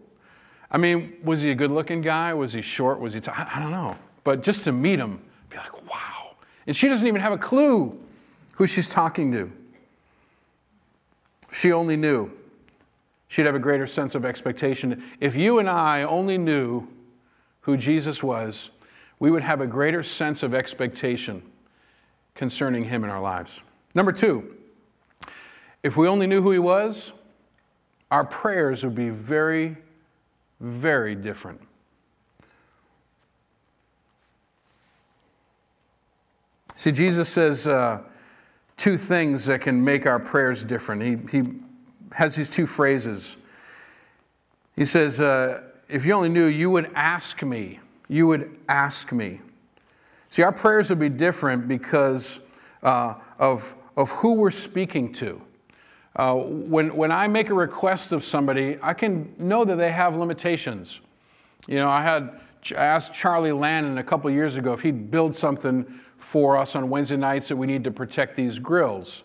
I 0.72 0.78
mean, 0.78 1.18
was 1.24 1.42
he 1.42 1.52
a 1.52 1.56
good 1.56 1.72
looking 1.72 2.02
guy? 2.02 2.34
Was 2.34 2.54
he 2.54 2.62
short? 2.62 3.00
Was 3.00 3.14
he, 3.14 3.20
t- 3.20 3.32
I 3.32 3.60
don't 3.60 3.72
know. 3.72 3.96
But 4.24 4.42
just 4.42 4.64
to 4.64 4.72
meet 4.72 5.00
him, 5.00 5.22
be 5.50 5.58
like, 5.58 5.88
wow. 5.90 6.36
And 6.66 6.76
she 6.76 6.88
doesn't 6.88 7.06
even 7.06 7.22
have 7.22 7.32
a 7.32 7.38
clue 7.38 8.00
who 8.54 8.66
she's 8.66 8.88
talking 8.88 9.32
to. 9.34 9.52
She 11.52 11.72
only 11.72 11.96
knew. 11.96 12.32
She'd 13.34 13.48
have 13.48 13.56
a 13.56 13.60
greater 13.60 13.88
sense 13.88 14.14
of 14.14 14.26
expectation. 14.26 15.04
If 15.20 15.36
you 15.36 15.58
and 15.58 15.68
I 15.68 16.04
only 16.04 16.38
knew 16.38 16.88
who 17.62 17.78
Jesus 17.78 18.22
was, 18.22 18.70
we 19.18 19.32
would 19.32 19.42
have 19.42 19.60
a 19.60 19.66
greater 19.66 20.04
sense 20.04 20.44
of 20.44 20.54
expectation 20.54 21.42
concerning 22.36 22.84
him 22.84 23.04
in 23.04 23.10
our 23.10 23.20
lives. 23.20 23.64
Number 23.96 24.12
two, 24.12 24.56
if 25.82 25.98
we 25.98 26.08
only 26.08 26.28
knew 26.28 26.44
who 26.44 26.52
he 26.52 26.60
was, 26.60 27.12
our 28.12 28.24
prayers 28.24 28.84
would 28.84 28.94
be 28.94 29.10
very, 29.10 29.78
very 30.60 31.16
different. 31.16 31.60
See, 36.76 36.92
Jesus 36.92 37.30
says 37.30 37.66
uh, 37.66 38.04
two 38.78 38.96
things 38.96 39.48
that 39.48 39.62
can 39.62 39.84
make 39.84 40.06
our 40.06 40.20
prayers 40.20 40.64
different. 40.64 41.02
He, 41.02 41.40
he 41.40 41.50
has 42.14 42.36
these 42.36 42.50
two 42.50 42.66
phrases. 42.66 43.38
He 44.76 44.86
says, 44.86 45.20
uh, 45.20 45.64
If 45.90 46.06
you 46.06 46.14
only 46.14 46.30
knew, 46.30 46.46
you 46.46 46.70
would 46.70 46.92
ask 46.96 47.44
me. 47.44 47.80
You 48.08 48.28
would 48.28 48.56
ask 48.68 49.12
me. 49.12 49.42
See, 50.30 50.42
our 50.42 50.52
prayers 50.52 50.90
would 50.90 51.00
be 51.00 51.10
different 51.10 51.68
because 51.68 52.40
uh, 52.82 53.16
of, 53.40 53.76
of 53.96 54.10
who 54.12 54.34
we're 54.34 54.50
speaking 54.50 55.12
to. 55.14 55.42
Uh, 56.16 56.36
when, 56.36 56.96
when 56.96 57.12
I 57.12 57.28
make 57.28 57.50
a 57.50 57.54
request 57.54 58.12
of 58.12 58.24
somebody, 58.24 58.78
I 58.82 58.94
can 58.94 59.34
know 59.38 59.66
that 59.66 59.76
they 59.76 59.92
have 59.92 60.16
limitations. 60.16 61.00
You 61.68 61.78
know, 61.78 61.90
I 61.90 62.02
had 62.02 62.40
I 62.72 62.86
asked 62.86 63.14
Charlie 63.14 63.52
Lannon 63.52 63.98
a 63.98 64.04
couple 64.04 64.30
years 64.32 64.56
ago 64.56 64.72
if 64.74 64.82
he'd 64.82 65.12
build 65.12 65.36
something 65.36 65.86
for 66.18 66.56
us 66.56 66.76
on 66.76 66.90
Wednesday 66.90 67.18
nights 67.18 67.50
that 67.50 67.58
we 67.58 67.68
need 67.68 67.84
to 67.84 67.92
protect 67.92 68.36
these 68.36 68.58
grills. 68.58 69.24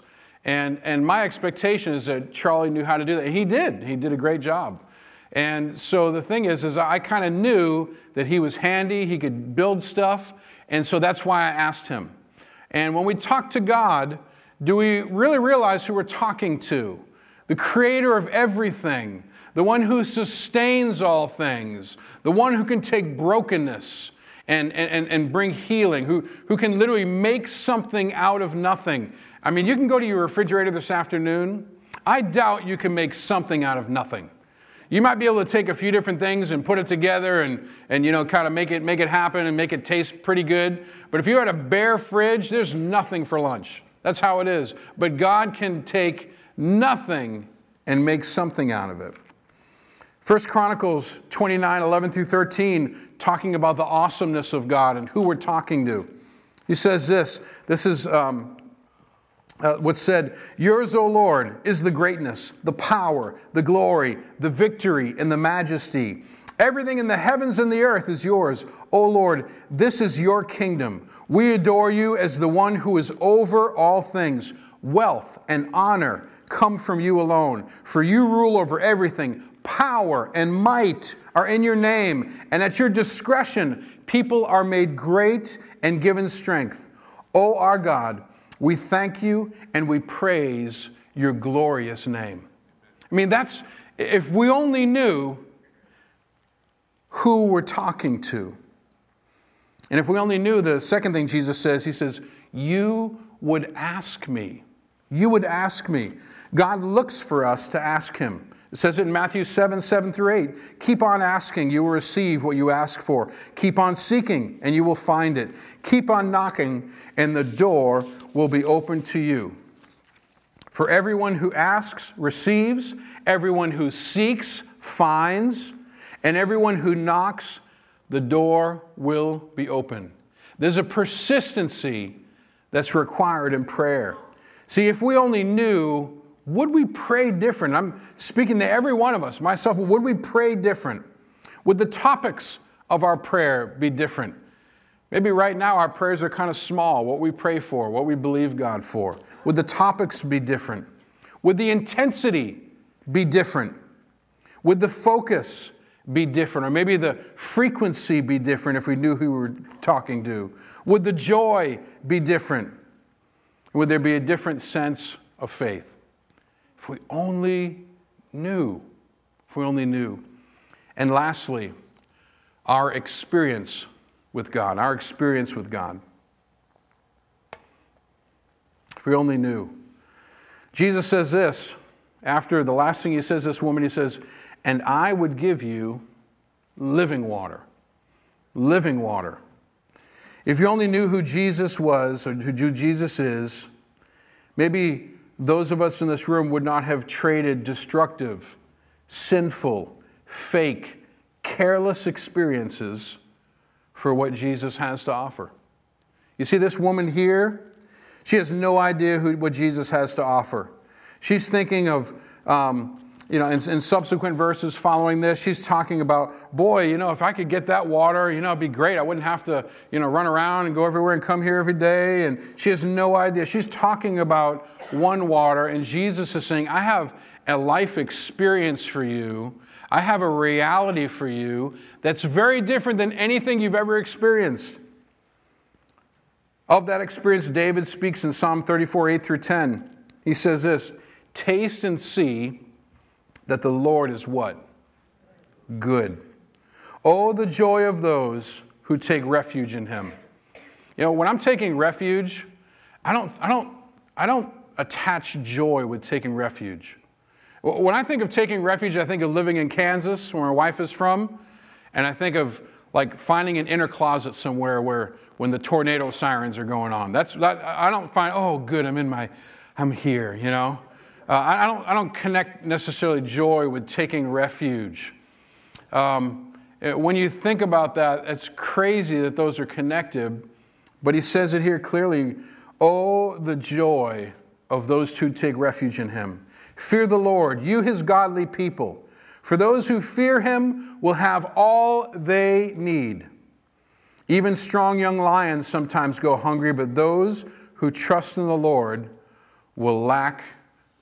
And, 0.48 0.80
and 0.82 1.06
my 1.06 1.24
expectation 1.24 1.92
is 1.92 2.06
that 2.06 2.32
Charlie 2.32 2.70
knew 2.70 2.82
how 2.82 2.96
to 2.96 3.04
do 3.04 3.16
that. 3.16 3.26
He 3.26 3.44
did. 3.44 3.82
He 3.82 3.96
did 3.96 4.14
a 4.14 4.16
great 4.16 4.40
job. 4.40 4.82
And 5.32 5.78
so 5.78 6.10
the 6.10 6.22
thing 6.22 6.46
is, 6.46 6.64
is 6.64 6.78
I 6.78 7.00
kind 7.00 7.26
of 7.26 7.34
knew 7.34 7.94
that 8.14 8.26
he 8.26 8.40
was 8.40 8.56
handy, 8.56 9.04
he 9.04 9.18
could 9.18 9.54
build 9.54 9.84
stuff, 9.84 10.32
and 10.70 10.86
so 10.86 10.98
that's 10.98 11.26
why 11.26 11.42
I 11.42 11.48
asked 11.48 11.86
him. 11.86 12.10
And 12.70 12.94
when 12.94 13.04
we 13.04 13.14
talk 13.14 13.50
to 13.50 13.60
God, 13.60 14.18
do 14.62 14.74
we 14.74 15.02
really 15.02 15.38
realize 15.38 15.84
who 15.84 15.92
we're 15.92 16.02
talking 16.02 16.58
to? 16.60 16.98
The 17.46 17.56
creator 17.56 18.16
of 18.16 18.26
everything, 18.28 19.24
the 19.52 19.62
one 19.62 19.82
who 19.82 20.02
sustains 20.02 21.02
all 21.02 21.26
things, 21.26 21.98
the 22.22 22.32
one 22.32 22.54
who 22.54 22.64
can 22.64 22.80
take 22.80 23.18
brokenness 23.18 24.12
and, 24.48 24.72
and, 24.72 25.08
and 25.08 25.30
bring 25.30 25.50
healing, 25.50 26.06
who, 26.06 26.26
who 26.46 26.56
can 26.56 26.78
literally 26.78 27.04
make 27.04 27.46
something 27.48 28.14
out 28.14 28.40
of 28.40 28.54
nothing. 28.54 29.12
I 29.42 29.50
mean, 29.50 29.66
you 29.66 29.76
can 29.76 29.86
go 29.86 29.98
to 29.98 30.06
your 30.06 30.20
refrigerator 30.20 30.70
this 30.70 30.90
afternoon. 30.90 31.68
I 32.06 32.20
doubt 32.20 32.66
you 32.66 32.76
can 32.76 32.94
make 32.94 33.14
something 33.14 33.64
out 33.64 33.78
of 33.78 33.88
nothing. 33.88 34.30
You 34.90 35.02
might 35.02 35.16
be 35.16 35.26
able 35.26 35.44
to 35.44 35.50
take 35.50 35.68
a 35.68 35.74
few 35.74 35.90
different 35.90 36.18
things 36.18 36.50
and 36.50 36.64
put 36.64 36.78
it 36.78 36.86
together 36.86 37.42
and, 37.42 37.68
and 37.90 38.06
you 38.06 38.12
know, 38.12 38.24
kind 38.24 38.46
of 38.46 38.52
make 38.52 38.70
it, 38.70 38.82
make 38.82 39.00
it 39.00 39.08
happen 39.08 39.46
and 39.46 39.56
make 39.56 39.72
it 39.72 39.84
taste 39.84 40.22
pretty 40.22 40.42
good. 40.42 40.86
But 41.10 41.20
if 41.20 41.26
you 41.26 41.36
had 41.36 41.48
a 41.48 41.52
bare 41.52 41.98
fridge, 41.98 42.48
there's 42.48 42.74
nothing 42.74 43.24
for 43.24 43.38
lunch. 43.38 43.82
That's 44.02 44.20
how 44.20 44.40
it 44.40 44.48
is. 44.48 44.74
But 44.96 45.18
God 45.18 45.54
can 45.54 45.82
take 45.82 46.32
nothing 46.56 47.46
and 47.86 48.02
make 48.02 48.24
something 48.24 48.72
out 48.72 48.90
of 48.90 49.00
it. 49.00 49.14
First 50.20 50.48
Chronicles 50.48 51.24
29, 51.30 51.82
11 51.82 52.10
through 52.10 52.26
13, 52.26 52.96
talking 53.18 53.54
about 53.54 53.76
the 53.76 53.84
awesomeness 53.84 54.52
of 54.52 54.68
God 54.68 54.96
and 54.96 55.08
who 55.08 55.22
we're 55.22 55.34
talking 55.34 55.86
to. 55.86 56.06
He 56.66 56.74
says 56.74 57.08
this, 57.08 57.40
this 57.66 57.86
is 57.86 58.06
um, 58.06 58.57
uh, 59.60 59.92
said, 59.92 60.36
Yours, 60.56 60.94
O 60.94 61.06
Lord, 61.06 61.60
is 61.64 61.82
the 61.82 61.90
greatness, 61.90 62.50
the 62.50 62.72
power, 62.72 63.38
the 63.52 63.62
glory, 63.62 64.18
the 64.38 64.50
victory, 64.50 65.14
and 65.18 65.30
the 65.30 65.36
majesty. 65.36 66.22
Everything 66.58 66.98
in 66.98 67.06
the 67.06 67.16
heavens 67.16 67.60
and 67.60 67.72
the 67.72 67.82
earth 67.82 68.08
is 68.08 68.24
yours. 68.24 68.66
O 68.90 69.08
Lord, 69.08 69.48
this 69.70 70.00
is 70.00 70.20
your 70.20 70.42
kingdom. 70.42 71.08
We 71.28 71.54
adore 71.54 71.90
you 71.90 72.16
as 72.16 72.38
the 72.38 72.48
one 72.48 72.74
who 72.74 72.98
is 72.98 73.12
over 73.20 73.76
all 73.76 74.02
things. 74.02 74.54
Wealth 74.82 75.38
and 75.48 75.70
honor 75.72 76.28
come 76.48 76.78
from 76.78 77.00
you 77.00 77.20
alone, 77.20 77.68
for 77.84 78.02
you 78.02 78.26
rule 78.26 78.56
over 78.56 78.80
everything. 78.80 79.42
Power 79.62 80.30
and 80.34 80.52
might 80.52 81.14
are 81.34 81.46
in 81.46 81.62
your 81.62 81.76
name, 81.76 82.32
and 82.50 82.62
at 82.62 82.78
your 82.78 82.88
discretion, 82.88 83.86
people 84.06 84.46
are 84.46 84.64
made 84.64 84.96
great 84.96 85.58
and 85.82 86.00
given 86.00 86.28
strength. 86.28 86.90
O 87.34 87.56
our 87.58 87.78
God, 87.78 88.24
we 88.60 88.76
thank 88.76 89.22
you 89.22 89.52
and 89.74 89.88
we 89.88 89.98
praise 90.00 90.90
your 91.14 91.32
glorious 91.32 92.06
name. 92.06 92.48
I 93.10 93.14
mean, 93.14 93.28
that's, 93.28 93.62
if 93.96 94.30
we 94.30 94.50
only 94.50 94.86
knew 94.86 95.38
who 97.08 97.46
we're 97.46 97.62
talking 97.62 98.20
to. 98.20 98.56
And 99.90 99.98
if 99.98 100.08
we 100.08 100.18
only 100.18 100.38
knew 100.38 100.60
the 100.60 100.80
second 100.80 101.12
thing 101.12 101.26
Jesus 101.26 101.58
says, 101.58 101.84
he 101.84 101.92
says, 101.92 102.20
You 102.52 103.18
would 103.40 103.72
ask 103.74 104.28
me. 104.28 104.64
You 105.10 105.30
would 105.30 105.44
ask 105.44 105.88
me. 105.88 106.12
God 106.54 106.82
looks 106.82 107.22
for 107.22 107.44
us 107.44 107.66
to 107.68 107.80
ask 107.80 108.16
him. 108.16 108.44
It 108.70 108.76
says 108.76 108.98
it 108.98 109.02
in 109.02 109.12
Matthew 109.12 109.44
7 109.44 109.80
7 109.80 110.12
through 110.12 110.34
8. 110.34 110.80
Keep 110.80 111.02
on 111.02 111.22
asking, 111.22 111.70
you 111.70 111.82
will 111.82 111.90
receive 111.90 112.44
what 112.44 112.56
you 112.56 112.70
ask 112.70 113.00
for. 113.00 113.32
Keep 113.54 113.78
on 113.78 113.96
seeking, 113.96 114.58
and 114.60 114.74
you 114.74 114.84
will 114.84 114.94
find 114.94 115.38
it. 115.38 115.50
Keep 115.82 116.10
on 116.10 116.30
knocking, 116.30 116.90
and 117.16 117.34
the 117.34 117.44
door 117.44 118.06
will 118.38 118.46
be 118.46 118.62
open 118.62 119.02
to 119.02 119.18
you. 119.18 119.52
For 120.70 120.88
everyone 120.88 121.34
who 121.34 121.52
asks 121.54 122.16
receives, 122.16 122.94
everyone 123.26 123.72
who 123.72 123.90
seeks 123.90 124.60
finds, 124.78 125.72
and 126.22 126.36
everyone 126.36 126.76
who 126.76 126.94
knocks, 126.94 127.58
the 128.10 128.20
door 128.20 128.84
will 128.96 129.38
be 129.56 129.68
open. 129.68 130.12
There's 130.56 130.76
a 130.76 130.84
persistency 130.84 132.14
that's 132.70 132.94
required 132.94 133.54
in 133.54 133.64
prayer. 133.64 134.16
See, 134.66 134.86
if 134.86 135.02
we 135.02 135.16
only 135.16 135.42
knew, 135.42 136.22
would 136.46 136.70
we 136.70 136.84
pray 136.84 137.32
different? 137.32 137.74
I'm 137.74 138.00
speaking 138.14 138.60
to 138.60 138.70
every 138.70 138.92
one 138.92 139.16
of 139.16 139.24
us, 139.24 139.40
myself, 139.40 139.78
would 139.78 140.04
we 140.04 140.14
pray 140.14 140.54
different? 140.54 141.04
Would 141.64 141.78
the 141.78 141.86
topics 141.86 142.60
of 142.88 143.02
our 143.02 143.16
prayer 143.16 143.66
be 143.66 143.90
different? 143.90 144.36
Maybe 145.10 145.30
right 145.30 145.56
now 145.56 145.76
our 145.76 145.88
prayers 145.88 146.22
are 146.22 146.28
kind 146.28 146.50
of 146.50 146.56
small, 146.56 147.04
what 147.04 147.18
we 147.18 147.30
pray 147.30 147.60
for, 147.60 147.90
what 147.90 148.04
we 148.04 148.14
believe 148.14 148.56
God 148.56 148.84
for. 148.84 149.18
Would 149.44 149.56
the 149.56 149.62
topics 149.62 150.22
be 150.22 150.38
different? 150.38 150.86
Would 151.42 151.56
the 151.56 151.70
intensity 151.70 152.60
be 153.10 153.24
different? 153.24 153.74
Would 154.62 154.80
the 154.80 154.88
focus 154.88 155.72
be 156.12 156.26
different? 156.26 156.66
Or 156.66 156.70
maybe 156.70 156.96
the 156.96 157.14
frequency 157.36 158.20
be 158.20 158.38
different 158.38 158.76
if 158.76 158.86
we 158.86 158.96
knew 158.96 159.16
who 159.16 159.30
we 159.30 159.38
were 159.38 159.54
talking 159.80 160.22
to? 160.24 160.52
Would 160.84 161.04
the 161.04 161.12
joy 161.12 161.78
be 162.06 162.20
different? 162.20 162.72
Would 163.72 163.88
there 163.88 163.98
be 163.98 164.16
a 164.16 164.20
different 164.20 164.60
sense 164.60 165.16
of 165.38 165.50
faith? 165.50 165.96
If 166.76 166.88
we 166.88 166.98
only 167.08 167.84
knew, 168.32 168.82
if 169.48 169.56
we 169.56 169.64
only 169.64 169.86
knew. 169.86 170.22
And 170.96 171.10
lastly, 171.10 171.72
our 172.66 172.92
experience 172.92 173.86
with 174.38 174.52
God, 174.52 174.78
our 174.78 174.94
experience 174.94 175.56
with 175.56 175.68
God. 175.68 176.00
If 178.96 179.04
we 179.04 179.12
only 179.12 179.36
knew. 179.36 179.68
Jesus 180.72 181.08
says 181.08 181.32
this 181.32 181.74
after 182.22 182.62
the 182.62 182.72
last 182.72 183.02
thing 183.02 183.10
he 183.10 183.20
says, 183.20 183.42
this 183.42 183.60
woman, 183.60 183.82
he 183.82 183.88
says, 183.88 184.20
And 184.64 184.80
I 184.82 185.12
would 185.12 185.36
give 185.36 185.60
you 185.64 186.00
living 186.76 187.26
water. 187.26 187.62
Living 188.54 189.00
water. 189.00 189.38
If 190.44 190.60
you 190.60 190.68
only 190.68 190.86
knew 190.86 191.08
who 191.08 191.20
Jesus 191.20 191.80
was 191.80 192.24
or 192.24 192.34
who 192.34 192.70
Jesus 192.70 193.18
is, 193.18 193.66
maybe 194.56 195.10
those 195.36 195.72
of 195.72 195.82
us 195.82 196.00
in 196.00 196.06
this 196.06 196.28
room 196.28 196.48
would 196.50 196.64
not 196.64 196.84
have 196.84 197.08
traded 197.08 197.64
destructive, 197.64 198.56
sinful, 199.08 200.00
fake, 200.26 201.04
careless 201.42 202.06
experiences 202.06 203.18
for 203.98 204.14
what 204.14 204.32
Jesus 204.32 204.76
has 204.76 205.02
to 205.02 205.12
offer. 205.12 205.50
You 206.36 206.44
see, 206.44 206.56
this 206.56 206.78
woman 206.78 207.10
here, 207.10 207.72
she 208.22 208.36
has 208.36 208.52
no 208.52 208.78
idea 208.78 209.18
who, 209.18 209.36
what 209.36 209.52
Jesus 209.52 209.90
has 209.90 210.14
to 210.14 210.22
offer. 210.22 210.70
She's 211.18 211.48
thinking 211.48 211.88
of, 211.88 212.12
um, 212.46 213.02
you 213.28 213.40
know, 213.40 213.46
in, 213.46 213.54
in, 213.68 213.80
subsequent 213.80 214.36
verses 214.36 214.76
following 214.76 215.20
this, 215.20 215.42
she's 215.42 215.60
talking 215.60 216.00
about, 216.00 216.32
boy, 216.56 216.86
you 216.86 216.96
know, 216.96 217.10
if 217.10 217.22
I 217.22 217.32
could 217.32 217.48
get 217.48 217.66
that 217.66 217.84
water, 217.84 218.30
you 218.30 218.40
know, 218.40 218.50
it'd 218.50 218.60
be 218.60 218.68
great. 218.68 218.98
I 218.98 219.02
wouldn't 219.02 219.24
have 219.24 219.42
to, 219.46 219.68
you 219.90 219.98
know, 219.98 220.06
run 220.06 220.28
around 220.28 220.66
and 220.66 220.76
go 220.76 220.84
everywhere 220.84 221.14
and 221.14 221.20
come 221.20 221.42
here 221.42 221.58
every 221.58 221.74
day. 221.74 222.26
And 222.26 222.40
she 222.54 222.70
has 222.70 222.84
no 222.84 223.16
idea. 223.16 223.46
She's 223.46 223.66
talking 223.66 224.20
about 224.20 224.68
one 224.92 225.26
water, 225.26 225.66
and 225.66 225.82
Jesus 225.82 226.36
is 226.36 226.46
saying, 226.46 226.68
I 226.68 226.82
have 226.82 227.20
a 227.48 227.56
life 227.56 227.98
experience 227.98 228.86
for 228.86 229.02
you 229.02 229.60
I 229.90 230.00
have 230.00 230.22
a 230.22 230.28
reality 230.28 231.06
for 231.06 231.28
you 231.28 231.74
that's 232.02 232.22
very 232.22 232.60
different 232.60 232.98
than 232.98 233.12
anything 233.12 233.60
you've 233.60 233.74
ever 233.74 233.96
experienced. 233.96 234.80
Of 236.68 236.86
that 236.86 237.00
experience, 237.00 237.48
David 237.48 237.86
speaks 237.86 238.24
in 238.24 238.32
Psalm 238.32 238.62
34 238.62 239.10
8 239.10 239.22
through 239.22 239.38
10. 239.38 239.90
He 240.24 240.34
says 240.34 240.62
this 240.62 240.92
Taste 241.32 241.84
and 241.84 241.98
see 241.98 242.60
that 243.46 243.62
the 243.62 243.70
Lord 243.70 244.10
is 244.10 244.28
what? 244.28 244.56
Good. 245.78 246.22
Oh, 247.04 247.32
the 247.32 247.46
joy 247.46 247.84
of 247.84 248.02
those 248.02 248.64
who 248.82 248.98
take 248.98 249.24
refuge 249.24 249.74
in 249.74 249.86
him. 249.86 250.12
You 250.96 251.04
know, 251.04 251.12
when 251.12 251.28
I'm 251.28 251.38
taking 251.38 251.76
refuge, 251.76 252.46
I 253.04 253.12
don't, 253.12 253.32
I 253.40 253.48
don't, 253.48 253.72
I 254.16 254.26
don't 254.26 254.52
attach 254.76 255.40
joy 255.42 255.86
with 255.86 256.02
taking 256.02 256.34
refuge. 256.34 256.98
When 257.76 257.94
I 257.94 258.02
think 258.02 258.22
of 258.22 258.28
taking 258.28 258.62
refuge, 258.62 258.96
I 258.96 259.04
think 259.04 259.22
of 259.22 259.34
living 259.34 259.56
in 259.56 259.68
Kansas, 259.68 260.32
where 260.32 260.44
my 260.44 260.50
wife 260.50 260.80
is 260.80 260.90
from, 260.90 261.38
and 261.92 262.06
I 262.06 262.12
think 262.12 262.36
of 262.36 262.62
like 262.94 263.14
finding 263.14 263.58
an 263.58 263.66
inner 263.66 263.88
closet 263.88 264.34
somewhere 264.34 264.80
where 264.80 265.16
when 265.36 265.50
the 265.50 265.58
tornado 265.58 266.10
sirens 266.10 266.58
are 266.58 266.64
going 266.64 266.92
on. 266.92 267.12
That's 267.12 267.34
that, 267.34 267.62
I 267.64 267.90
don't 267.90 268.10
find 268.10 268.32
oh 268.34 268.58
good 268.58 268.86
I'm 268.86 268.96
in 268.96 269.08
my 269.08 269.28
I'm 269.76 269.90
here 269.90 270.34
you 270.34 270.50
know. 270.50 270.78
Uh, 271.28 271.32
I, 271.32 271.64
I, 271.64 271.66
don't 271.66 271.88
I 271.88 271.94
don't 271.94 272.14
connect 272.14 272.64
necessarily 272.64 273.20
joy 273.20 273.68
with 273.68 273.86
taking 273.86 274.30
refuge. 274.30 275.14
Um, 275.92 276.54
when 276.80 277.16
you 277.16 277.28
think 277.28 277.60
about 277.60 277.94
that, 277.96 278.24
it's 278.26 278.48
crazy 278.48 279.20
that 279.20 279.36
those 279.36 279.58
are 279.58 279.66
connected. 279.66 280.48
But 281.02 281.14
he 281.14 281.20
says 281.20 281.54
it 281.54 281.62
here 281.62 281.78
clearly. 281.78 282.36
Oh, 282.80 283.36
the 283.38 283.56
joy 283.56 284.32
of 284.70 284.86
those 284.86 285.18
who 285.18 285.30
take 285.30 285.56
refuge 285.56 285.98
in 285.98 286.08
him. 286.08 286.46
Fear 286.78 287.08
the 287.08 287.18
Lord, 287.18 287.60
you 287.60 287.82
his 287.82 288.02
godly 288.02 288.46
people. 288.46 289.04
For 289.42 289.56
those 289.56 289.88
who 289.88 290.00
fear 290.00 290.40
him 290.40 290.96
will 291.00 291.14
have 291.14 291.52
all 291.56 292.08
they 292.14 292.72
need. 292.76 293.26
Even 294.28 294.54
strong 294.54 294.96
young 294.96 295.18
lions 295.18 295.66
sometimes 295.66 296.20
go 296.20 296.36
hungry, 296.36 296.72
but 296.72 296.94
those 296.94 297.50
who 297.74 297.90
trust 297.90 298.38
in 298.38 298.46
the 298.46 298.56
Lord 298.56 299.10
will 299.74 300.00
lack 300.00 300.44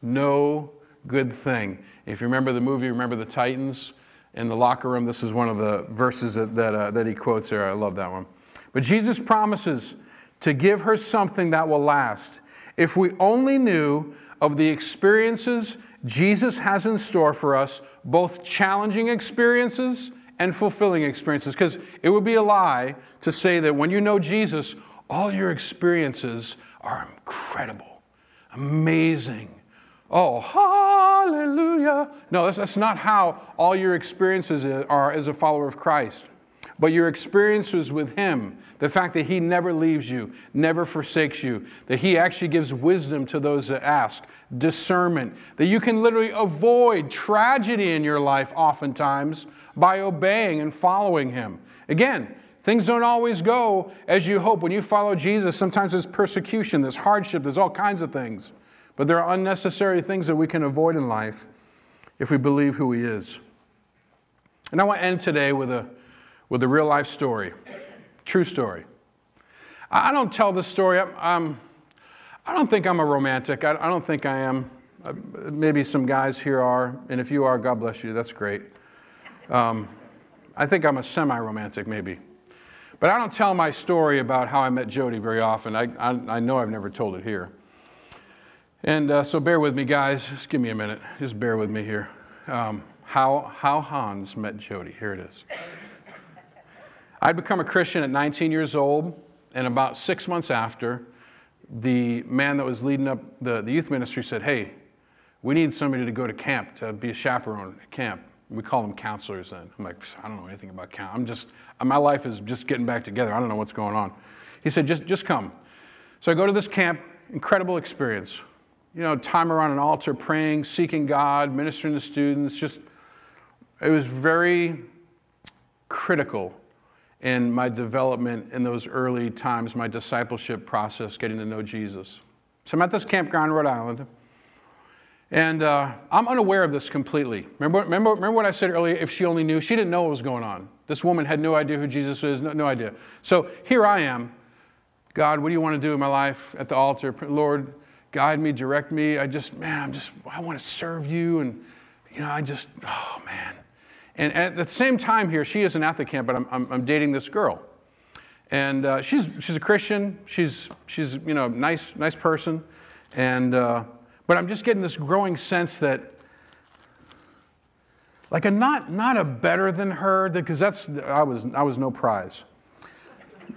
no 0.01 0.70
good 1.07 1.31
thing. 1.31 1.85
If 2.07 2.23
you 2.23 2.27
remember 2.27 2.53
the 2.53 2.61
movie, 2.62 2.89
remember 2.89 3.15
the 3.15 3.27
Titans 3.27 3.93
in 4.32 4.48
the 4.48 4.57
locker 4.57 4.89
room, 4.89 5.05
this 5.05 5.23
is 5.23 5.35
one 5.35 5.51
of 5.51 5.59
the 5.59 5.82
verses 5.90 6.36
that, 6.36 6.55
that, 6.55 6.74
uh, 6.74 6.90
that 6.93 7.07
he 7.07 7.12
quotes 7.12 7.51
there. 7.51 7.69
I 7.69 7.74
love 7.74 7.97
that 7.97 8.11
one. 8.11 8.24
But 8.73 8.82
Jesus 8.82 9.19
promises 9.19 9.97
to 10.40 10.55
give 10.55 10.81
her 10.81 10.97
something 10.97 11.51
that 11.51 11.69
will 11.69 11.81
last. 11.81 12.40
If 12.77 12.97
we 12.97 13.12
only 13.19 13.59
knew 13.59 14.15
of 14.40 14.57
the 14.57 14.69
experiences 14.69 15.78
Jesus 16.05 16.59
has 16.59 16.86
in 16.86 16.98
store 16.98 17.32
for 17.32 17.57
us, 17.57 17.81
both 18.05 18.44
challenging 18.44 19.09
experiences 19.09 20.12
and 20.39 20.55
fulfilling 20.55 21.03
experiences. 21.03 21.55
Because 21.55 21.78
it 22.03 22.11
would 22.11 22.24
be 22.24 22.35
a 22.35 22.43
lie 22.43 22.94
to 23.23 23.32
say 23.32 23.61
that 23.61 23.74
when 23.74 23.90
you 23.90 24.01
know 24.01 24.19
Jesus, 24.19 24.74
all 25.11 25.32
your 25.32 25.51
experiences 25.51 26.57
are 26.81 27.09
incredible, 27.12 28.03
amazing. 28.53 29.51
Oh, 30.11 30.40
hallelujah. 30.40 32.11
No, 32.31 32.44
that's, 32.44 32.59
that's 32.59 32.77
not 32.77 32.97
how 32.97 33.43
all 33.57 33.74
your 33.74 33.94
experiences 33.97 34.65
are 34.65 35.11
as 35.11 35.27
a 35.27 35.32
follower 35.32 35.66
of 35.66 35.77
Christ. 35.77 36.27
But 36.78 36.93
your 36.93 37.09
experiences 37.09 37.90
with 37.90 38.15
Him, 38.16 38.59
the 38.78 38.89
fact 38.89 39.15
that 39.15 39.24
He 39.24 39.40
never 39.40 39.73
leaves 39.73 40.11
you, 40.11 40.32
never 40.55 40.85
forsakes 40.85 41.43
you, 41.43 41.66
that 41.86 41.98
He 41.98 42.19
actually 42.19 42.48
gives 42.48 42.73
wisdom 42.73 43.27
to 43.27 43.40
those 43.40 43.69
that 43.69 43.82
ask, 43.82 44.24
discernment, 44.59 45.35
that 45.57 45.66
you 45.66 45.81
can 45.81 46.03
literally 46.03 46.31
avoid 46.31 47.11
tragedy 47.11 47.93
in 47.93 48.05
your 48.05 48.20
life 48.20 48.53
oftentimes 48.57 49.47
by 49.77 50.01
obeying 50.01 50.61
and 50.61 50.74
following 50.74 51.31
Him. 51.31 51.61
Again, 51.89 52.35
things 52.62 52.86
don't 52.86 53.03
always 53.03 53.43
go 53.43 53.93
as 54.09 54.27
you 54.27 54.39
hope. 54.39 54.61
When 54.61 54.73
you 54.73 54.82
follow 54.82 55.15
Jesus, 55.15 55.57
sometimes 55.57 55.93
there's 55.93 56.07
persecution, 56.07 56.82
there's 56.82 56.97
hardship, 56.97 57.43
there's 57.43 57.59
all 57.59 57.70
kinds 57.70 58.03
of 58.03 58.12
things. 58.12 58.53
But 58.97 59.07
there 59.07 59.23
are 59.23 59.35
unnecessary 59.35 60.01
things 60.01 60.27
that 60.27 60.36
we 60.36 60.47
can 60.47 60.62
avoid 60.62 60.97
in 60.97 61.09
life 61.09 61.47
if 62.19 62.31
we 62.31 62.39
believe 62.39 62.77
who 62.77 62.93
He 62.93 63.03
is. 63.03 63.40
And 64.73 64.81
I 64.81 64.85
want 64.85 65.01
to 65.01 65.05
end 65.05 65.20
today 65.20 65.53
with 65.53 65.70
a 65.70 65.86
with 66.48 66.62
a 66.62 66.69
real 66.69 66.86
life 66.86 67.07
story, 67.07 67.53
true 68.27 68.44
story. 68.44 68.85
I 69.90 70.12
don't 70.12 70.31
tell 70.31 70.53
this 70.53 70.66
story. 70.66 71.01
I'm, 71.01 71.59
I 72.44 72.53
do 72.53 72.59
not 72.59 72.70
think 72.70 72.86
I'm 72.86 73.01
a 73.01 73.05
romantic. 73.05 73.65
I, 73.65 73.70
I 73.81 73.89
don't 73.89 74.05
think 74.05 74.27
I 74.27 74.40
am. 74.40 74.70
Uh, 75.05 75.15
maybe 75.51 75.85
some 75.85 76.05
guys 76.05 76.39
here 76.39 76.61
are, 76.61 76.98
and 77.09 77.20
if 77.20 77.31
you 77.31 77.44
are, 77.44 77.57
God 77.57 77.78
bless 77.81 78.03
you. 78.03 78.12
That's 78.12 78.32
great. 78.32 78.62
Um, 79.48 79.89
I 80.57 80.66
think 80.66 80.85
I'm 80.85 80.98
a 80.98 81.03
semi 81.03 81.39
romantic, 81.39 81.86
maybe. 81.86 82.19
But 82.98 83.11
I 83.11 83.19
don't 83.19 83.32
tell 83.32 83.55
my 83.55 83.70
story 83.70 84.19
about 84.19 84.48
how 84.48 84.61
I 84.61 84.70
met 84.70 84.89
Jody 84.89 85.19
very 85.19 85.40
often. 85.40 85.77
I, 85.77 85.85
I, 85.98 86.36
I 86.36 86.40
know 86.40 86.59
I've 86.59 86.70
never 86.70 86.90
told 86.90 87.15
it 87.15 87.23
here. 87.23 87.51
And 88.82 89.11
uh, 89.11 89.23
so 89.23 89.39
bear 89.39 89.61
with 89.61 89.77
me, 89.77 89.85
guys. 89.85 90.27
Just 90.27 90.48
give 90.48 90.61
me 90.61 90.70
a 90.70 90.74
minute. 90.74 91.01
Just 91.19 91.39
bear 91.39 91.57
with 91.57 91.70
me 91.70 91.85
here. 91.85 92.09
Um, 92.47 92.82
how, 93.05 93.53
how 93.55 93.81
Hans 93.81 94.36
met 94.36 94.57
Jody. 94.57 94.94
Here 94.98 95.12
it 95.12 95.20
is. 95.20 95.44
I'd 97.27 97.35
become 97.35 97.59
a 97.59 97.65
Christian 97.65 98.05
at 98.05 98.11
19 98.11 98.53
years 98.53 98.77
old, 98.77 99.20
and 99.53 99.66
about 99.66 99.97
six 99.97 100.28
months 100.28 100.48
after, 100.48 101.09
the 101.69 102.23
man 102.23 102.57
that 102.57 102.65
was 102.65 102.85
leading 102.85 103.09
up 103.09 103.19
the, 103.40 103.62
the 103.62 103.73
youth 103.73 103.90
ministry 103.90 104.23
said, 104.23 104.43
Hey, 104.43 104.70
we 105.43 105.53
need 105.53 105.74
somebody 105.74 106.05
to 106.05 106.12
go 106.12 106.28
to 106.28 106.32
camp 106.32 106.77
to 106.77 106.93
be 106.93 107.11
a 107.11 107.12
chaperone 107.12 107.81
at 107.82 107.90
camp. 107.90 108.23
We 108.48 108.62
call 108.62 108.81
them 108.82 108.94
counselors 108.94 109.51
then. 109.51 109.69
I'm 109.77 109.85
like, 109.85 109.97
I 110.23 110.28
don't 110.28 110.36
know 110.36 110.47
anything 110.47 110.70
about 110.70 110.93
camp. 110.93 111.11
I'm 111.12 111.27
just, 111.27 111.48
my 111.82 111.97
life 111.97 112.27
is 112.27 112.39
just 112.43 112.69
getting 112.69 112.86
back 112.86 113.03
together. 113.03 113.35
I 113.35 113.40
don't 113.40 113.48
know 113.48 113.57
what's 113.57 113.73
going 113.73 113.97
on. 113.97 114.12
He 114.62 114.70
said, 114.70 114.86
just, 114.86 115.05
just 115.05 115.24
come. 115.24 115.51
So 116.20 116.31
I 116.31 116.36
go 116.36 116.47
to 116.47 116.53
this 116.53 116.69
camp, 116.69 117.01
incredible 117.32 117.77
experience. 117.77 118.40
You 118.94 119.03
know, 119.03 119.16
time 119.16 119.51
around 119.51 119.73
an 119.73 119.81
altar, 119.81 120.15
praying, 120.15 120.62
seeking 120.62 121.07
God, 121.07 121.53
ministering 121.53 121.94
to 121.94 122.01
students. 122.01 122.57
Just, 122.57 122.78
it 123.82 123.90
was 123.90 124.07
very 124.07 124.78
critical 125.89 126.55
in 127.23 127.51
my 127.51 127.69
development 127.69 128.53
in 128.53 128.63
those 128.63 128.87
early 128.87 129.31
times, 129.31 129.75
my 129.75 129.89
discipleship 129.89 130.67
process, 130.67 131.17
getting 131.17 131.39
to 131.39 131.47
know 131.47 131.63
Jesus. 131.63 132.21
So 132.65 132.77
I'm 132.77 132.83
at 132.83 132.91
this 132.91 133.05
campground 133.05 133.51
in 133.51 133.53
Rhode 133.53 133.67
Island, 133.67 134.07
and 135.31 135.63
uh, 135.63 135.93
I'm 136.11 136.29
unaware 136.29 136.63
of 136.63 136.73
this 136.73 136.91
completely. 136.91 137.47
Remember, 137.59 137.81
remember, 137.81 138.11
remember 138.11 138.33
what 138.33 138.47
I 138.47 138.51
said 138.51 138.71
earlier? 138.71 138.95
If 138.95 139.11
she 139.11 139.25
only 139.25 139.45
knew, 139.45 139.61
she 139.61 139.75
didn't 139.75 139.91
know 139.91 140.03
what 140.03 140.11
was 140.11 140.23
going 140.23 140.45
on. 140.45 140.69
This 140.87 141.03
woman 141.03 141.25
had 141.25 141.41
no 141.41 141.55
idea 141.55 141.79
who 141.79 141.87
Jesus 141.87 142.23
is, 142.23 142.41
no, 142.41 142.53
no 142.53 142.67
idea. 142.67 142.95
So 143.23 143.49
here 143.65 143.85
I 143.87 144.01
am. 144.01 144.33
God, 145.15 145.41
what 145.41 145.49
do 145.49 145.53
you 145.55 145.61
want 145.61 145.81
to 145.81 145.85
do 145.85 145.95
in 145.95 145.99
my 145.99 146.07
life 146.07 146.55
at 146.59 146.69
the 146.69 146.77
altar? 146.77 147.15
Lord, 147.27 147.75
guide 148.13 148.39
me, 148.39 148.53
direct 148.53 148.93
me. 148.93 149.19
I 149.19 149.27
just, 149.27 149.59
man, 149.59 149.83
I'm 149.83 149.93
just, 149.93 150.13
I 150.31 150.41
want 150.41 150.59
to 150.59 150.65
serve 150.65 151.07
you. 151.07 151.41
And, 151.41 151.65
you 152.15 152.21
know, 152.21 152.31
I 152.31 152.43
just, 152.43 152.69
oh, 152.85 153.23
man. 153.25 153.55
And 154.19 154.33
at 154.33 154.57
the 154.57 154.67
same 154.67 154.97
time 154.97 155.31
here, 155.31 155.45
she 155.45 155.63
isn't 155.63 155.83
at 155.83 155.97
the 155.97 156.05
camp, 156.05 156.27
but 156.27 156.37
I'm, 156.37 156.49
I'm, 156.51 156.73
I'm 156.73 156.85
dating 156.85 157.13
this 157.13 157.29
girl. 157.29 157.63
And 158.51 158.87
uh, 158.87 159.03
she's, 159.03 159.31
she's 159.41 159.57
a 159.57 159.61
Christian. 159.61 160.19
She's, 160.25 160.71
she's 160.87 161.15
you 161.15 161.35
know, 161.35 161.49
nice, 161.49 161.97
nice 161.97 162.15
person. 162.15 162.65
And, 163.15 163.55
uh, 163.55 163.85
but 164.27 164.39
I'm 164.39 164.49
just 164.49 164.65
getting 164.65 164.83
this 164.83 164.97
growing 164.97 165.37
sense 165.37 165.79
that, 165.79 166.15
like, 168.31 168.45
a 168.45 168.51
not, 168.51 168.91
not 168.91 169.17
a 169.17 169.25
better 169.25 169.71
than 169.71 169.91
her, 169.91 170.29
because 170.29 170.59
that's, 170.59 170.89
I 170.89 171.23
was, 171.23 171.53
I 171.55 171.63
was 171.63 171.77
no 171.77 171.91
prize. 171.91 172.45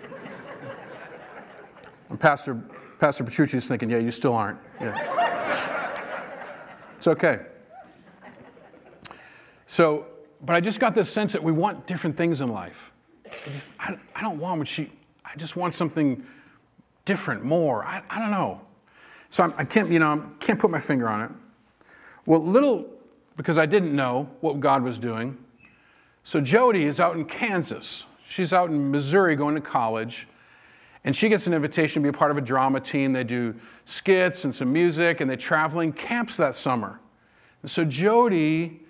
and 2.09 2.19
Pastor, 2.19 2.55
Pastor 2.99 3.23
Petrucci 3.23 3.57
is 3.57 3.67
thinking, 3.67 3.89
yeah, 3.89 3.97
you 3.97 4.11
still 4.11 4.35
aren't. 4.35 4.59
Yeah. 4.81 6.09
it's 6.97 7.07
okay. 7.07 7.45
So 9.65 10.07
but 10.41 10.55
I 10.55 10.59
just 10.59 10.79
got 10.79 10.95
this 10.95 11.09
sense 11.09 11.33
that 11.33 11.43
we 11.43 11.51
want 11.51 11.85
different 11.87 12.15
things 12.15 12.41
in 12.41 12.49
life. 12.49 12.91
I, 13.25 13.51
just, 13.51 13.67
I, 13.79 13.97
I 14.15 14.21
don't 14.21 14.39
want 14.39 14.59
what 14.59 14.67
she, 14.67 14.91
I 15.25 15.35
just 15.35 15.55
want 15.55 15.73
something 15.73 16.23
different, 17.05 17.43
more. 17.43 17.83
I, 17.85 18.01
I 18.09 18.19
don't 18.19 18.31
know. 18.31 18.61
So 19.29 19.43
I'm, 19.43 19.53
I 19.57 19.63
can't, 19.63 19.91
you 19.91 19.99
know, 19.99 20.13
I 20.13 20.43
can't 20.43 20.59
put 20.59 20.71
my 20.71 20.79
finger 20.79 21.07
on 21.07 21.21
it. 21.21 21.31
Well, 22.25 22.43
little, 22.43 22.87
because 23.37 23.57
I 23.57 23.65
didn't 23.65 23.95
know 23.95 24.29
what 24.41 24.59
God 24.59 24.83
was 24.83 24.97
doing. 24.97 25.37
So 26.23 26.41
Jody 26.41 26.83
is 26.83 26.99
out 26.99 27.15
in 27.15 27.25
Kansas. 27.25 28.05
She's 28.27 28.53
out 28.53 28.69
in 28.69 28.91
Missouri 28.91 29.35
going 29.35 29.55
to 29.55 29.61
college. 29.61 30.27
And 31.03 31.15
she 31.15 31.29
gets 31.29 31.47
an 31.47 31.53
invitation 31.53 32.01
to 32.01 32.11
be 32.11 32.15
a 32.15 32.17
part 32.17 32.29
of 32.29 32.37
a 32.37 32.41
drama 32.41 32.79
team. 32.79 33.13
They 33.13 33.23
do 33.23 33.55
skits 33.85 34.43
and 34.43 34.53
some 34.53 34.71
music, 34.71 35.21
and 35.21 35.29
they're 35.29 35.37
traveling 35.37 35.93
camps 35.93 36.37
that 36.37 36.55
summer. 36.55 36.99
And 37.61 37.71
so 37.71 37.85
Jody 37.85 38.81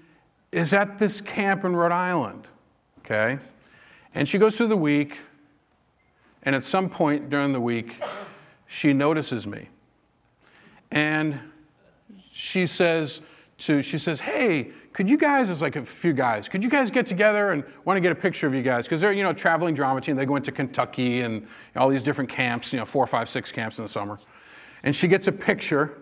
is 0.51 0.73
at 0.73 0.97
this 0.97 1.21
camp 1.21 1.63
in 1.63 1.75
Rhode 1.75 1.91
Island, 1.91 2.47
okay? 2.99 3.39
And 4.15 4.27
she 4.27 4.37
goes 4.37 4.57
through 4.57 4.67
the 4.67 4.77
week, 4.77 5.19
and 6.43 6.55
at 6.55 6.63
some 6.63 6.89
point 6.89 7.29
during 7.29 7.53
the 7.53 7.61
week, 7.61 8.01
she 8.65 8.93
notices 8.93 9.45
me. 9.45 9.69
And 10.91 11.39
she 12.31 12.65
says 12.65 13.21
to, 13.59 13.81
she 13.81 13.97
says, 13.97 14.19
hey, 14.21 14.71
could 14.93 15.09
you 15.09 15.17
guys, 15.17 15.47
there's 15.47 15.61
like 15.61 15.75
a 15.75 15.85
few 15.85 16.13
guys, 16.13 16.49
could 16.49 16.63
you 16.63 16.69
guys 16.69 16.89
get 16.89 17.05
together 17.05 17.51
and 17.51 17.63
want 17.85 17.97
to 17.97 18.01
get 18.01 18.11
a 18.11 18.15
picture 18.15 18.47
of 18.47 18.55
you 18.55 18.63
guys? 18.63 18.85
Because 18.85 19.01
they're, 19.01 19.11
you 19.11 19.23
know, 19.23 19.33
traveling 19.33 19.75
drama 19.75 20.01
team. 20.01 20.15
They 20.15 20.25
go 20.25 20.35
into 20.35 20.51
Kentucky 20.51 21.21
and 21.21 21.45
all 21.75 21.89
these 21.89 22.01
different 22.01 22.29
camps, 22.29 22.73
you 22.73 22.79
know, 22.79 22.85
four, 22.85 23.05
five, 23.05 23.29
six 23.29 23.51
camps 23.51 23.77
in 23.77 23.83
the 23.83 23.89
summer. 23.89 24.17
And 24.81 24.95
she 24.95 25.07
gets 25.07 25.27
a 25.27 25.31
picture, 25.31 25.99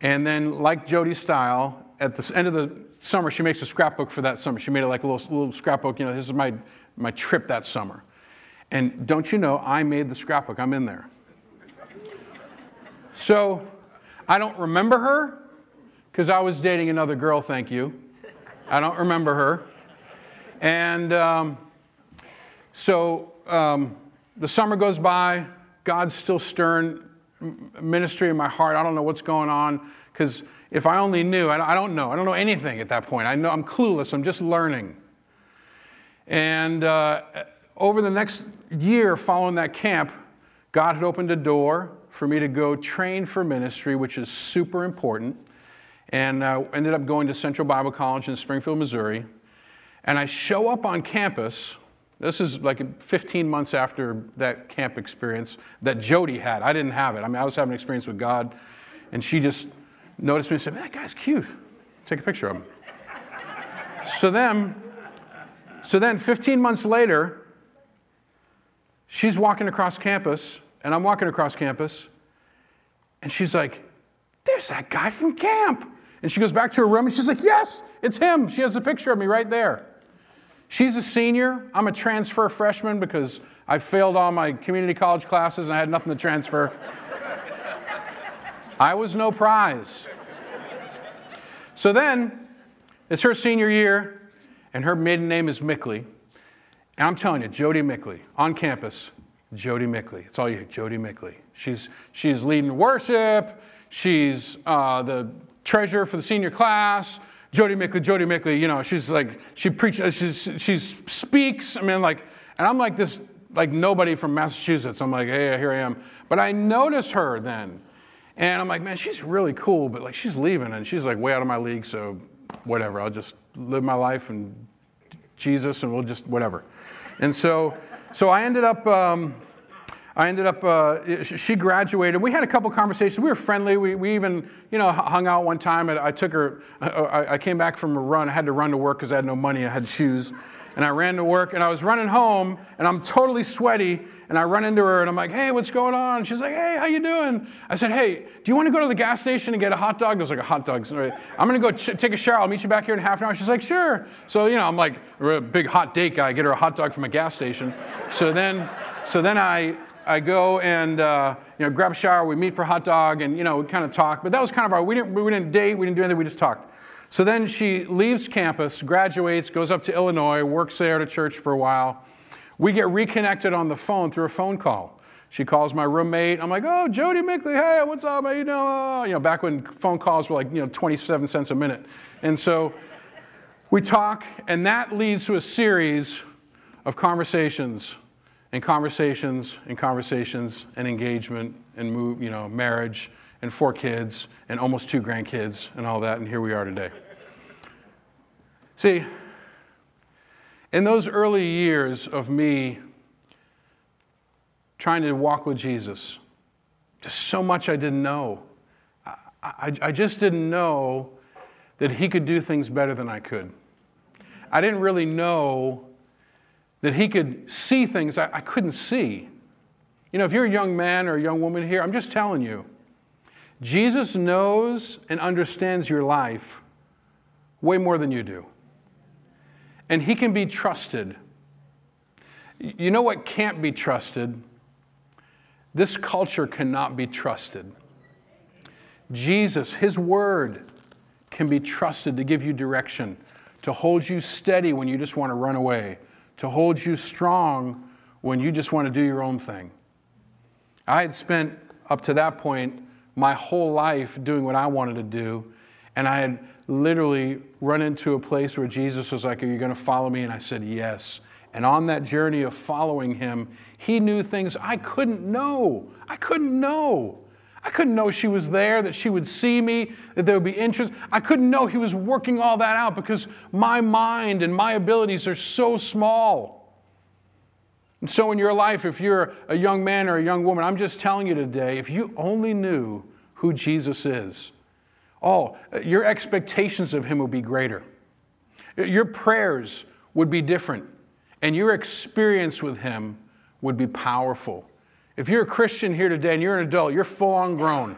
and 0.00 0.26
then, 0.26 0.52
like 0.52 0.86
Jody's 0.86 1.18
style, 1.18 1.86
at 2.00 2.14
the 2.14 2.36
end 2.36 2.46
of 2.46 2.52
the 2.52 2.70
summer, 3.00 3.30
she 3.30 3.42
makes 3.42 3.62
a 3.62 3.66
scrapbook 3.66 4.10
for 4.10 4.22
that 4.22 4.38
summer. 4.38 4.58
She 4.58 4.70
made 4.70 4.82
it 4.82 4.88
like 4.88 5.04
a 5.04 5.06
little, 5.06 5.38
little 5.38 5.52
scrapbook, 5.52 5.98
you 5.98 6.06
know, 6.06 6.14
this 6.14 6.26
is 6.26 6.32
my, 6.32 6.52
my 6.96 7.10
trip 7.12 7.48
that 7.48 7.64
summer. 7.64 8.02
And 8.70 9.06
don't 9.06 9.30
you 9.30 9.38
know, 9.38 9.62
I 9.64 9.82
made 9.82 10.08
the 10.08 10.14
scrapbook, 10.14 10.58
I'm 10.58 10.72
in 10.72 10.84
there. 10.84 11.08
So 13.14 13.66
I 14.28 14.38
don't 14.38 14.56
remember 14.58 14.98
her 14.98 15.38
because 16.12 16.28
I 16.28 16.40
was 16.40 16.58
dating 16.58 16.90
another 16.90 17.16
girl, 17.16 17.40
thank 17.40 17.70
you. 17.70 17.98
I 18.68 18.80
don't 18.80 18.98
remember 18.98 19.34
her. 19.34 19.62
And 20.60 21.12
um, 21.12 21.58
so 22.72 23.32
um, 23.46 23.96
the 24.36 24.48
summer 24.48 24.76
goes 24.76 24.98
by, 24.98 25.46
God's 25.84 26.14
still 26.14 26.38
stern 26.38 27.08
ministry 27.80 28.28
in 28.28 28.36
my 28.36 28.48
heart. 28.48 28.76
I 28.76 28.82
don't 28.82 28.94
know 28.94 29.02
what's 29.02 29.22
going 29.22 29.48
on 29.48 29.90
because 30.12 30.42
if 30.70 30.86
I 30.86 30.98
only 30.98 31.22
knew, 31.22 31.48
I 31.48 31.74
don't 31.74 31.94
know. 31.94 32.12
I 32.12 32.16
don't 32.16 32.26
know 32.26 32.34
anything 32.34 32.80
at 32.80 32.88
that 32.88 33.06
point. 33.06 33.26
I 33.26 33.34
know 33.34 33.50
I'm 33.50 33.64
clueless. 33.64 34.12
I'm 34.12 34.22
just 34.22 34.42
learning. 34.42 34.96
And 36.26 36.84
uh, 36.84 37.22
over 37.76 38.02
the 38.02 38.10
next 38.10 38.50
year 38.70 39.16
following 39.16 39.54
that 39.54 39.72
camp, 39.72 40.12
God 40.72 40.94
had 40.94 41.04
opened 41.04 41.30
a 41.30 41.36
door 41.36 41.92
for 42.10 42.28
me 42.28 42.38
to 42.38 42.48
go 42.48 42.76
train 42.76 43.24
for 43.24 43.44
ministry, 43.44 43.96
which 43.96 44.18
is 44.18 44.28
super 44.28 44.84
important. 44.84 45.36
And 46.10 46.42
uh, 46.42 46.64
ended 46.72 46.94
up 46.94 47.06
going 47.06 47.26
to 47.28 47.34
Central 47.34 47.66
Bible 47.66 47.92
College 47.92 48.28
in 48.28 48.36
Springfield, 48.36 48.78
Missouri. 48.78 49.24
And 50.04 50.18
I 50.18 50.26
show 50.26 50.68
up 50.68 50.84
on 50.86 51.02
campus. 51.02 51.76
This 52.18 52.40
is 52.40 52.60
like 52.60 53.00
15 53.02 53.48
months 53.48 53.74
after 53.74 54.24
that 54.36 54.68
camp 54.68 54.98
experience 54.98 55.58
that 55.82 56.00
Jody 56.00 56.38
had. 56.38 56.62
I 56.62 56.72
didn't 56.72 56.92
have 56.92 57.16
it. 57.16 57.20
I 57.20 57.28
mean, 57.28 57.36
I 57.36 57.44
was 57.44 57.56
having 57.56 57.70
an 57.70 57.74
experience 57.74 58.06
with 58.06 58.18
God, 58.18 58.54
and 59.12 59.22
she 59.22 59.38
just 59.38 59.68
noticed 60.18 60.50
me 60.50 60.54
and 60.54 60.62
said, 60.62 60.74
"Man, 60.74 60.82
that 60.82 60.92
guy's 60.92 61.14
cute. 61.14 61.46
Take 62.06 62.20
a 62.20 62.22
picture 62.22 62.48
of 62.48 62.56
him." 62.56 62.64
So 64.06 64.30
then, 64.30 64.74
so 65.82 65.98
then 65.98 66.18
15 66.18 66.60
months 66.60 66.84
later, 66.84 67.46
she's 69.06 69.38
walking 69.38 69.68
across 69.68 69.98
campus, 69.98 70.60
and 70.82 70.94
I'm 70.94 71.02
walking 71.02 71.28
across 71.28 71.54
campus, 71.54 72.08
and 73.22 73.30
she's 73.30 73.54
like, 73.54 73.82
There's 74.44 74.68
that 74.68 74.90
guy 74.90 75.10
from 75.10 75.34
camp. 75.34 75.90
And 76.22 76.32
she 76.32 76.40
goes 76.40 76.52
back 76.52 76.72
to 76.72 76.80
her 76.80 76.88
room 76.88 77.06
and 77.06 77.14
she's 77.14 77.28
like, 77.28 77.42
Yes, 77.42 77.82
it's 78.02 78.18
him. 78.18 78.48
She 78.48 78.60
has 78.62 78.76
a 78.76 78.80
picture 78.80 79.12
of 79.12 79.18
me 79.18 79.26
right 79.26 79.48
there. 79.48 79.86
She's 80.68 80.96
a 80.96 81.02
senior. 81.02 81.66
I'm 81.72 81.88
a 81.88 81.92
transfer 81.92 82.48
freshman 82.48 83.00
because 83.00 83.40
I 83.66 83.78
failed 83.78 84.16
all 84.16 84.30
my 84.32 84.52
community 84.52 84.94
college 84.94 85.26
classes 85.26 85.66
and 85.66 85.74
I 85.74 85.78
had 85.78 85.88
nothing 85.88 86.12
to 86.12 86.18
transfer. 86.18 86.72
I 88.80 88.94
was 88.94 89.14
no 89.16 89.32
prize. 89.32 90.06
So 91.74 91.92
then, 91.92 92.48
it's 93.10 93.22
her 93.22 93.34
senior 93.34 93.68
year, 93.68 94.30
and 94.74 94.84
her 94.84 94.94
maiden 94.94 95.28
name 95.28 95.48
is 95.48 95.60
Mickley. 95.60 96.04
And 96.96 97.06
I'm 97.06 97.14
telling 97.14 97.42
you, 97.42 97.48
Jody 97.48 97.82
Mickley, 97.82 98.20
on 98.36 98.54
campus, 98.54 99.10
Jody 99.54 99.86
Mickley. 99.86 100.24
It's 100.26 100.38
all 100.38 100.48
you 100.48 100.64
Jody 100.68 100.98
Mickley. 100.98 101.36
She's, 101.54 101.88
she's 102.12 102.42
leading 102.42 102.76
worship. 102.76 103.60
She's 103.88 104.58
uh, 104.66 105.02
the 105.02 105.30
treasurer 105.64 106.06
for 106.06 106.16
the 106.16 106.22
senior 106.22 106.50
class. 106.50 107.20
Jody 107.50 107.74
Mickley, 107.74 108.00
Jody 108.00 108.26
Mickley, 108.26 108.60
you 108.60 108.68
know, 108.68 108.82
she's 108.82 109.10
like, 109.10 109.40
she 109.54 109.70
preaches, 109.70 110.14
she's, 110.14 110.50
she 110.60 110.76
speaks. 110.76 111.76
I 111.76 111.82
mean, 111.82 112.02
like, 112.02 112.22
and 112.58 112.66
I'm 112.66 112.76
like 112.76 112.96
this, 112.96 113.18
like 113.54 113.70
nobody 113.70 114.14
from 114.14 114.34
Massachusetts. 114.34 115.00
I'm 115.00 115.10
like, 115.10 115.28
hey, 115.28 115.56
here 115.58 115.72
I 115.72 115.78
am. 115.78 115.96
But 116.28 116.38
I 116.38 116.52
notice 116.52 117.10
her 117.12 117.40
then. 117.40 117.80
And 118.38 118.62
I'm 118.62 118.68
like, 118.68 118.82
man, 118.82 118.96
she's 118.96 119.24
really 119.24 119.52
cool, 119.52 119.88
but 119.88 120.00
like 120.00 120.14
she's 120.14 120.36
leaving 120.36 120.72
and 120.72 120.86
she's 120.86 121.04
like 121.04 121.18
way 121.18 121.34
out 121.34 121.42
of 121.42 121.48
my 121.48 121.56
league, 121.56 121.84
so 121.84 122.18
whatever. 122.62 123.00
I'll 123.00 123.10
just 123.10 123.34
live 123.56 123.82
my 123.82 123.94
life 123.94 124.30
and 124.30 124.54
Jesus 125.36 125.82
and 125.82 125.92
we'll 125.92 126.04
just 126.04 126.26
whatever. 126.28 126.64
And 127.18 127.34
so, 127.34 127.76
so 128.12 128.28
I 128.28 128.44
ended 128.44 128.62
up, 128.62 128.86
um, 128.86 129.34
I 130.14 130.28
ended 130.28 130.46
up, 130.46 130.62
uh, 130.62 131.22
she 131.24 131.56
graduated. 131.56 132.22
We 132.22 132.30
had 132.30 132.44
a 132.44 132.46
couple 132.46 132.70
conversations. 132.70 133.20
We 133.20 133.28
were 133.28 133.34
friendly. 133.34 133.76
We, 133.76 133.96
we 133.96 134.14
even, 134.14 134.48
you 134.70 134.78
know, 134.78 134.90
hung 134.92 135.26
out 135.26 135.44
one 135.44 135.58
time. 135.58 135.88
And 135.88 135.98
I 135.98 136.12
took 136.12 136.32
her, 136.32 136.62
I, 136.80 137.34
I 137.34 137.38
came 137.38 137.58
back 137.58 137.76
from 137.76 137.96
a 137.96 138.00
run. 138.00 138.28
I 138.28 138.32
had 138.32 138.46
to 138.46 138.52
run 138.52 138.70
to 138.70 138.76
work 138.76 138.98
because 138.98 139.10
I 139.10 139.16
had 139.16 139.24
no 139.24 139.36
money. 139.36 139.64
I 139.64 139.68
had 139.68 139.86
shoes. 139.86 140.32
And 140.78 140.84
I 140.84 140.90
ran 140.90 141.16
to 141.16 141.24
work 141.24 141.54
and 141.54 141.64
I 141.64 141.66
was 141.66 141.82
running 141.82 142.06
home 142.06 142.56
and 142.78 142.86
I'm 142.86 143.02
totally 143.02 143.42
sweaty. 143.42 144.00
And 144.28 144.38
I 144.38 144.44
run 144.44 144.62
into 144.62 144.84
her 144.84 145.00
and 145.00 145.10
I'm 145.10 145.16
like, 145.16 145.32
hey, 145.32 145.50
what's 145.50 145.72
going 145.72 145.92
on? 145.92 146.22
She's 146.22 146.38
like, 146.38 146.52
hey, 146.52 146.76
how 146.78 146.86
you 146.86 147.00
doing? 147.00 147.48
I 147.68 147.74
said, 147.74 147.90
hey, 147.90 148.26
do 148.44 148.52
you 148.52 148.54
want 148.54 148.66
to 148.68 148.70
go 148.70 148.78
to 148.78 148.86
the 148.86 148.94
gas 148.94 149.20
station 149.20 149.54
and 149.54 149.60
get 149.60 149.72
a 149.72 149.76
hot 149.76 149.98
dog? 149.98 150.18
There's 150.18 150.30
like 150.30 150.38
a 150.38 150.42
hot 150.44 150.64
dog. 150.64 150.86
I'm 150.86 151.48
going 151.48 151.60
to 151.60 151.70
go 151.70 151.72
ch- 151.72 151.98
take 151.98 152.12
a 152.12 152.16
shower. 152.16 152.38
I'll 152.38 152.46
meet 152.46 152.62
you 152.62 152.68
back 152.68 152.84
here 152.84 152.94
in 152.94 153.00
half 153.00 153.20
an 153.20 153.26
hour. 153.26 153.34
She's 153.34 153.48
like, 153.48 153.60
sure. 153.60 154.06
So, 154.28 154.46
you 154.46 154.54
know, 154.54 154.68
I'm 154.68 154.76
like 154.76 154.94
a 155.18 155.40
big 155.40 155.66
hot 155.66 155.94
date 155.94 156.14
guy. 156.14 156.32
Get 156.32 156.44
her 156.44 156.52
a 156.52 156.56
hot 156.56 156.76
dog 156.76 156.94
from 156.94 157.02
a 157.02 157.08
gas 157.08 157.34
station. 157.34 157.74
So 158.08 158.30
then, 158.30 158.68
so 159.04 159.20
then 159.20 159.36
I, 159.36 159.76
I 160.06 160.20
go 160.20 160.60
and 160.60 161.00
uh, 161.00 161.34
you 161.58 161.66
know 161.66 161.70
grab 161.70 161.90
a 161.90 161.94
shower. 161.94 162.24
We 162.24 162.36
meet 162.36 162.54
for 162.54 162.62
a 162.62 162.66
hot 162.66 162.84
dog, 162.84 163.20
and 163.20 163.36
you 163.36 163.44
know 163.44 163.58
we 163.58 163.66
kind 163.66 163.84
of 163.84 163.92
talk. 163.92 164.22
But 164.22 164.32
that 164.32 164.40
was 164.40 164.50
kind 164.50 164.64
of 164.64 164.72
our. 164.72 164.82
We 164.82 164.94
didn't 164.94 165.12
we 165.12 165.30
didn't 165.30 165.52
date. 165.52 165.74
We 165.74 165.84
didn't 165.84 165.96
do 165.96 166.02
anything. 166.02 166.16
We 166.16 166.24
just 166.24 166.38
talked. 166.38 166.72
So 167.10 167.24
then 167.24 167.46
she 167.46 167.84
leaves 167.84 168.28
campus, 168.28 168.82
graduates, 168.82 169.50
goes 169.50 169.70
up 169.70 169.82
to 169.84 169.94
Illinois, 169.94 170.44
works 170.44 170.78
there 170.78 170.96
at 170.96 171.02
a 171.02 171.06
church 171.06 171.38
for 171.38 171.52
a 171.52 171.56
while. 171.56 172.04
We 172.58 172.72
get 172.72 172.88
reconnected 172.90 173.52
on 173.52 173.68
the 173.68 173.76
phone 173.76 174.10
through 174.10 174.24
a 174.24 174.28
phone 174.28 174.58
call. 174.58 175.00
She 175.30 175.44
calls 175.44 175.74
my 175.74 175.84
roommate. 175.84 176.40
I'm 176.42 176.50
like, 176.50 176.64
oh, 176.66 176.88
Jody 176.88 177.20
Mickley, 177.22 177.54
hey, 177.54 177.82
what's 177.84 178.04
up? 178.04 178.24
You 178.24 178.44
doing? 178.44 179.06
You 179.06 179.12
know, 179.12 179.20
back 179.20 179.42
when 179.42 179.62
phone 179.62 179.98
calls 179.98 180.30
were 180.30 180.36
like, 180.36 180.52
you 180.52 180.60
know, 180.60 180.68
27 180.68 181.26
cents 181.26 181.50
a 181.50 181.54
minute. 181.54 181.84
And 182.22 182.38
so 182.38 182.72
we 183.70 183.80
talk, 183.80 184.24
and 184.46 184.64
that 184.66 184.96
leads 184.96 185.26
to 185.26 185.36
a 185.36 185.40
series 185.40 186.22
of 186.84 186.96
conversations 186.96 187.94
and 188.52 188.62
conversations 188.62 189.58
and 189.66 189.76
conversations 189.76 190.66
and 190.76 190.88
engagement 190.88 191.54
and 191.76 191.92
move, 191.92 192.22
you 192.22 192.30
know, 192.30 192.48
marriage 192.48 193.10
and 193.42 193.52
four 193.52 193.72
kids 193.72 194.28
and 194.48 194.58
almost 194.58 194.90
two 194.90 195.00
grandkids 195.00 195.70
and 195.76 195.86
all 195.86 196.00
that, 196.00 196.18
and 196.18 196.28
here 196.28 196.40
we 196.40 196.52
are 196.52 196.64
today. 196.64 196.90
See, 198.76 199.04
in 200.72 200.84
those 200.84 201.08
early 201.08 201.46
years 201.46 202.06
of 202.06 202.28
me 202.28 202.78
trying 204.78 205.02
to 205.02 205.12
walk 205.12 205.46
with 205.46 205.56
Jesus, 205.56 206.18
just 207.00 207.18
so 207.18 207.42
much 207.42 207.68
I 207.68 207.76
didn't 207.76 208.02
know. 208.02 208.42
I, 209.06 209.14
I, 209.42 209.72
I 209.82 209.92
just 209.92 210.20
didn't 210.20 210.48
know 210.48 211.10
that 211.78 211.92
He 211.92 212.08
could 212.08 212.24
do 212.24 212.40
things 212.40 212.70
better 212.70 212.94
than 212.94 213.08
I 213.08 213.20
could. 213.20 213.52
I 214.50 214.60
didn't 214.60 214.80
really 214.80 215.06
know 215.06 215.86
that 216.80 216.94
He 216.94 217.08
could 217.08 217.50
see 217.50 217.86
things 217.86 218.18
I, 218.18 218.30
I 218.32 218.40
couldn't 218.40 218.72
see. 218.72 219.28
You 220.12 220.18
know, 220.18 220.24
if 220.24 220.32
you're 220.32 220.44
a 220.44 220.50
young 220.50 220.76
man 220.76 221.08
or 221.08 221.16
a 221.16 221.20
young 221.20 221.40
woman 221.40 221.66
here, 221.66 221.82
I'm 221.82 221.92
just 221.92 222.10
telling 222.10 222.42
you, 222.42 222.64
Jesus 223.60 224.14
knows 224.14 225.00
and 225.08 225.18
understands 225.18 225.90
your 225.90 226.02
life 226.02 226.62
way 227.60 227.78
more 227.78 227.98
than 227.98 228.12
you 228.12 228.22
do. 228.22 228.46
And 229.88 230.02
He 230.02 230.14
can 230.14 230.32
be 230.32 230.46
trusted. 230.46 231.16
You 232.58 232.90
know 232.90 233.02
what 233.02 233.24
can't 233.24 233.60
be 233.60 233.72
trusted? 233.72 234.40
This 235.74 235.96
culture 235.96 236.46
cannot 236.46 236.96
be 236.96 237.06
trusted. 237.06 237.70
Jesus, 239.12 239.74
His 239.74 239.98
Word, 239.98 240.70
can 241.30 241.48
be 241.48 241.60
trusted 241.60 242.16
to 242.16 242.24
give 242.24 242.42
you 242.42 242.52
direction, 242.52 243.16
to 243.62 243.72
hold 243.72 244.08
you 244.08 244.20
steady 244.20 244.72
when 244.72 244.88
you 244.88 244.96
just 244.96 245.16
want 245.16 245.30
to 245.30 245.34
run 245.34 245.56
away, 245.56 245.98
to 246.36 246.48
hold 246.48 246.84
you 246.84 246.96
strong 246.96 247.88
when 248.20 248.40
you 248.40 248.52
just 248.52 248.72
want 248.72 248.86
to 248.86 248.90
do 248.90 249.02
your 249.02 249.22
own 249.22 249.38
thing. 249.38 249.70
I 250.86 251.02
had 251.02 251.14
spent 251.14 251.58
up 251.90 252.00
to 252.02 252.14
that 252.14 252.38
point 252.38 252.82
my 253.18 253.34
whole 253.34 253.72
life 253.72 254.22
doing 254.22 254.44
what 254.44 254.54
I 254.54 254.68
wanted 254.68 254.94
to 254.94 255.02
do, 255.02 255.44
and 255.96 256.06
I 256.06 256.18
had 256.20 256.38
literally 256.68 257.42
run 257.60 257.82
into 257.82 258.14
a 258.14 258.20
place 258.20 258.56
where 258.56 258.68
Jesus 258.68 259.10
was 259.10 259.24
like, 259.24 259.42
Are 259.42 259.46
you 259.46 259.58
going 259.58 259.74
to 259.74 259.80
follow 259.80 260.08
me? 260.08 260.22
And 260.22 260.32
I 260.32 260.38
said, 260.38 260.62
Yes. 260.62 261.20
And 261.52 261.66
on 261.66 261.86
that 261.86 262.04
journey 262.04 262.42
of 262.42 262.54
following 262.54 263.14
him, 263.14 263.48
he 263.78 263.98
knew 263.98 264.22
things 264.22 264.56
I 264.60 264.76
couldn't 264.76 265.22
know. 265.22 265.90
I 266.08 266.14
couldn't 266.16 266.58
know. 266.58 267.18
I 267.64 267.70
couldn't 267.70 267.96
know 267.96 268.10
she 268.10 268.28
was 268.28 268.50
there, 268.50 268.82
that 268.82 268.94
she 268.94 269.10
would 269.10 269.26
see 269.26 269.60
me, 269.60 269.92
that 270.14 270.24
there 270.24 270.36
would 270.36 270.44
be 270.44 270.52
interest. 270.52 270.92
I 271.10 271.18
couldn't 271.18 271.50
know 271.50 271.66
he 271.66 271.76
was 271.76 271.94
working 271.94 272.40
all 272.40 272.56
that 272.58 272.76
out 272.76 272.94
because 272.94 273.26
my 273.50 273.80
mind 273.80 274.44
and 274.44 274.54
my 274.54 274.74
abilities 274.74 275.26
are 275.26 275.34
so 275.34 275.76
small. 275.76 276.57
And 278.00 278.10
so, 278.10 278.30
in 278.30 278.38
your 278.38 278.52
life, 278.52 278.84
if 278.84 279.00
you're 279.00 279.32
a 279.48 279.56
young 279.56 279.82
man 279.82 280.08
or 280.08 280.18
a 280.18 280.22
young 280.22 280.44
woman, 280.44 280.64
I'm 280.64 280.76
just 280.76 281.00
telling 281.00 281.26
you 281.26 281.34
today 281.34 281.78
if 281.78 281.90
you 281.90 282.12
only 282.16 282.54
knew 282.54 283.02
who 283.34 283.52
Jesus 283.52 284.06
is, 284.06 284.52
oh, 285.22 285.56
your 285.84 286.04
expectations 286.04 286.94
of 286.94 287.04
him 287.04 287.18
would 287.18 287.30
be 287.30 287.40
greater. 287.40 287.82
Your 288.76 289.04
prayers 289.04 289.84
would 290.14 290.30
be 290.30 290.42
different, 290.42 290.84
and 291.42 291.56
your 291.56 291.74
experience 291.74 292.62
with 292.62 292.78
him 292.78 293.18
would 293.60 293.76
be 293.76 293.86
powerful. 293.86 294.64
If 295.16 295.28
you're 295.28 295.42
a 295.42 295.46
Christian 295.46 295.92
here 295.92 296.08
today 296.08 296.34
and 296.34 296.42
you're 296.42 296.58
an 296.58 296.66
adult, 296.66 296.92
you're 296.92 297.02
full 297.02 297.34
on 297.34 297.56
grown. 297.56 297.96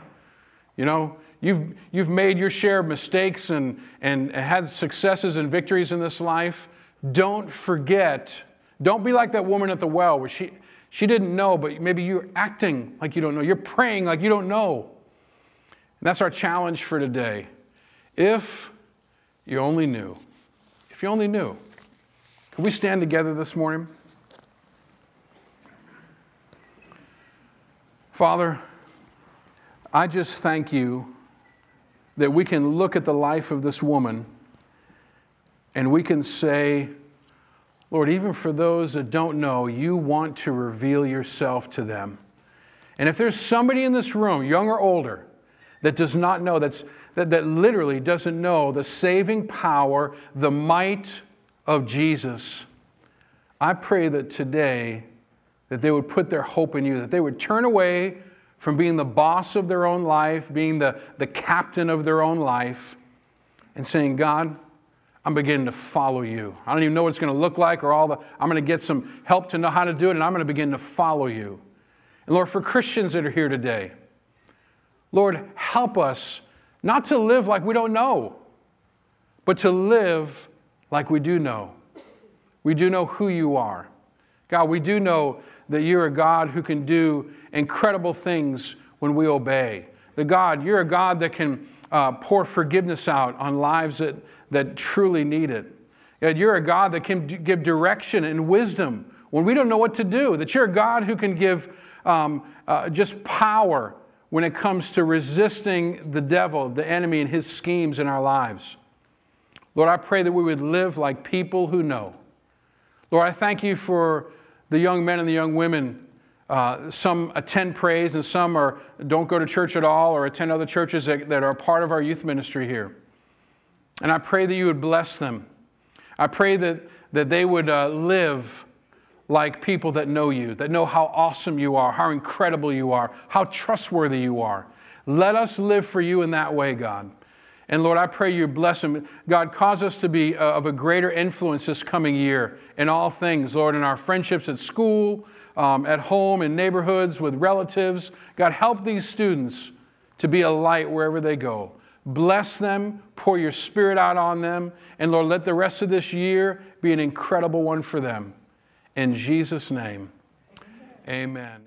You 0.77 0.87
know, 0.87 1.17
you've, 1.43 1.75
you've 1.93 2.09
made 2.09 2.39
your 2.39 2.49
share 2.49 2.79
of 2.79 2.87
mistakes 2.87 3.51
and, 3.51 3.79
and 4.01 4.35
had 4.35 4.67
successes 4.67 5.37
and 5.37 5.51
victories 5.51 5.93
in 5.93 6.01
this 6.01 6.23
life. 6.23 6.71
Don't 7.13 7.51
forget, 7.51 8.43
don't 8.83 9.05
be 9.05 9.13
like 9.13 9.33
that 9.33 9.45
woman 9.45 9.71
at 9.71 9.81
the 9.81 9.87
well 9.87 10.19
where 10.19 10.29
she, 10.29 10.53
she 10.91 11.07
didn't 11.07 11.35
know, 11.35 11.59
but 11.59 11.81
maybe 11.81 12.03
you're 12.03 12.29
acting 12.35 12.97
like 13.01 13.15
you 13.15 13.23
don't 13.23 13.35
know. 13.35 13.41
You're 13.41 13.57
praying 13.57 14.07
like 14.07 14.21
you 14.21 14.29
don't 14.29 14.49
know. 14.49 14.91
And 16.01 16.07
that's 16.07 16.21
our 16.21 16.31
challenge 16.31 16.85
for 16.85 16.99
today. 16.99 17.47
If 18.17 18.71
you 19.45 19.59
only 19.59 19.87
knew, 19.87 20.17
if 20.91 21.03
you 21.03 21.09
only 21.09 21.29
knew. 21.29 21.57
Can 22.53 22.65
we 22.65 22.71
stand 22.71 23.01
together 23.01 23.35
this 23.35 23.55
morning? 23.55 23.89
Father, 28.13 28.61
I 29.93 30.07
just 30.07 30.43
thank 30.43 30.73
you 30.73 31.15
that 32.17 32.31
we 32.31 32.45
can 32.45 32.69
look 32.69 32.97
at 32.97 33.05
the 33.05 33.15
life 33.15 33.51
of 33.51 33.63
this 33.63 33.83
woman 33.83 34.27
and 35.75 35.91
we 35.91 36.03
can 36.03 36.23
say, 36.23 36.91
Lord, 37.91 38.09
even 38.09 38.33
for 38.33 38.53
those 38.53 38.93
that 38.93 39.11
don't 39.11 39.41
know, 39.41 39.67
you 39.67 39.97
want 39.97 40.37
to 40.39 40.53
reveal 40.53 41.05
yourself 41.05 41.69
to 41.71 41.83
them. 41.83 42.19
And 42.99 43.09
if 43.09 43.19
there's 43.19 43.39
somebody 43.39 43.85
in 43.85 43.93
this 43.93 44.15
room, 44.15 44.45
young 44.45 44.69
or 44.69 44.79
older, 44.79 45.27
that 45.83 45.97
does 45.97 46.15
not 46.15 46.43
know, 46.43 46.59
that's, 46.59 46.85
that, 47.15 47.31
that 47.31 47.47
literally 47.47 47.99
doesn't 47.99 48.41
know 48.41 48.71
the 48.71 48.85
saving 48.85 49.49
power, 49.49 50.15
the 50.35 50.51
might 50.51 51.23
of 51.67 51.87
Jesus, 51.87 52.67
I 53.61 53.75
pray 53.75 54.09
that 54.09 54.31
today 54.31 55.05
that 55.69 55.81
they 55.81 55.91
would 55.91 56.09
put 56.09 56.31
their 56.31 56.43
hope 56.43 56.75
in 56.75 56.85
you, 56.85 57.01
that 57.01 57.11
they 57.11 57.21
would 57.21 57.39
turn 57.39 57.65
away 57.65 58.19
from 58.59 58.77
being 58.77 58.97
the 58.97 59.05
boss 59.05 59.57
of 59.57 59.69
their 59.69 59.87
own 59.87 60.03
life, 60.03 60.53
being 60.53 60.79
the, 60.79 61.01
the 61.19 61.27
captain 61.27 61.89
of 61.89 62.05
their 62.05 62.21
own 62.21 62.39
life, 62.39 62.97
and 63.75 63.87
saying, 63.87 64.17
God, 64.17 64.57
I'm 65.25 65.35
beginning 65.35 65.67
to 65.67 65.73
follow 65.73 66.23
you. 66.23 66.55
I 66.67 66.73
don't 66.73 66.83
even 66.83 66.95
know 66.95 67.03
what 67.03 67.11
it's 67.11 67.19
going 67.19 67.33
to 67.33 67.39
look 67.39 67.59
like 67.59 67.85
or 67.85 67.93
all 67.93 68.09
the, 68.09 68.17
I'm 68.39 68.49
going 68.49 68.63
to 68.63 68.67
get 68.67 68.81
some 68.81 69.21
help 69.25 69.51
to 69.51 69.59
know 69.59 69.69
how 69.69 69.85
to 69.85 69.93
do 69.93 70.09
it, 70.09 70.13
and 70.13 70.25
I'm 70.25 70.33
going 70.33 70.41
to 70.41 70.47
begin 70.47 70.71
to 70.71 70.79
follow 70.79 71.27
you. 71.27 71.61
And 72.27 72.35
Lord, 72.35 72.49
for 72.49 72.61
Christians 72.63 73.13
that 73.13 73.27
are 73.27 73.31
here 73.31 73.49
today, 73.49 73.93
Lord, 75.13 75.47
help 75.55 75.99
us 75.99 76.41
not 76.83 77.05
to 77.07 77.19
live 77.19 77.47
like 77.47 77.65
we 77.65 77.75
don't 77.75 77.93
know, 77.93 78.37
but 79.45 79.59
to 79.59 79.71
live 79.71 80.49
like 80.91 81.11
we 81.11 81.21
do 81.21 81.39
know. 81.39 81.75
We 82.63 82.75
do 82.75 82.89
know 82.89 83.07
who 83.07 83.29
you 83.29 83.57
are. 83.57 83.89
God, 84.49 84.69
we 84.69 84.81
do 84.81 85.01
know 85.01 85.41
that 85.69 85.83
you're 85.83 86.07
a 86.07 86.11
God 86.11 86.51
who 86.51 86.63
can 86.63 86.85
do 86.85 87.31
incredible 87.53 88.15
things 88.15 88.77
when 88.99 89.15
we 89.15 89.27
obey. 89.27 89.87
The 90.17 90.25
God, 90.25 90.65
you're 90.65 90.81
a 90.81 90.85
God 90.85 91.21
that 91.21 91.33
can 91.33 91.67
uh, 91.91 92.13
pour 92.13 92.45
forgiveness 92.45 93.09
out 93.09 93.39
on 93.39 93.57
lives 93.57 93.99
that, 93.99 94.17
that 94.51 94.77
truly 94.77 95.25
need 95.25 95.51
it. 95.51 95.67
God, 96.21 96.37
you're 96.37 96.55
a 96.55 96.61
God 96.61 96.93
that 96.93 97.05
can 97.05 97.27
give 97.27 97.63
direction 97.63 98.25
and 98.25 98.47
wisdom 98.47 99.15
when 99.31 99.45
we 99.45 99.55
don't 99.55 99.69
know 99.69 99.79
what 99.79 99.95
to 99.95 100.05
do. 100.05 100.37
That 100.37 100.55
you're 100.55 100.65
a 100.65 100.73
God 100.73 101.05
who 101.05 101.17
can 101.17 101.35
give 101.35 101.83
um, 102.05 102.43
uh, 102.67 102.91
just 102.91 103.25
power 103.25 103.95
when 104.29 104.45
it 104.45 104.55
comes 104.55 104.91
to 104.91 105.05
resisting 105.05 106.11
the 106.11 106.21
devil, 106.21 106.69
the 106.69 106.87
enemy, 106.89 107.21
and 107.21 107.31
his 107.31 107.47
schemes 107.47 107.99
in 107.99 108.07
our 108.07 108.23
lives. 108.23 108.77
Lord, 109.75 109.89
I 109.89 109.97
pray 109.97 110.23
that 110.23 110.33
we 110.33 110.43
would 110.43 110.61
live 110.61 110.99
like 110.99 111.25
people 111.25 111.69
who 111.69 111.83
know. 111.83 112.15
Lord, 113.11 113.27
I 113.27 113.33
thank 113.33 113.63
you 113.63 113.77
for 113.77 114.31
the 114.69 114.79
young 114.79 115.05
men 115.05 115.19
and 115.19 115.29
the 115.29 115.33
young 115.33 115.55
women. 115.55 116.07
Uh, 116.51 116.91
some 116.91 117.31
attend 117.37 117.77
praise 117.77 118.17
and 118.17 118.25
some 118.25 118.57
are, 118.57 118.81
don't 119.07 119.29
go 119.29 119.39
to 119.39 119.47
church 119.47 119.77
at 119.77 119.85
all 119.85 120.13
or 120.13 120.27
attend 120.27 120.51
other 120.51 120.67
churches 120.67 121.05
that, 121.07 121.29
that 121.29 121.45
are 121.45 121.55
part 121.55 121.85
of 121.85 121.93
our 121.93 122.03
youth 122.03 122.25
ministry 122.25 122.67
here. 122.67 122.97
And 124.03 124.11
I 124.11 124.19
pray 124.19 124.47
that 124.47 124.55
you 124.57 124.67
would 124.67 124.81
bless 124.81 125.17
them. 125.17 125.47
I 126.19 126.27
pray 126.27 126.57
that, 126.57 126.81
that 127.13 127.31
they 127.31 127.45
would 127.45 127.71
uh, 127.71 127.89
live 127.91 128.65
like 129.29 129.63
people 129.63 129.93
that 129.93 130.09
know 130.09 130.31
you, 130.31 130.57
that 130.57 130.73
know 130.73 130.87
how 130.87 131.05
awesome 131.15 131.57
you 131.57 131.77
are, 131.77 131.93
how 131.93 132.11
incredible 132.11 132.73
you 132.73 132.91
are, 132.91 133.13
how 133.29 133.45
trustworthy 133.45 134.19
you 134.19 134.41
are. 134.41 134.67
Let 135.07 135.37
us 135.37 135.57
live 135.57 135.87
for 135.87 136.01
you 136.01 136.23
in 136.23 136.33
that 136.33 136.53
way, 136.53 136.75
God. 136.75 137.13
And 137.69 137.85
Lord, 137.85 137.97
I 137.97 138.09
pray 138.09 138.31
you 138.35 138.49
bless 138.49 138.81
them. 138.81 139.09
God, 139.29 139.53
cause 139.53 139.85
us 139.85 139.99
to 139.99 140.09
be 140.09 140.37
uh, 140.37 140.51
of 140.51 140.67
a 140.67 140.73
greater 140.73 141.13
influence 141.13 141.67
this 141.67 141.85
coming 141.85 142.17
year 142.17 142.59
in 142.77 142.89
all 142.89 143.09
things, 143.09 143.55
Lord, 143.55 143.77
in 143.77 143.85
our 143.85 143.97
friendships 143.97 144.49
at 144.49 144.59
school, 144.59 145.29
um, 145.61 145.85
at 145.85 146.01
home, 146.01 146.41
in 146.41 146.57
neighborhoods, 146.57 147.21
with 147.21 147.35
relatives. 147.35 148.11
God, 148.35 148.53
help 148.53 148.83
these 148.83 149.07
students 149.07 149.73
to 150.17 150.27
be 150.27 150.41
a 150.41 150.51
light 150.51 150.91
wherever 150.91 151.21
they 151.21 151.37
go. 151.37 151.73
Bless 152.07 152.57
them, 152.57 153.03
pour 153.15 153.37
your 153.37 153.53
spirit 153.53 153.99
out 153.99 154.17
on 154.17 154.41
them, 154.41 154.73
and 154.99 155.13
Lord, 155.13 155.27
let 155.27 155.45
the 155.45 155.53
rest 155.53 155.83
of 155.83 155.91
this 155.91 156.15
year 156.15 156.63
be 156.81 156.95
an 156.95 156.99
incredible 156.99 157.63
one 157.63 157.83
for 157.83 158.01
them. 158.01 158.33
In 158.97 159.13
Jesus' 159.13 159.71
name, 159.71 160.11
amen. 161.07 161.60